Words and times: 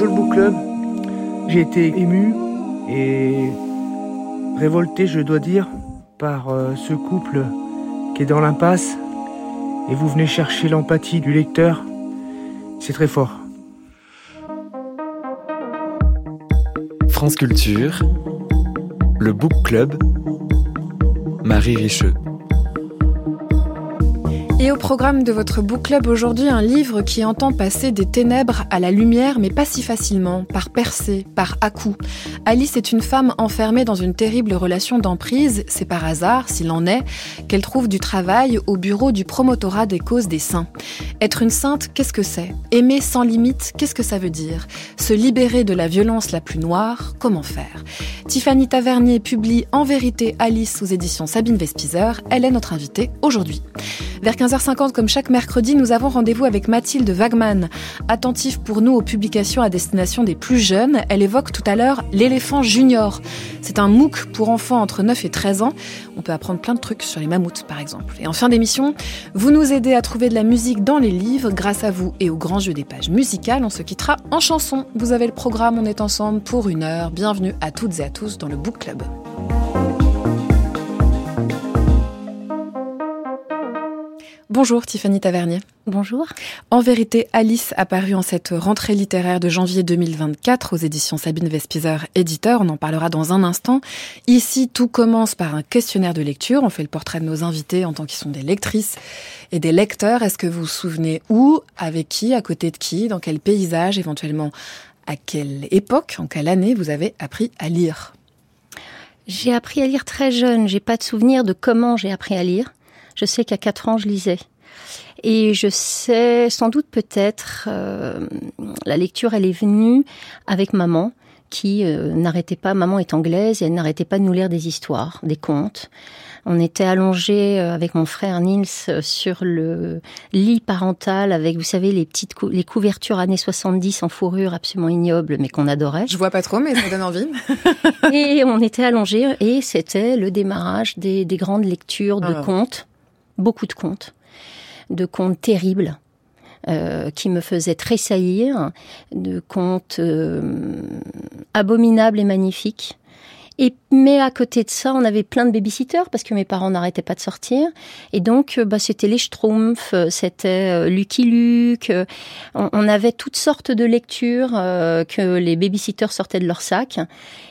bonjour 0.00 0.16
le 0.16 0.22
book 0.22 0.32
club. 0.32 0.54
J'ai 1.48 1.60
été 1.60 1.86
ému 1.88 2.34
et 2.88 3.50
révolté, 4.58 5.06
je 5.06 5.20
dois 5.20 5.38
dire, 5.38 5.66
par 6.18 6.48
euh, 6.48 6.74
ce 6.74 6.94
couple 6.94 7.44
qui 8.14 8.22
est 8.22 8.26
dans 8.26 8.40
l'impasse 8.40 8.96
et 9.90 9.94
vous 9.94 10.08
venez 10.08 10.26
chercher 10.26 10.68
l'empathie 10.68 11.20
du 11.20 11.32
lecteur. 11.32 11.82
C'est 12.80 12.92
très 12.92 13.08
fort. 13.08 13.40
France 17.08 17.36
Culture, 17.36 18.02
le 19.18 19.32
Book 19.32 19.52
Club, 19.64 20.02
Marie 21.44 21.76
Richeux. 21.76 22.14
Et 24.62 24.70
au 24.70 24.76
programme 24.76 25.22
de 25.22 25.32
votre 25.32 25.62
book 25.62 25.84
club 25.84 26.06
aujourd'hui, 26.06 26.50
un 26.50 26.60
livre 26.60 27.00
qui 27.00 27.24
entend 27.24 27.50
passer 27.50 27.92
des 27.92 28.04
ténèbres 28.04 28.64
à 28.68 28.78
la 28.78 28.90
lumière, 28.90 29.38
mais 29.38 29.48
pas 29.48 29.64
si 29.64 29.82
facilement, 29.82 30.44
par 30.44 30.68
percée, 30.68 31.24
par 31.34 31.56
à-coups. 31.62 31.96
Alice 32.44 32.76
est 32.76 32.92
une 32.92 33.00
femme 33.00 33.32
enfermée 33.38 33.86
dans 33.86 33.94
une 33.94 34.12
terrible 34.12 34.52
relation 34.52 34.98
d'emprise. 34.98 35.64
C'est 35.66 35.86
par 35.86 36.04
hasard, 36.04 36.50
s'il 36.50 36.70
en 36.70 36.84
est, 36.84 37.02
qu'elle 37.48 37.62
trouve 37.62 37.88
du 37.88 38.00
travail 38.00 38.58
au 38.66 38.76
bureau 38.76 39.12
du 39.12 39.24
promotorat 39.24 39.86
des 39.86 39.98
causes 39.98 40.28
des 40.28 40.38
saints. 40.38 40.66
Être 41.22 41.40
une 41.40 41.48
sainte, 41.48 41.88
qu'est-ce 41.94 42.12
que 42.12 42.22
c'est? 42.22 42.54
Aimer 42.70 43.00
sans 43.00 43.22
limite, 43.22 43.72
qu'est-ce 43.78 43.94
que 43.94 44.02
ça 44.02 44.18
veut 44.18 44.28
dire? 44.28 44.66
Se 44.98 45.14
libérer 45.14 45.64
de 45.64 45.72
la 45.72 45.88
violence 45.88 46.32
la 46.32 46.42
plus 46.42 46.58
noire, 46.58 47.14
comment 47.18 47.42
faire? 47.42 47.82
Tiffany 48.28 48.68
Tavernier 48.68 49.20
publie 49.20 49.64
En 49.72 49.84
vérité 49.84 50.36
Alice 50.38 50.82
aux 50.82 50.86
éditions 50.86 51.26
Sabine 51.26 51.56
Vespizer. 51.56 52.20
Elle 52.28 52.44
est 52.44 52.50
notre 52.50 52.74
invitée 52.74 53.10
aujourd'hui. 53.22 53.62
Vers 54.22 54.36
15h50, 54.50 54.90
comme 54.90 55.08
chaque 55.08 55.30
mercredi, 55.30 55.76
nous 55.76 55.92
avons 55.92 56.08
rendez-vous 56.08 56.44
avec 56.44 56.66
Mathilde 56.66 57.08
Wagman. 57.08 57.68
Attentive 58.08 58.58
pour 58.58 58.82
nous 58.82 58.94
aux 58.94 59.00
publications 59.00 59.62
à 59.62 59.68
destination 59.68 60.24
des 60.24 60.34
plus 60.34 60.58
jeunes, 60.58 61.02
elle 61.08 61.22
évoque 61.22 61.52
tout 61.52 61.62
à 61.66 61.76
l'heure 61.76 62.02
l'éléphant 62.12 62.60
junior. 62.60 63.20
C'est 63.62 63.78
un 63.78 63.86
MOOC 63.86 64.24
pour 64.32 64.48
enfants 64.48 64.82
entre 64.82 65.04
9 65.04 65.24
et 65.24 65.28
13 65.28 65.62
ans. 65.62 65.72
On 66.16 66.22
peut 66.22 66.32
apprendre 66.32 66.58
plein 66.58 66.74
de 66.74 66.80
trucs 66.80 67.04
sur 67.04 67.20
les 67.20 67.28
mammouths, 67.28 67.62
par 67.62 67.78
exemple. 67.78 68.16
Et 68.18 68.26
en 68.26 68.32
fin 68.32 68.48
d'émission, 68.48 68.96
vous 69.34 69.52
nous 69.52 69.72
aidez 69.72 69.94
à 69.94 70.02
trouver 70.02 70.28
de 70.28 70.34
la 70.34 70.42
musique 70.42 70.82
dans 70.82 70.98
les 70.98 71.12
livres. 71.12 71.52
Grâce 71.52 71.84
à 71.84 71.92
vous 71.92 72.12
et 72.18 72.28
au 72.28 72.36
grand 72.36 72.58
jeu 72.58 72.74
des 72.74 72.84
pages 72.84 73.08
musicales, 73.08 73.62
on 73.64 73.70
se 73.70 73.82
quittera 73.82 74.16
en 74.32 74.40
chanson. 74.40 74.84
Vous 74.96 75.12
avez 75.12 75.28
le 75.28 75.32
programme, 75.32 75.78
on 75.78 75.84
est 75.84 76.00
ensemble 76.00 76.40
pour 76.40 76.68
une 76.68 76.82
heure. 76.82 77.12
Bienvenue 77.12 77.54
à 77.60 77.70
toutes 77.70 78.00
et 78.00 78.02
à 78.02 78.10
tous 78.10 78.36
dans 78.36 78.48
le 78.48 78.56
Book 78.56 78.78
Club. 78.80 79.04
Bonjour 84.50 84.84
Tiffany 84.84 85.20
Tavernier. 85.20 85.60
Bonjour. 85.86 86.26
En 86.72 86.80
vérité, 86.80 87.28
Alice 87.32 87.72
apparu 87.76 88.16
en 88.16 88.22
cette 88.22 88.48
rentrée 88.48 88.96
littéraire 88.96 89.38
de 89.38 89.48
janvier 89.48 89.84
2024 89.84 90.72
aux 90.72 90.76
éditions 90.76 91.18
Sabine 91.18 91.46
Vespizer, 91.46 92.08
éditeur. 92.16 92.62
On 92.62 92.68
en 92.68 92.76
parlera 92.76 93.10
dans 93.10 93.32
un 93.32 93.44
instant. 93.44 93.80
Ici, 94.26 94.68
tout 94.68 94.88
commence 94.88 95.36
par 95.36 95.54
un 95.54 95.62
questionnaire 95.62 96.14
de 96.14 96.22
lecture. 96.22 96.64
On 96.64 96.68
fait 96.68 96.82
le 96.82 96.88
portrait 96.88 97.20
de 97.20 97.26
nos 97.26 97.44
invités 97.44 97.84
en 97.84 97.92
tant 97.92 98.06
qu'ils 98.06 98.18
sont 98.18 98.30
des 98.30 98.42
lectrices 98.42 98.96
et 99.52 99.60
des 99.60 99.70
lecteurs. 99.70 100.24
Est-ce 100.24 100.36
que 100.36 100.48
vous 100.48 100.62
vous 100.62 100.66
souvenez 100.66 101.22
où, 101.28 101.60
avec 101.78 102.08
qui, 102.08 102.34
à 102.34 102.42
côté 102.42 102.72
de 102.72 102.76
qui, 102.76 103.06
dans 103.06 103.20
quel 103.20 103.38
paysage, 103.38 104.00
éventuellement 104.00 104.50
à 105.06 105.14
quelle 105.14 105.68
époque, 105.70 106.16
en 106.18 106.26
quelle 106.26 106.48
année 106.48 106.74
vous 106.74 106.90
avez 106.90 107.14
appris 107.20 107.52
à 107.60 107.68
lire? 107.68 108.14
J'ai 109.28 109.54
appris 109.54 109.80
à 109.80 109.86
lire 109.86 110.04
très 110.04 110.32
jeune. 110.32 110.66
J'ai 110.66 110.80
pas 110.80 110.96
de 110.96 111.04
souvenir 111.04 111.44
de 111.44 111.52
comment 111.52 111.96
j'ai 111.96 112.10
appris 112.10 112.36
à 112.36 112.42
lire. 112.42 112.72
Je 113.20 113.26
sais 113.26 113.44
qu'à 113.44 113.58
4 113.58 113.88
ans, 113.90 113.98
je 113.98 114.08
lisais. 114.08 114.38
Et 115.22 115.52
je 115.52 115.68
sais, 115.68 116.48
sans 116.48 116.70
doute 116.70 116.86
peut-être, 116.90 117.68
euh, 117.70 118.26
la 118.86 118.96
lecture, 118.96 119.34
elle 119.34 119.44
est 119.44 119.52
venue 119.52 120.06
avec 120.46 120.72
maman, 120.72 121.12
qui 121.50 121.84
euh, 121.84 122.14
n'arrêtait 122.14 122.56
pas, 122.56 122.72
maman 122.72 122.98
est 122.98 123.12
anglaise, 123.12 123.60
et 123.60 123.66
elle 123.66 123.74
n'arrêtait 123.74 124.06
pas 124.06 124.18
de 124.18 124.24
nous 124.24 124.32
lire 124.32 124.48
des 124.48 124.68
histoires, 124.68 125.20
des 125.22 125.36
contes. 125.36 125.90
On 126.46 126.58
était 126.58 126.84
allongés 126.84 127.60
euh, 127.60 127.74
avec 127.74 127.94
mon 127.94 128.06
frère 128.06 128.40
Nils 128.40 129.02
sur 129.02 129.40
le 129.42 130.00
lit 130.32 130.60
parental 130.60 131.30
avec, 131.30 131.58
vous 131.58 131.62
savez, 131.62 131.92
les 131.92 132.06
petites 132.06 132.32
les 132.50 132.64
couvertures 132.64 133.18
années 133.18 133.36
70 133.36 134.02
en 134.02 134.08
fourrure 134.08 134.54
absolument 134.54 134.88
ignobles, 134.88 135.36
mais 135.38 135.50
qu'on 135.50 135.68
adorait. 135.68 136.06
Je 136.08 136.16
vois 136.16 136.30
pas 136.30 136.40
trop, 136.40 136.58
mais 136.58 136.74
ça 136.74 136.88
donne 136.88 137.02
envie. 137.02 137.28
et 138.14 138.44
on 138.44 138.60
était 138.60 138.84
allongés 138.84 139.26
et 139.40 139.60
c'était 139.60 140.16
le 140.16 140.30
démarrage 140.30 140.96
des, 140.96 141.26
des 141.26 141.36
grandes 141.36 141.66
lectures 141.66 142.22
de 142.22 142.32
contes 142.42 142.86
beaucoup 143.40 143.66
de 143.66 143.72
contes, 143.72 144.14
de 144.90 145.06
contes 145.06 145.40
terribles. 145.40 145.98
Euh, 146.68 147.08
qui 147.10 147.30
me 147.30 147.40
faisaient 147.40 147.74
tressaillir, 147.74 148.70
de 149.12 149.40
contes 149.40 149.96
euh, 149.98 150.82
abominables 151.54 152.20
et 152.20 152.24
magnifiques, 152.24 152.98
et 153.60 153.74
mais 153.92 154.18
à 154.20 154.30
côté 154.30 154.64
de 154.64 154.70
ça, 154.70 154.94
on 154.94 155.04
avait 155.04 155.22
plein 155.22 155.44
de 155.44 155.50
babysitters 155.50 156.08
parce 156.10 156.24
que 156.24 156.32
mes 156.32 156.46
parents 156.46 156.70
n'arrêtaient 156.70 157.02
pas 157.02 157.14
de 157.14 157.20
sortir. 157.20 157.68
Et 158.14 158.20
donc, 158.20 158.56
euh, 158.56 158.64
bah, 158.64 158.78
c'était 158.78 159.06
les 159.06 159.18
Schtroumpfs, 159.18 159.92
euh, 159.92 160.08
c'était 160.08 160.70
euh, 160.72 160.88
Lucky 160.88 161.24
Luke. 161.24 161.92
On, 162.54 162.88
avait 162.88 163.12
toutes 163.12 163.36
sortes 163.36 163.70
de 163.70 163.84
lectures 163.84 164.52
que 164.52 165.36
les 165.36 165.56
babysitters 165.56 166.10
sortaient 166.10 166.40
de 166.40 166.46
leur 166.46 166.62
sac. 166.62 166.98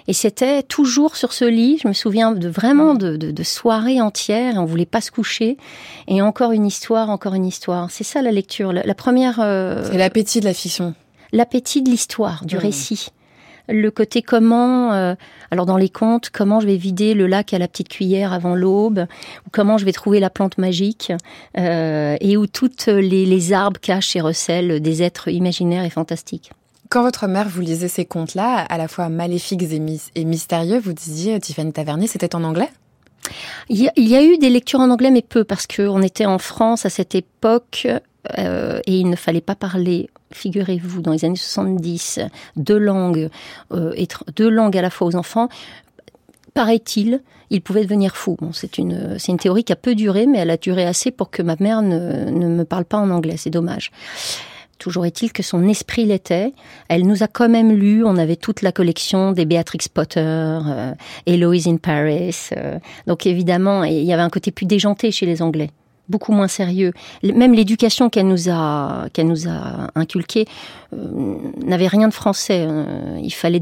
Et 0.07 0.13
c'était 0.13 0.63
toujours 0.63 1.15
sur 1.15 1.31
ce 1.31 1.45
lit. 1.45 1.77
Je 1.83 1.87
me 1.87 1.93
souviens 1.93 2.31
de 2.31 2.49
vraiment 2.49 2.95
de, 2.95 3.15
de, 3.15 3.43
soirées 3.43 4.01
entières. 4.01 4.55
on 4.57 4.65
voulait 4.65 4.87
pas 4.87 5.01
se 5.01 5.11
coucher. 5.11 5.57
Et 6.07 6.23
encore 6.23 6.51
une 6.51 6.65
histoire, 6.65 7.11
encore 7.11 7.35
une 7.35 7.45
histoire. 7.45 7.91
C'est 7.91 8.03
ça 8.03 8.23
la 8.23 8.31
lecture. 8.31 8.73
La, 8.73 8.95
première. 8.95 9.35
C'est 9.35 9.97
l'appétit 9.97 10.39
de 10.39 10.45
la 10.45 10.53
fiction. 10.53 10.95
L'appétit 11.31 11.83
de 11.83 11.91
l'histoire, 11.91 12.43
du 12.45 12.57
récit 12.57 13.11
le 13.69 13.91
côté 13.91 14.21
comment, 14.21 14.93
euh, 14.93 15.15
alors 15.51 15.65
dans 15.65 15.77
les 15.77 15.89
contes, 15.89 16.29
comment 16.31 16.59
je 16.59 16.67
vais 16.67 16.75
vider 16.75 17.13
le 17.13 17.27
lac 17.27 17.53
à 17.53 17.59
la 17.59 17.67
petite 17.67 17.89
cuillère 17.89 18.33
avant 18.33 18.55
l'aube, 18.55 19.05
ou 19.45 19.49
comment 19.51 19.77
je 19.77 19.85
vais 19.85 19.91
trouver 19.91 20.19
la 20.19 20.29
plante 20.29 20.57
magique, 20.57 21.11
euh, 21.57 22.17
et 22.19 22.37
où 22.37 22.47
toutes 22.47 22.87
les, 22.87 23.25
les, 23.25 23.53
arbres 23.53 23.79
cachent 23.79 24.15
et 24.15 24.21
recèlent 24.21 24.81
des 24.81 25.03
êtres 25.03 25.29
imaginaires 25.29 25.85
et 25.85 25.89
fantastiques. 25.89 26.51
Quand 26.89 27.03
votre 27.03 27.27
mère 27.27 27.47
vous 27.47 27.61
lisait 27.61 27.87
ces 27.87 28.05
contes-là, 28.05 28.65
à 28.67 28.77
la 28.77 28.87
fois 28.87 29.09
maléfiques 29.09 29.61
et, 30.15 30.25
mystérieux, 30.25 30.79
vous 30.79 30.93
disiez, 30.93 31.39
Tiffany 31.39 31.71
Tavernier, 31.71 32.07
c'était 32.07 32.35
en 32.35 32.43
anglais? 32.43 32.69
Il 33.69 33.79
y, 33.79 33.87
a, 33.87 33.91
il 33.95 34.07
y, 34.07 34.15
a, 34.15 34.23
eu 34.23 34.39
des 34.39 34.49
lectures 34.49 34.79
en 34.79 34.89
anglais, 34.89 35.11
mais 35.11 35.21
peu, 35.21 35.43
parce 35.43 35.67
qu'on 35.67 36.01
était 36.01 36.25
en 36.25 36.39
France 36.39 36.87
à 36.87 36.89
cette 36.89 37.13
époque 37.13 37.87
euh, 38.37 38.79
et 38.85 38.97
il 38.97 39.09
ne 39.09 39.15
fallait 39.15 39.41
pas 39.41 39.55
parler, 39.55 40.09
figurez-vous, 40.31 41.01
dans 41.01 41.11
les 41.11 41.25
années 41.25 41.35
70, 41.35 42.19
deux 42.55 42.77
langues, 42.77 43.29
euh, 43.71 43.93
deux 44.35 44.49
langues 44.49 44.77
à 44.77 44.81
la 44.81 44.89
fois 44.89 45.07
aux 45.07 45.15
enfants. 45.15 45.49
Paraît-il, 46.53 47.21
il 47.49 47.61
pouvait 47.61 47.83
devenir 47.83 48.15
fou. 48.15 48.35
Bon, 48.39 48.51
c'est 48.51 48.77
une, 48.77 49.17
c'est 49.17 49.31
une 49.31 49.37
théorie 49.37 49.63
qui 49.63 49.73
a 49.73 49.77
peu 49.77 49.95
duré, 49.95 50.25
mais 50.25 50.39
elle 50.39 50.49
a 50.49 50.57
duré 50.57 50.85
assez 50.85 51.11
pour 51.11 51.29
que 51.29 51.41
ma 51.41 51.55
mère 51.59 51.81
ne, 51.81 52.29
me 52.31 52.65
parle 52.65 52.85
pas 52.85 52.97
en 52.97 53.09
anglais. 53.09 53.35
C'est 53.37 53.49
dommage. 53.49 53.91
Toujours 54.77 55.05
est-il 55.05 55.33
que 55.33 55.43
son 55.43 55.67
esprit 55.67 56.05
l'était. 56.05 56.53
Elle 56.87 57.05
nous 57.05 57.21
a 57.21 57.27
quand 57.27 57.49
même 57.49 57.73
lu. 57.73 58.03
On 58.05 58.15
avait 58.15 58.37
toute 58.37 58.61
la 58.61 58.71
collection 58.71 59.33
des 59.33 59.45
Beatrix 59.45 59.87
Potter, 59.93 60.21
euh, 60.21 60.93
Eloise 61.25 61.67
in 61.67 61.77
Paris. 61.77 62.49
Euh. 62.55 62.79
donc 63.05 63.25
évidemment, 63.25 63.83
il 63.83 64.03
y 64.03 64.13
avait 64.13 64.21
un 64.21 64.29
côté 64.29 64.51
plus 64.51 64.65
déjanté 64.65 65.11
chez 65.11 65.25
les 65.25 65.41
Anglais 65.41 65.71
beaucoup 66.09 66.31
moins 66.31 66.47
sérieux. 66.47 66.91
Même 67.23 67.53
l'éducation 67.53 68.09
qu'elle 68.09 68.27
nous 68.27 68.49
a 68.49 69.07
qu'elle 69.13 69.27
nous 69.27 69.47
a 69.47 69.89
inculquée 69.95 70.45
euh, 70.93 71.37
n'avait 71.63 71.87
rien 71.87 72.07
de 72.07 72.13
français. 72.13 72.65
Euh, 72.67 73.17
il 73.21 73.33
fallait 73.33 73.61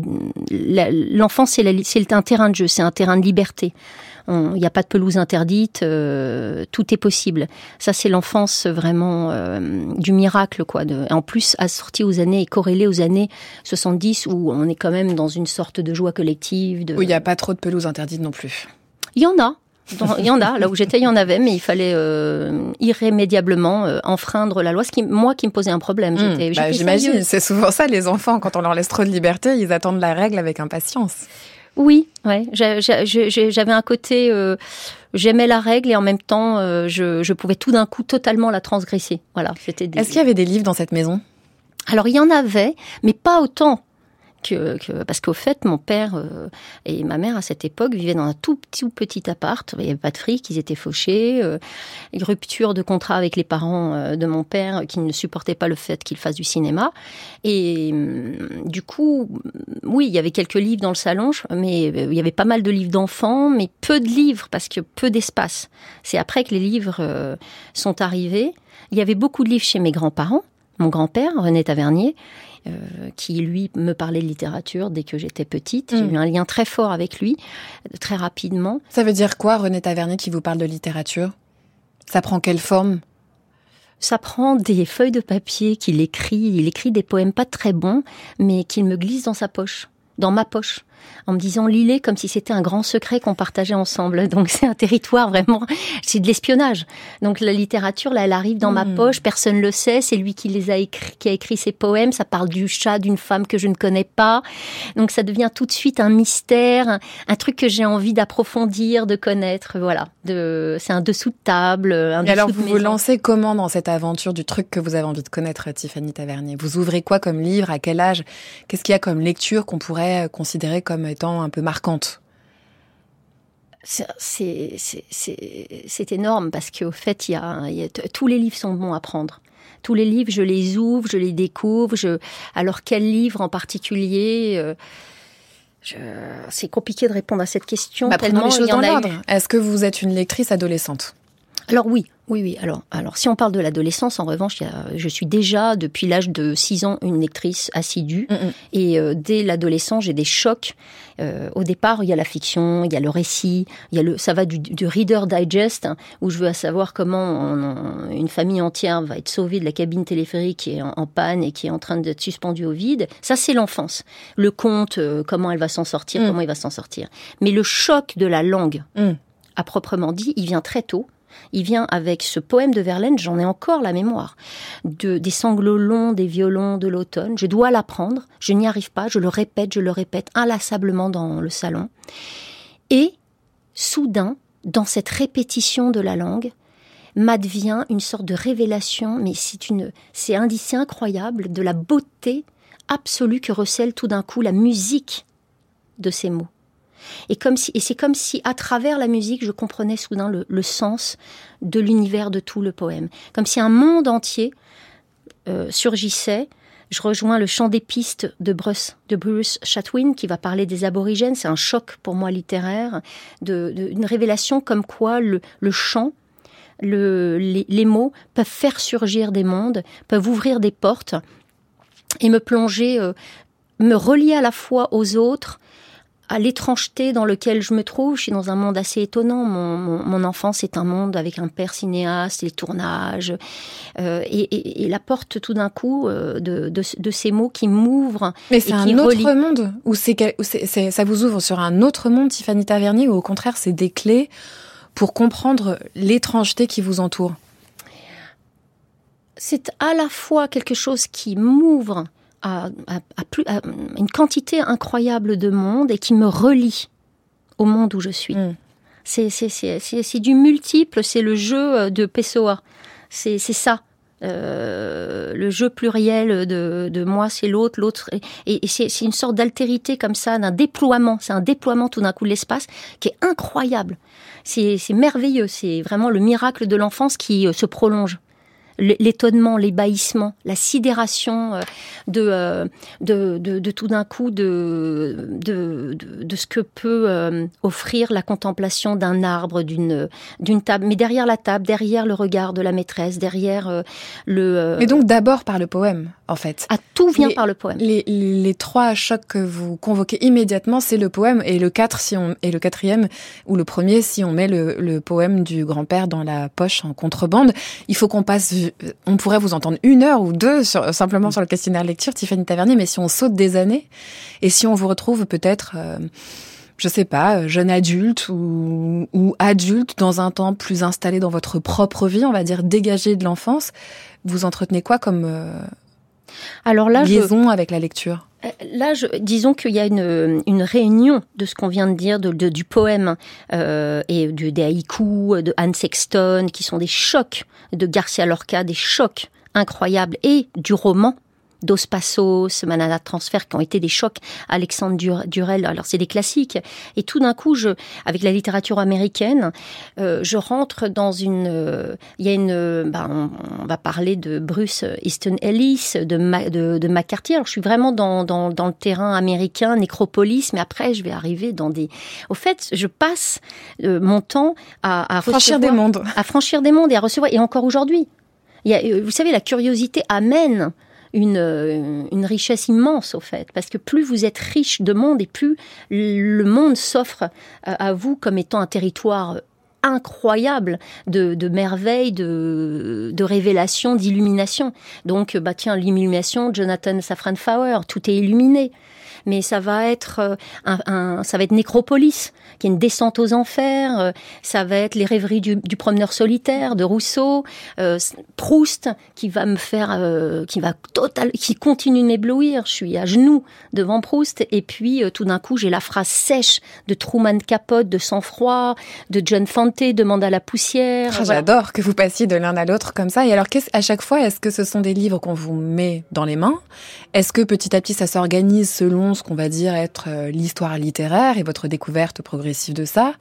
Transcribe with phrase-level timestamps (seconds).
[0.49, 3.73] l'enfance c'est c'est un terrain de jeu, c'est un terrain de liberté.
[4.29, 7.47] Il n'y a pas de pelouse interdite, euh, tout est possible.
[7.79, 9.31] Ça, c'est l'enfance vraiment
[9.95, 10.83] du miracle, quoi.
[10.83, 13.29] De, en plus, assorti aux années et corrélé aux années
[13.63, 16.83] 70 où on est quand même dans une sorte de joie collective.
[16.83, 16.93] De...
[16.95, 18.67] Où il n'y a pas trop de pelouse interdite non plus.
[19.15, 19.55] Il y en a,
[20.19, 22.71] il y en a, là où j'étais, il y en avait, mais il fallait euh,
[22.79, 26.15] irrémédiablement euh, enfreindre la loi, ce qui, moi, qui me posait un problème.
[26.15, 29.55] Mmh, bah, J'imagine, c'est souvent ça, les enfants, quand on leur laisse trop de liberté,
[29.57, 31.25] ils attendent la règle avec impatience.
[31.75, 32.45] Oui, ouais.
[32.53, 34.55] J'avais un côté, euh,
[35.13, 36.57] j'aimais la règle et en même temps,
[36.87, 39.21] je, je, pouvais tout d'un coup totalement la transgresser.
[39.35, 39.89] Voilà, c'était.
[39.95, 41.21] Est-ce qu'il y avait des livres dans cette maison?
[41.89, 43.81] Alors il y en avait, mais pas autant
[44.43, 46.49] que, parce qu'au fait, mon père euh,
[46.85, 49.73] et ma mère à cette époque vivaient dans un tout, tout petit appart.
[49.77, 51.41] Il n'y avait pas de fric, ils étaient fauchés.
[51.43, 51.57] Euh,
[52.21, 55.75] rupture de contrat avec les parents euh, de mon père qui ne supportaient pas le
[55.75, 56.91] fait qu'il fasse du cinéma.
[57.43, 59.29] Et hum, du coup,
[59.83, 62.63] oui, il y avait quelques livres dans le salon, mais il y avait pas mal
[62.63, 65.69] de livres d'enfants, mais peu de livres parce que peu d'espace.
[66.03, 67.37] C'est après que les livres
[67.73, 68.53] sont arrivés.
[68.91, 70.43] Il y avait beaucoup de livres chez mes grands-parents.
[70.79, 72.15] Mon grand-père, René Tavernier,
[73.15, 75.95] qui lui me parlait de littérature dès que j'étais petite.
[75.95, 76.13] J'ai mm.
[76.13, 77.37] eu un lien très fort avec lui,
[77.99, 78.81] très rapidement.
[78.89, 81.31] Ça veut dire quoi, René Tavernier, qui vous parle de littérature?
[82.09, 82.99] Ça prend quelle forme?
[83.99, 86.37] Ça prend des feuilles de papier qu'il écrit.
[86.37, 88.03] Il écrit des poèmes pas très bons,
[88.39, 90.85] mais qu'il me glisse dans sa poche, dans ma poche
[91.27, 94.27] en me disant lis comme si c'était un grand secret qu'on partageait ensemble.
[94.37, 95.61] Donc c'est un territoire vraiment,
[96.03, 96.85] c'est de l'espionnage.
[97.21, 98.95] Donc la littérature, là, elle arrive dans ma hmm.
[98.95, 102.11] poche, personne le sait, c'est lui qui les a écrit, qui a écrit ces poèmes.
[102.11, 104.41] Ça parle du chat d'une femme que je ne connais pas.
[104.95, 109.15] Donc ça devient tout de suite un mystère, un, truc que j'ai envie d'approfondir, de
[109.15, 109.79] connaître.
[109.79, 111.93] Voilà, de, c'est un dessous de table.
[111.93, 115.03] Un Et alors vous vous lancez comment dans cette aventure du truc que vous avez
[115.03, 116.55] envie de connaître, Tiffany Tavernier?
[116.59, 117.69] Vous ouvrez quoi comme livre?
[117.69, 118.23] À quel âge?
[118.67, 122.21] Qu'est-ce qu'il y a comme lecture qu'on pourrait considérer comme étant un peu marquante
[123.83, 127.61] c'est énorme parce qu'au fait, il y a,
[128.13, 129.41] tous les livres sont bons à prendre.
[129.81, 131.95] Tous les livres, je les ouvre, je les découvre.
[131.95, 132.17] Je,
[132.55, 134.73] alors, quel livre en particulier euh,
[136.49, 138.09] C'est compliqué de répondre à cette question.
[138.09, 139.09] Bah, tellement les choses dans l'ordre.
[139.27, 141.15] Est-ce que vous êtes une lectrice adolescente?
[141.69, 142.57] Alors oui, oui, oui.
[142.61, 144.61] Alors, alors si on parle de l'adolescence, en revanche,
[144.95, 148.27] je suis déjà depuis l'âge de 6 ans une lectrice assidue.
[148.29, 148.51] Mm, mm.
[148.73, 150.75] Et euh, dès l'adolescence, j'ai des chocs.
[151.19, 153.99] Euh, au départ, il y a la fiction, il y a le récit, il y
[153.99, 157.55] a le, ça va du, Reader Digest, hein, où je veux savoir comment
[158.11, 161.51] une famille entière va être sauvée de la cabine téléphérique qui est en, panne et
[161.51, 163.07] qui est en train d'être suspendue au vide.
[163.21, 164.03] Ça, c'est l'enfance.
[164.35, 166.27] Le conte, euh, comment elle va s'en sortir, mm.
[166.27, 167.07] comment il va s'en sortir.
[167.41, 168.83] Mais le choc de la langue,
[169.55, 171.07] à proprement dit, il vient très tôt
[171.53, 174.35] il vient avec ce poème de Verlaine, j'en ai encore la mémoire,
[174.83, 177.37] de, des sanglots longs des violons de l'automne.
[177.37, 181.39] Je dois l'apprendre, je n'y arrive pas, je le répète, je le répète inlassablement dans
[181.41, 181.89] le salon.
[182.89, 183.13] Et,
[183.73, 186.51] soudain, dans cette répétition de la langue,
[187.15, 190.35] m'advient une sorte de révélation, mais c'est une, c'est
[190.75, 192.45] incroyable, de la beauté
[192.87, 195.25] absolue que recèle tout d'un coup la musique
[195.99, 196.47] de ces mots.
[197.29, 200.61] Et, comme si, et c'est comme si, à travers la musique, je comprenais soudain le,
[200.61, 201.17] sens
[201.61, 203.09] de l'univers de tout le poème.
[203.33, 204.51] Comme si un monde entier
[205.47, 206.49] euh, surgissait.
[206.89, 210.85] Je rejoins le chant des pistes de Bruce, de Bruce Chatwin qui va parler des
[210.85, 211.35] aborigènes.
[211.35, 213.01] C'est un choc pour moi littéraire,
[213.45, 216.13] une révélation comme quoi le, chant,
[216.81, 221.15] le, les, mots peuvent faire surgir des mondes, peuvent ouvrir des portes
[222.21, 223.13] et me plonger, euh,
[223.79, 225.59] me relier à la fois aux autres,
[226.29, 228.17] à l'étrangeté dans lequel je me trouve.
[228.17, 229.45] Je suis dans un monde assez étonnant.
[229.45, 233.33] Mon, mon, enfance est un monde avec un père cinéaste, les tournages,
[233.99, 237.67] euh, et, et, la porte tout d'un coup euh, de, de, de, ces mots qui
[237.67, 238.33] m'ouvrent.
[238.51, 240.35] Mais c'est un autre monde ou c'est
[240.91, 244.29] ça vous ouvre sur un autre monde, Tiffany Tavernier, ou au contraire c'est des clés
[244.95, 247.35] pour comprendre l'étrangeté qui vous entoure?
[249.37, 252.05] C'est à la fois quelque chose qui m'ouvre
[252.41, 252.69] à,
[253.29, 253.43] plus,
[253.97, 256.89] une quantité incroyable de monde et qui me relie
[257.57, 258.35] au monde où je suis.
[258.35, 258.55] Mm.
[259.03, 262.61] C'est du multiple, c'est le jeu de Pessoa.
[263.09, 263.81] C'est ça.
[264.23, 268.09] Euh, le jeu pluriel de, de moi, c'est l'autre, l'autre.
[268.45, 271.17] Et, et c'est une sorte d'altérité comme ça, d'un déploiement.
[271.21, 272.67] C'est un déploiement tout d'un coup de l'espace
[272.99, 273.97] qui est incroyable.
[274.43, 275.47] C'est merveilleux.
[275.47, 278.19] C'est vraiment le miracle de l'enfance qui euh, se prolonge
[278.79, 281.61] l'étonnement, l'ébahissement, la sidération euh,
[282.15, 282.65] euh,
[283.01, 288.21] de, de, de, tout d'un coup de, de, de, ce que peut euh, offrir la
[288.21, 290.85] contemplation d'un arbre, d'une d'une table.
[290.85, 293.83] Mais derrière la table, derrière le regard de la maîtresse, derrière
[294.25, 294.75] le...
[294.79, 296.65] Mais donc d'abord par le poème, en fait.
[296.69, 297.77] Ah, tout vient par le poème.
[297.79, 302.17] Les, les trois chocs que vous convoquez immédiatement, c'est le poème, et le quatre si
[302.17, 303.07] on et le quatrième
[303.45, 306.93] ou le premier si on met le, le poème du grand-père dans la poche en
[306.93, 307.53] contrebande.
[307.87, 308.53] Il faut qu'on passe
[309.05, 312.75] on pourrait vous entendre une heure ou deux simplement sur le questionnaire lecture, Tiffany Tavernier,
[312.75, 313.87] mais si on saute des années
[314.41, 315.97] et si on vous retrouve peut-être, euh,
[316.77, 319.07] je sais pas, jeune adulte ou,
[319.39, 323.23] adulte dans un temps plus installé dans votre propre vie, on va dire dégagé de
[323.23, 323.71] l'enfance,
[324.25, 325.51] vous entretenez quoi comme euh,
[326.65, 328.27] Alors là, liaison avec la lecture.
[328.45, 332.63] Euh, disons qu'il y a une, réunion de ce qu'on vient de dire, de, du
[332.63, 333.15] poème
[333.53, 338.63] euh, et de, des haïkus de Anne Sexton, qui sont des chocs de Garcia Lorca,
[338.63, 341.15] des chocs incroyables, et du roman,
[341.63, 344.17] Dos Passos, Manana Transfer, qui ont été des chocs.
[344.49, 344.97] Alexandre
[345.27, 346.57] Durel, alors c'est des classiques.
[346.95, 347.69] Et tout d'un coup, je,
[348.05, 349.51] avec la littérature américaine,
[349.99, 351.47] euh, je rentre dans une.
[351.47, 352.89] Euh, il y a une.
[352.89, 357.33] Ben, on, va parler de Bruce Easton Ellis, de, de, de McCarthy.
[357.33, 361.11] Alors je suis vraiment dans, dans, dans, le terrain américain, nécropolis, mais après je vais
[361.11, 361.89] arriver dans des.
[362.29, 363.39] Au fait, je passe
[363.83, 367.33] euh, mon temps à, à franchir des mondes, à franchir des mondes et à recevoir.
[367.33, 368.07] Et encore aujourd'hui,
[368.65, 370.71] vous savez, la curiosité amène
[371.17, 375.21] une, euh, une, richesse immense au fait, parce que plus vous êtes riche de monde
[375.21, 375.57] et plus
[375.89, 377.29] le monde s'offre
[377.63, 379.41] à vous comme étant un territoire
[379.83, 384.73] incroyable de, merveilles, de, révélations, d'illumination.
[385.05, 388.71] Donc, bah tiens, l'illumination, Jonathan Safran Fower, tout est illuminé
[389.27, 393.33] mais ça va être euh, un, ça va être Nécropolis, qui est une descente aux
[393.33, 393.99] enfers.
[393.99, 397.43] Euh, ça va être les rêveries du, promeneur solitaire de Rousseau,
[397.79, 397.99] euh,
[398.35, 399.89] Proust, qui va me faire,
[400.47, 402.63] qui va total, qui continue de m'éblouir.
[402.65, 403.43] Je suis à genoux
[403.73, 407.97] devant Proust, et puis tout d'un coup j'ai la phrase sèche de Truman Capote, de
[407.97, 408.75] Sang-froid,
[409.09, 411.15] de John Fante, Demande à la poussière.
[411.19, 413.25] Ah, j'adore que vous passiez de l'un à l'autre comme ça.
[413.25, 416.25] Et alors, à chaque fois, est-ce que ce sont des livres qu'on vous met dans
[416.25, 416.59] les mains?
[417.13, 420.77] Est-ce que petit à petit ça s'organise selon ce qu'on va dire être euh, l'histoire
[420.77, 423.13] littéraire et votre découverte progressive de ça.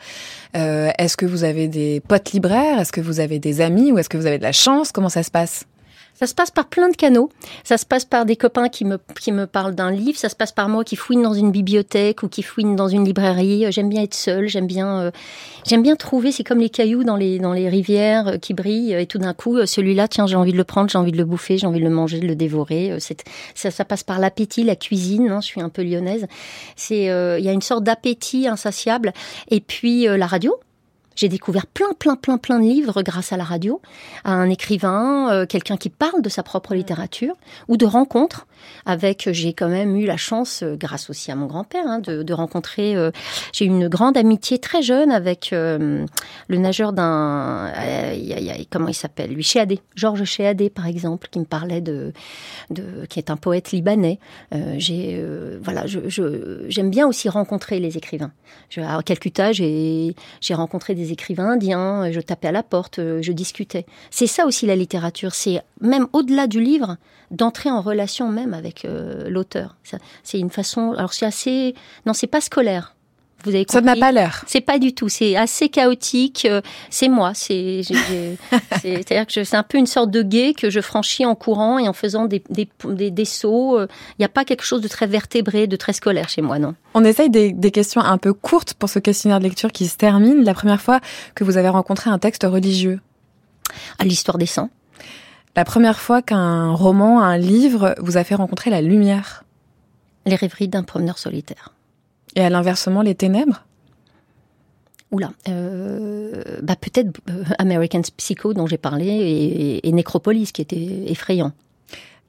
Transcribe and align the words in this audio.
Euh, 0.56 0.90
est-ce 0.98 1.16
que 1.16 1.26
vous 1.26 1.44
avez 1.44 1.68
des 1.68 2.00
potes 2.00 2.32
libraires? 2.32 2.78
Est-ce 2.78 2.92
que 2.92 3.00
vous 3.00 3.20
avez 3.20 3.38
des 3.38 3.60
amis? 3.60 3.92
Ou 3.92 3.98
est-ce 3.98 4.08
que 4.08 4.16
vous 4.16 4.26
avez 4.26 4.38
de 4.38 4.42
la 4.42 4.52
chance? 4.52 4.92
Comment 4.92 5.08
ça 5.08 5.22
se 5.22 5.30
passe? 5.30 5.64
Ça 6.18 6.26
se 6.26 6.34
passe 6.34 6.50
par 6.50 6.66
plein 6.66 6.88
de 6.88 6.96
canaux. 6.96 7.28
Ça 7.62 7.76
se 7.76 7.84
passe 7.84 8.06
par 8.06 8.24
des 8.24 8.36
copains 8.36 8.68
qui 8.68 8.86
me, 8.86 8.98
qui 9.20 9.32
me 9.32 9.46
parlent 9.46 9.74
d'un 9.74 9.90
livre. 9.90 10.18
Ça 10.18 10.30
se 10.30 10.34
passe 10.34 10.50
par 10.50 10.68
moi 10.70 10.82
qui 10.82 10.96
fouine 10.96 11.22
dans 11.22 11.34
une 11.34 11.50
bibliothèque 11.50 12.22
ou 12.22 12.28
qui 12.28 12.42
fouine 12.42 12.74
dans 12.74 12.88
une 12.88 13.04
librairie. 13.04 13.66
Euh, 13.66 13.70
j'aime 13.70 13.90
bien 13.90 14.02
être 14.02 14.14
seule. 14.14 14.48
J'aime 14.48 14.66
bien, 14.66 15.00
euh, 15.00 15.10
j'aime 15.66 15.82
bien 15.82 15.94
trouver. 15.94 16.32
C'est 16.32 16.42
comme 16.42 16.60
les 16.60 16.70
cailloux 16.70 17.04
dans 17.04 17.16
les, 17.16 17.38
dans 17.38 17.52
les 17.52 17.68
rivières 17.68 18.28
euh, 18.28 18.38
qui 18.38 18.54
brillent. 18.54 18.94
Et 18.94 19.06
tout 19.06 19.18
d'un 19.18 19.34
coup, 19.34 19.64
celui-là, 19.66 20.08
tiens, 20.08 20.26
j'ai 20.26 20.36
envie 20.36 20.52
de 20.52 20.56
le 20.56 20.64
prendre, 20.64 20.88
j'ai 20.88 20.96
envie 20.96 21.12
de 21.12 21.18
le 21.18 21.26
bouffer, 21.26 21.58
j'ai 21.58 21.66
envie 21.66 21.80
de 21.80 21.84
le 21.84 21.90
manger, 21.90 22.18
de 22.18 22.26
le 22.26 22.34
dévorer. 22.34 22.96
Ça, 23.54 23.70
ça 23.70 23.84
passe 23.84 24.02
par 24.02 24.18
l'appétit, 24.18 24.64
la 24.64 24.76
cuisine. 24.76 25.28
Hein, 25.28 25.40
je 25.42 25.46
suis 25.46 25.60
un 25.60 25.68
peu 25.68 25.82
lyonnaise. 25.82 26.26
C'est, 26.76 27.04
il 27.04 27.44
y 27.44 27.48
a 27.48 27.52
une 27.52 27.62
sorte 27.62 27.84
d'appétit 27.84 28.48
insatiable. 28.48 29.12
Et 29.50 29.60
puis 29.60 30.06
la 30.06 30.26
radio. 30.26 30.58
J'ai 31.16 31.30
découvert 31.30 31.66
plein, 31.66 31.92
plein, 31.98 32.14
plein, 32.14 32.36
plein 32.36 32.58
de 32.58 32.64
livres 32.64 33.02
grâce 33.02 33.32
à 33.32 33.38
la 33.38 33.44
radio, 33.44 33.80
à 34.24 34.32
un 34.32 34.50
écrivain, 34.50 35.30
euh, 35.32 35.46
quelqu'un 35.46 35.78
qui 35.78 35.88
parle 35.88 36.20
de 36.20 36.28
sa 36.28 36.42
propre 36.42 36.74
littérature, 36.74 37.34
ou 37.68 37.78
de 37.78 37.86
rencontres 37.86 38.46
avec. 38.84 39.28
J'ai 39.32 39.54
quand 39.54 39.68
même 39.68 39.96
eu 39.96 40.04
la 40.04 40.18
chance, 40.18 40.62
euh, 40.62 40.76
grâce 40.76 41.08
aussi 41.08 41.32
à 41.32 41.34
mon 41.34 41.46
grand-père, 41.46 41.86
hein, 41.86 42.00
de, 42.00 42.22
de, 42.22 42.34
rencontrer. 42.34 42.94
Euh, 42.94 43.10
j'ai 43.54 43.64
eu 43.64 43.68
une 43.68 43.88
grande 43.88 44.18
amitié 44.18 44.58
très 44.58 44.82
jeune 44.82 45.10
avec 45.10 45.48
le 45.52 46.06
nageur 46.50 46.92
d'un. 46.92 47.72
comment 48.70 48.88
il 48.88 48.94
s'appelle 48.94 49.30
Lui, 49.30 49.42
Chéadé, 49.42 49.80
Georges 49.94 50.24
Chéadé, 50.24 50.68
par 50.68 50.86
exemple, 50.86 51.28
qui 51.30 51.38
me 51.38 51.44
parlait 51.46 51.80
de, 51.80 52.12
de 52.70 53.06
qui 53.08 53.18
est 53.18 53.30
un 53.30 53.36
poète 53.36 53.72
libanais. 53.72 54.18
j'ai 54.76 55.24
voilà, 55.62 55.86
je, 55.86 56.66
j'aime 56.68 56.90
bien 56.90 57.06
aussi 57.06 57.30
rencontrer 57.30 57.80
les 57.80 57.96
écrivains. 57.96 58.32
Je, 58.68 58.82
à 58.82 59.02
Calcutta, 59.02 59.52
j'ai 59.52 60.14
j'ai 60.40 60.54
rencontré 60.54 60.94
des 60.94 61.05
écrivains 61.12 61.50
indiens, 61.50 62.10
je 62.10 62.20
tapais 62.20 62.48
à 62.48 62.52
la 62.52 62.62
porte, 62.62 62.98
je 62.98 63.32
discutais. 63.32 63.86
C'est 64.10 64.26
ça 64.26 64.46
aussi 64.46 64.66
la 64.66 64.76
littérature, 64.76 65.34
c'est 65.34 65.62
même 65.80 66.06
au-delà 66.12 66.46
du 66.46 66.60
livre, 66.60 66.96
d'entrer 67.30 67.70
en 67.70 67.80
relation 67.80 68.28
même 68.28 68.54
avec 68.54 68.84
euh, 68.84 69.28
l'auteur. 69.28 69.76
C'est 70.22 70.38
une 70.38 70.50
façon, 70.50 70.92
alors 70.92 71.12
c'est 71.12 71.26
assez, 71.26 71.74
non 72.04 72.12
c'est 72.12 72.26
pas 72.26 72.40
scolaire, 72.40 72.95
vous 73.46 73.54
avez 73.54 73.66
Ça 73.68 73.80
n'a 73.80 73.96
pas 73.96 74.12
l'air. 74.12 74.44
C'est 74.46 74.60
pas 74.60 74.78
du 74.78 74.94
tout. 74.94 75.08
C'est 75.08 75.36
assez 75.36 75.68
chaotique. 75.68 76.46
Euh, 76.48 76.60
c'est 76.90 77.08
moi. 77.08 77.32
C'est, 77.34 77.82
c'est-à-dire 78.82 79.26
que 79.26 79.44
c'est 79.44 79.56
un 79.56 79.62
peu 79.62 79.78
une 79.78 79.86
sorte 79.86 80.10
de 80.10 80.22
guet 80.22 80.54
que 80.54 80.70
je 80.70 80.80
franchis 80.80 81.24
en 81.24 81.34
courant 81.34 81.78
et 81.78 81.88
en 81.88 81.92
faisant 81.92 82.26
des, 82.26 82.42
des, 82.50 82.68
des, 83.10 83.24
sauts. 83.24 83.80
Il 83.80 83.88
n'y 84.18 84.24
a 84.24 84.28
pas 84.28 84.44
quelque 84.44 84.64
chose 84.64 84.80
de 84.80 84.88
très 84.88 85.06
vertébré, 85.06 85.66
de 85.66 85.76
très 85.76 85.92
scolaire 85.92 86.28
chez 86.28 86.42
moi, 86.42 86.58
non. 86.58 86.74
On 86.94 87.04
essaye 87.04 87.30
des, 87.30 87.52
des 87.52 87.70
questions 87.70 88.00
un 88.00 88.18
peu 88.18 88.32
courtes 88.32 88.74
pour 88.74 88.88
ce 88.88 88.98
questionnaire 88.98 89.38
de 89.38 89.44
lecture 89.44 89.72
qui 89.72 89.86
se 89.86 89.96
termine. 89.96 90.44
La 90.44 90.54
première 90.54 90.80
fois 90.80 91.00
que 91.34 91.44
vous 91.44 91.56
avez 91.56 91.68
rencontré 91.68 92.10
un 92.10 92.18
texte 92.18 92.44
religieux 92.44 93.00
À 93.98 94.04
l'histoire 94.04 94.38
des 94.38 94.46
saints. 94.46 94.70
La 95.56 95.64
première 95.64 95.98
fois 95.98 96.20
qu'un 96.20 96.72
roman, 96.72 97.22
un 97.22 97.38
livre 97.38 97.94
vous 97.98 98.18
a 98.18 98.24
fait 98.24 98.34
rencontrer 98.34 98.70
la 98.70 98.82
lumière 98.82 99.44
Les 100.26 100.36
rêveries 100.36 100.68
d'un 100.68 100.82
promeneur 100.82 101.16
solitaire. 101.16 101.75
Et 102.36 102.42
à 102.42 102.50
l'inversement, 102.50 103.02
les 103.02 103.14
ténèbres? 103.14 103.64
Oula, 105.10 105.30
euh, 105.48 106.42
bah 106.62 106.76
peut-être 106.76 107.20
euh, 107.30 107.44
American 107.58 108.02
Psycho 108.16 108.52
dont 108.54 108.66
j'ai 108.66 108.76
parlé 108.76 109.06
et, 109.06 109.88
et, 109.88 109.92
Necropolis 109.92 110.52
qui 110.52 110.60
était 110.60 111.04
effrayant. 111.06 111.52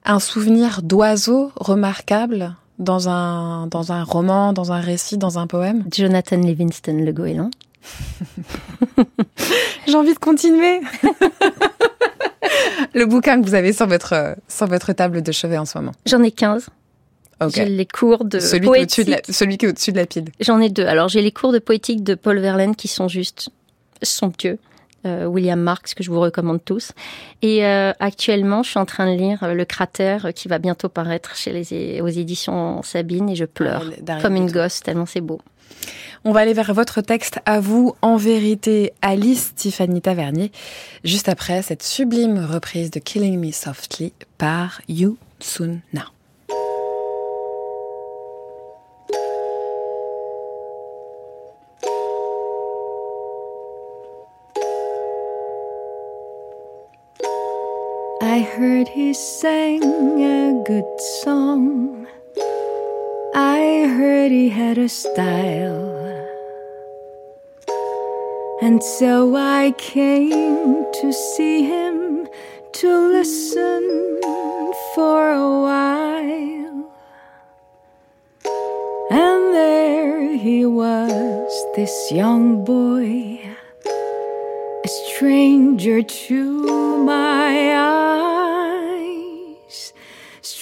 Un 0.05 0.19
souvenir 0.19 0.81
d'oiseau 0.83 1.51
remarquable 1.55 2.55
dans 2.79 3.09
un, 3.09 3.67
dans 3.67 3.91
un 3.91 4.03
roman, 4.03 4.53
dans 4.53 4.71
un 4.71 4.79
récit, 4.79 5.17
dans 5.17 5.39
un 5.39 5.47
poème? 5.47 5.83
Jonathan 5.91 6.37
Livingston, 6.37 7.03
le 7.03 7.11
goéland. 7.11 7.49
J'ai 9.87 9.95
envie 9.95 10.13
de 10.13 10.19
continuer. 10.19 10.79
le 12.93 13.05
bouquin 13.05 13.41
que 13.41 13.47
vous 13.47 13.55
avez 13.55 13.73
sur 13.73 13.87
votre, 13.87 14.35
sur 14.47 14.67
votre 14.67 14.93
table 14.93 15.23
de 15.23 15.31
chevet 15.31 15.57
en 15.57 15.65
ce 15.65 15.79
moment 15.79 15.93
J'en 16.05 16.21
ai 16.21 16.31
15. 16.31 16.69
J'ai 17.53 17.65
les 17.65 17.85
cours 17.85 18.25
de 18.25 18.39
celui 18.39 18.67
poétique. 18.67 19.05
Qui 19.05 19.11
est 19.11 19.27
de 19.27 19.33
celui 19.33 19.57
qui 19.57 19.65
est 19.65 19.69
au-dessus 19.69 19.91
de 19.91 19.97
la 19.97 20.05
pile. 20.05 20.25
J'en 20.39 20.59
ai 20.59 20.69
deux. 20.69 20.85
Alors 20.85 21.07
j'ai 21.07 21.21
les 21.21 21.31
cours 21.31 21.51
de 21.51 21.59
poétique 21.59 22.03
de 22.03 22.15
Paul 22.15 22.39
Verlaine 22.39 22.75
qui 22.75 22.87
sont 22.87 23.07
juste 23.07 23.49
somptueux. 24.01 24.57
Euh, 25.05 25.25
William 25.25 25.59
Marx 25.59 25.93
que 25.93 26.03
je 26.03 26.09
vous 26.09 26.19
recommande 26.19 26.63
tous. 26.63 26.91
Et 27.41 27.63
euh, 27.65 27.93
actuellement, 27.99 28.63
je 28.63 28.71
suis 28.71 28.79
en 28.79 28.85
train 28.85 29.11
de 29.11 29.17
lire 29.17 29.43
euh, 29.43 29.53
Le 29.53 29.63
Cratère 29.63 30.33
qui 30.33 30.47
va 30.47 30.57
bientôt 30.57 30.89
paraître 30.89 31.35
chez 31.35 31.53
les 31.53 32.01
aux 32.01 32.07
éditions 32.07 32.81
Sabine 32.81 33.29
et 33.29 33.35
je 33.35 33.45
pleure 33.45 33.83
ah, 34.07 34.19
comme 34.21 34.35
une 34.35 34.51
gosse 34.51 34.81
tellement 34.81 35.05
c'est 35.05 35.21
beau. 35.21 35.39
On 36.25 36.31
va 36.31 36.41
aller 36.41 36.53
vers 36.53 36.73
votre 36.73 37.01
texte 37.01 37.39
à 37.45 37.59
vous, 37.59 37.95
en 38.01 38.17
vérité, 38.17 38.91
Alice 39.01 39.53
Tiffany 39.55 40.01
Tavernier, 40.01 40.51
juste 41.03 41.29
après 41.29 41.61
cette 41.61 41.83
sublime 41.83 42.43
reprise 42.43 42.89
de 42.89 42.99
Killing 42.99 43.39
Me 43.39 43.51
Softly 43.51 44.13
par 44.37 44.81
You 44.89 45.17
Soon 45.39 45.79
Now. 45.93 46.16
I 58.37 58.41
heard 58.41 58.87
he 58.89 59.15
sang 59.15 59.81
a 60.21 60.63
good 60.63 61.01
song. 61.23 62.05
I 63.33 63.87
heard 63.97 64.31
he 64.31 64.49
had 64.49 64.77
a 64.77 64.87
style. 64.87 65.89
And 68.61 68.83
so 68.83 69.35
I 69.35 69.73
came 69.79 70.85
to 71.01 71.11
see 71.11 71.63
him 71.63 72.27
to 72.73 73.07
listen 73.17 74.19
for 74.93 75.31
a 75.31 75.49
while. 75.65 76.93
And 79.09 79.43
there 79.51 80.37
he 80.37 80.63
was, 80.63 81.51
this 81.75 82.11
young 82.11 82.63
boy, 82.63 83.41
a 84.85 84.87
stranger 84.87 86.03
to 86.03 87.03
my 87.03 87.75
eyes 87.75 88.06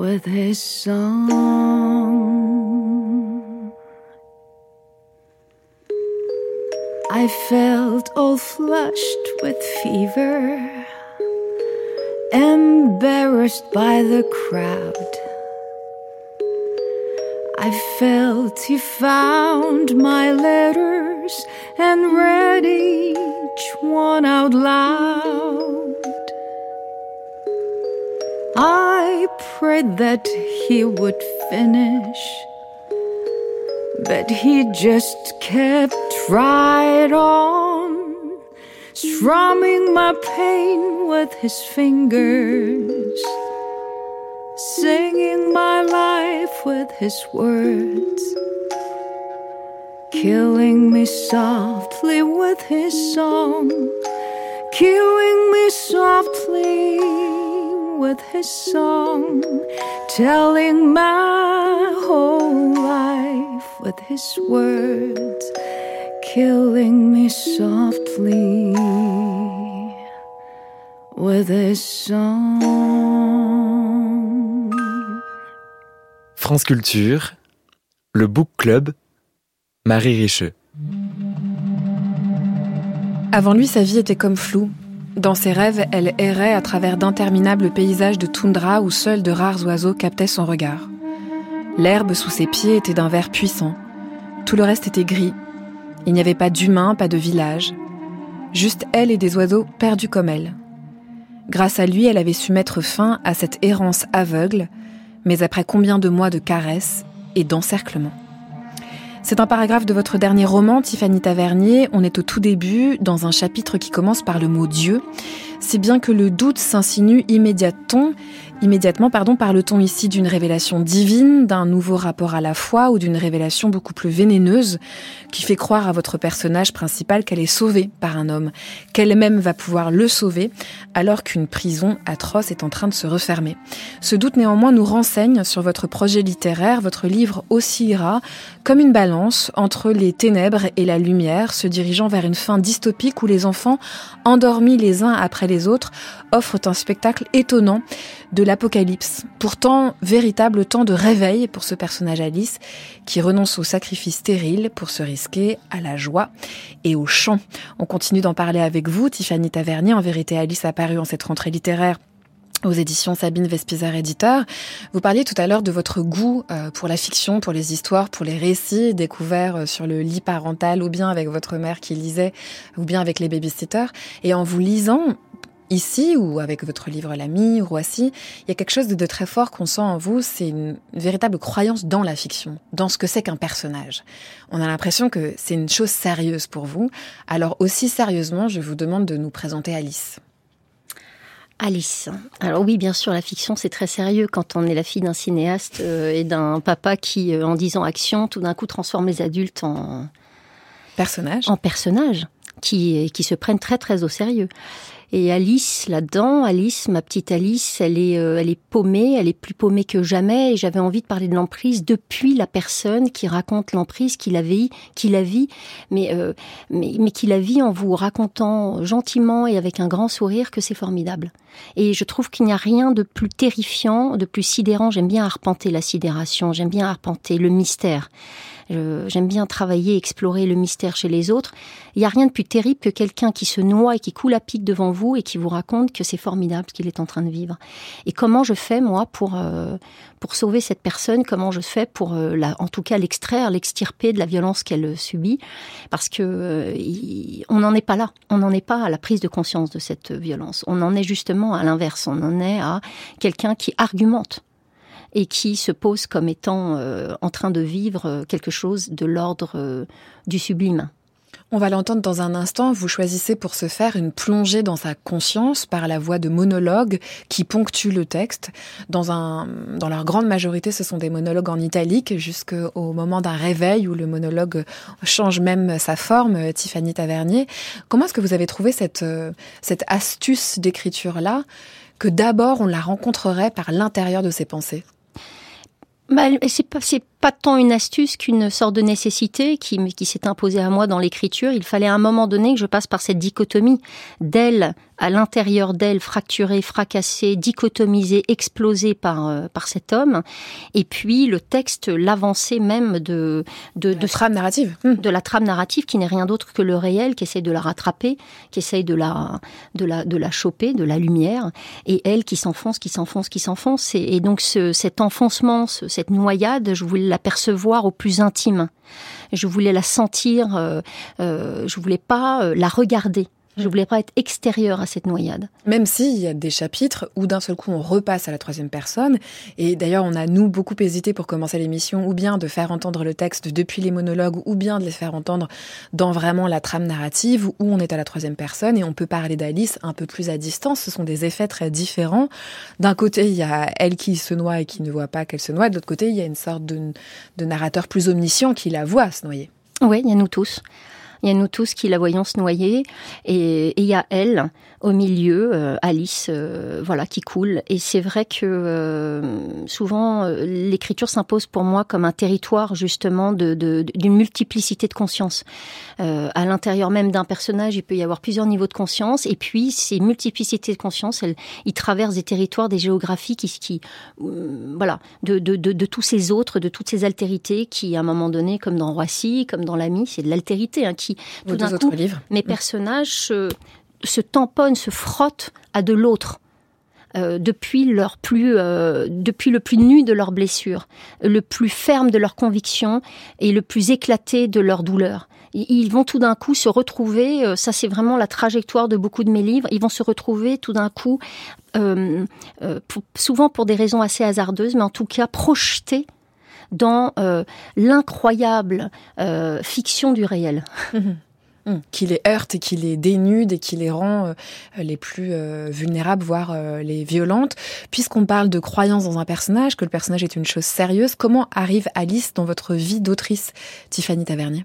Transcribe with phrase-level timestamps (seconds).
[0.00, 1.30] with his song.
[7.10, 10.86] I felt all flushed with fever,
[12.32, 15.10] embarrassed by the crowd.
[17.58, 21.34] I felt he found my letters
[21.76, 26.19] and read each one out loud.
[28.62, 29.26] I
[29.58, 30.28] prayed that
[30.68, 32.22] he would finish,
[34.04, 35.94] but he just kept
[36.28, 38.38] right on,
[38.92, 43.22] strumming my pain with his fingers,
[44.76, 48.22] singing my life with his words,
[50.12, 53.70] killing me softly with his song,
[54.74, 57.49] killing me softly
[58.00, 59.44] with his song,
[60.08, 65.44] telling my whole life with his words,
[66.22, 68.72] killing me softly
[71.14, 72.62] with his song.
[76.36, 77.36] France Culture,
[78.14, 78.94] le Book Club,
[79.84, 80.54] Marie Richeux.
[83.32, 84.70] Avant lui, sa vie était comme floue.
[85.16, 89.64] Dans ses rêves, elle errait à travers d'interminables paysages de toundra où seuls de rares
[89.66, 90.88] oiseaux captaient son regard.
[91.78, 93.74] L'herbe sous ses pieds était d'un vert puissant.
[94.46, 95.34] Tout le reste était gris.
[96.06, 97.74] Il n'y avait pas d'humains, pas de village.
[98.52, 100.54] Juste elle et des oiseaux perdus comme elle.
[101.48, 104.68] Grâce à lui, elle avait su mettre fin à cette errance aveugle,
[105.24, 108.12] mais après combien de mois de caresses et d'encerclement
[109.22, 111.88] c'est un paragraphe de votre dernier roman, Tiffany Tavernier.
[111.92, 115.02] On est au tout début, dans un chapitre qui commence par le mot Dieu.
[115.60, 118.12] C'est bien que le doute s'insinue immédiatement
[118.62, 123.16] Immédiatement, pardon, parle-t-on ici d'une révélation divine, d'un nouveau rapport à la foi ou d'une
[123.16, 124.78] révélation beaucoup plus vénéneuse
[125.32, 128.50] qui fait croire à votre personnage principal qu'elle est sauvée par un homme,
[128.92, 130.50] qu'elle-même va pouvoir le sauver
[130.92, 133.56] alors qu'une prison atroce est en train de se refermer.
[134.02, 136.82] Ce doute néanmoins nous renseigne sur votre projet littéraire.
[136.82, 138.20] Votre livre oscillera
[138.62, 143.22] comme une balance entre les ténèbres et la lumière, se dirigeant vers une fin dystopique
[143.22, 143.78] où les enfants,
[144.26, 145.92] endormis les uns après les autres,
[146.30, 147.80] offrent un spectacle étonnant
[148.32, 149.24] de l'apocalypse.
[149.38, 152.58] Pourtant, véritable temps de réveil pour ce personnage Alice
[153.06, 156.30] qui renonce au sacrifice stérile pour se risquer à la joie
[156.84, 157.40] et au chant.
[157.78, 159.94] On continue d'en parler avec vous, Tiffany Tavernier.
[159.94, 161.98] En vérité, Alice a paru en cette rentrée littéraire
[162.64, 164.44] aux éditions Sabine Vespizer éditeur.
[164.92, 168.10] Vous parliez tout à l'heure de votre goût euh, pour la fiction, pour les histoires,
[168.10, 171.94] pour les récits découverts euh, sur le lit parental ou bien avec votre mère qui
[171.94, 172.32] lisait
[172.76, 173.92] ou bien avec les babysitters.
[174.24, 175.16] Et en vous lisant,
[175.70, 179.50] ici ou avec votre livre L'ami, Roissy, il y a quelque chose de, très fort
[179.50, 183.22] qu'on sent en vous, c'est une véritable croyance dans la fiction, dans ce que c'est
[183.22, 184.04] qu'un personnage.
[184.50, 186.90] On a l'impression que c'est une chose sérieuse pour vous.
[187.26, 190.18] Alors aussi sérieusement, je vous demande de nous présenter Alice.
[191.58, 192.08] Alice.
[192.40, 195.12] Alors oui, bien sûr, la fiction, c'est très sérieux quand on est la fille d'un
[195.12, 199.20] cinéaste euh, et d'un papa qui, euh, en disant action, tout d'un coup transforme les
[199.20, 200.08] adultes en
[200.96, 202.26] personnages, en personnages
[202.62, 204.48] qui, qui se prennent très très au sérieux.
[205.12, 209.32] Et Alice, là-dedans, Alice, ma petite Alice, elle est, euh, elle est paumée, elle est
[209.32, 210.52] plus paumée que jamais.
[210.52, 214.42] Et j'avais envie de parler de l'emprise depuis la personne qui raconte l'emprise, qui la
[214.42, 215.48] vit, qui la vit,
[215.90, 216.32] mais, euh,
[216.70, 220.60] mais, mais qui la vit en vous racontant gentiment et avec un grand sourire que
[220.60, 221.32] c'est formidable.
[221.74, 224.92] Et je trouve qu'il n'y a rien de plus terrifiant, de plus sidérant.
[224.92, 228.10] J'aime bien arpenter la sidération, j'aime bien arpenter le mystère.
[228.70, 231.52] J'aime bien travailler, explorer le mystère chez les autres.
[231.96, 234.34] Il n'y a rien de plus terrible que quelqu'un qui se noie et qui coule
[234.34, 237.06] à pic devant vous et qui vous raconte que c'est formidable ce qu'il est en
[237.06, 237.58] train de vivre.
[238.06, 239.76] Et comment je fais moi pour euh,
[240.20, 241.24] pour sauver cette personne?
[241.24, 245.38] Comment je fais pour euh, en tout cas l'extraire, l'extirper de la violence qu'elle subit?
[245.90, 248.12] Parce que euh, on n'en est pas là.
[248.30, 250.64] On n'en est pas à la prise de conscience de cette violence.
[250.66, 252.06] On en est justement à l'inverse.
[252.06, 252.80] On en est à
[253.18, 254.42] quelqu'un qui argumente
[255.12, 259.06] et qui se pose comme étant euh, en train de vivre euh, quelque chose de
[259.06, 259.84] l'ordre euh,
[260.26, 260.90] du sublime.
[261.52, 262.72] On va l'entendre dans un instant.
[262.72, 267.00] Vous choisissez pour ce faire une plongée dans sa conscience par la voix de monologues
[267.28, 268.50] qui ponctuent le texte.
[268.88, 273.34] Dans, un, dans leur grande majorité, ce sont des monologues en italique jusqu'au moment d'un
[273.34, 274.64] réveil où le monologue
[275.02, 276.52] change même sa forme.
[276.52, 277.48] Tiffany Tavernier,
[277.88, 279.04] comment est-ce que vous avez trouvé cette,
[279.60, 281.42] cette astuce d'écriture-là
[281.98, 284.84] que d'abord on la rencontrerait par l'intérieur de ses pensées?
[286.10, 286.80] Bah, c'est pas,
[287.20, 290.98] pas tant une astuce qu'une sorte de nécessité qui, qui s'est imposée à moi dans
[290.98, 291.52] l'écriture.
[291.52, 293.80] Il fallait à un moment donné que je passe par cette dichotomie
[294.20, 300.22] d'elle à l'intérieur d'elle, fracturée, fracassée, dichotomisée, explosée par euh, par cet homme,
[300.74, 303.44] et puis le texte, l'avancée même de
[303.76, 307.14] de, de, trame narrative, de la trame narrative qui n'est rien d'autre que le réel,
[307.14, 308.18] qui essaie de la rattraper,
[308.50, 309.40] qui essaye de la
[309.74, 311.50] de la de la choper, de la lumière,
[311.86, 316.10] et elle qui s'enfonce, qui s'enfonce, qui s'enfonce, et, et, donc ce, cet enfoncement, cette
[316.10, 318.68] noyade, je voulais la percevoir au plus intime.
[319.32, 320.80] Je voulais la sentir, euh,
[321.20, 323.28] euh, je voulais pas euh, la regarder.
[323.60, 325.48] Je voulais pas être extérieure à cette noyade.
[325.66, 328.70] Même s'il y a des chapitres où d'un seul coup on repasse à la troisième
[328.70, 329.18] personne.
[329.58, 333.04] Et d'ailleurs, on a nous beaucoup hésité pour commencer l'émission, ou bien de faire entendre
[333.04, 335.48] le texte depuis les monologues, ou bien de les faire entendre
[335.92, 339.06] dans vraiment la trame narrative où on est à la troisième personne et on peut
[339.06, 340.80] parler d'Alice un peu plus à distance.
[340.80, 342.28] Ce sont des effets très différents.
[342.78, 345.40] D'un côté, il y a elle qui se noie et qui ne voit pas qu'elle
[345.40, 345.68] se noie.
[345.68, 346.92] De l'autre côté, il y a une sorte de,
[347.36, 349.50] de narrateur plus omniscient qui la voit se noyer.
[349.82, 350.60] Oui, il y a nous tous.
[351.22, 352.82] Il y a nous tous qui la voyons se noyer
[353.24, 357.62] et, il y a elle au milieu, euh, Alice, euh, voilà, qui coule.
[357.68, 363.54] Et c'est vrai que euh, souvent l'écriture s'impose pour moi comme un territoire justement de
[363.54, 365.44] d'une multiplicité de conscience.
[365.98, 369.26] à l'intérieur même d'un personnage, il peut y avoir plusieurs niveaux de conscience.
[369.26, 373.80] Et puis ces multiplicités de conscience, elles, ils traversent des territoires, des géographies qui, qui
[374.18, 378.02] voilà, de, de, de, de, tous ces autres, de toutes ces altérités qui, à un
[378.02, 381.09] moment donné, comme dans Roissy, comme dans l'ami, c'est de l'altérité hein, qui
[381.46, 381.92] tout d'un coup,
[382.30, 383.32] mes personnages
[384.04, 386.40] se, tamponnent, se frottent à de l'autre.
[387.16, 390.86] Euh, depuis leur plus euh, depuis le plus nu de leurs blessures,
[391.20, 393.02] le plus ferme de leurs convictions
[393.40, 395.28] et le plus éclaté de leur douleur.
[395.52, 399.24] Ils vont tout d'un coup se retrouver, euh, ça c'est vraiment la trajectoire de beaucoup
[399.24, 401.18] de mes livres, ils vont se retrouver tout d'un coup,
[403.16, 406.06] souvent pour des raisons assez hasardeuses, mais en tout cas projetés
[406.72, 407.44] dans euh,
[407.76, 410.64] l'incroyable euh, fiction du réel.
[410.94, 411.16] Mhm.
[411.66, 411.82] Mhm.
[411.90, 414.32] qui les heurte et qui les dénude et qui les rend euh,
[414.78, 415.34] les plus
[415.68, 417.54] vulnérables, voire les violentes.
[417.90, 421.48] Puisqu'on parle de croyance dans un personnage, que le personnage est une chose sérieuse, comment
[421.54, 423.52] arrive Alice dans votre vie d'autrice,
[423.90, 424.64] Tiffany Tavernier?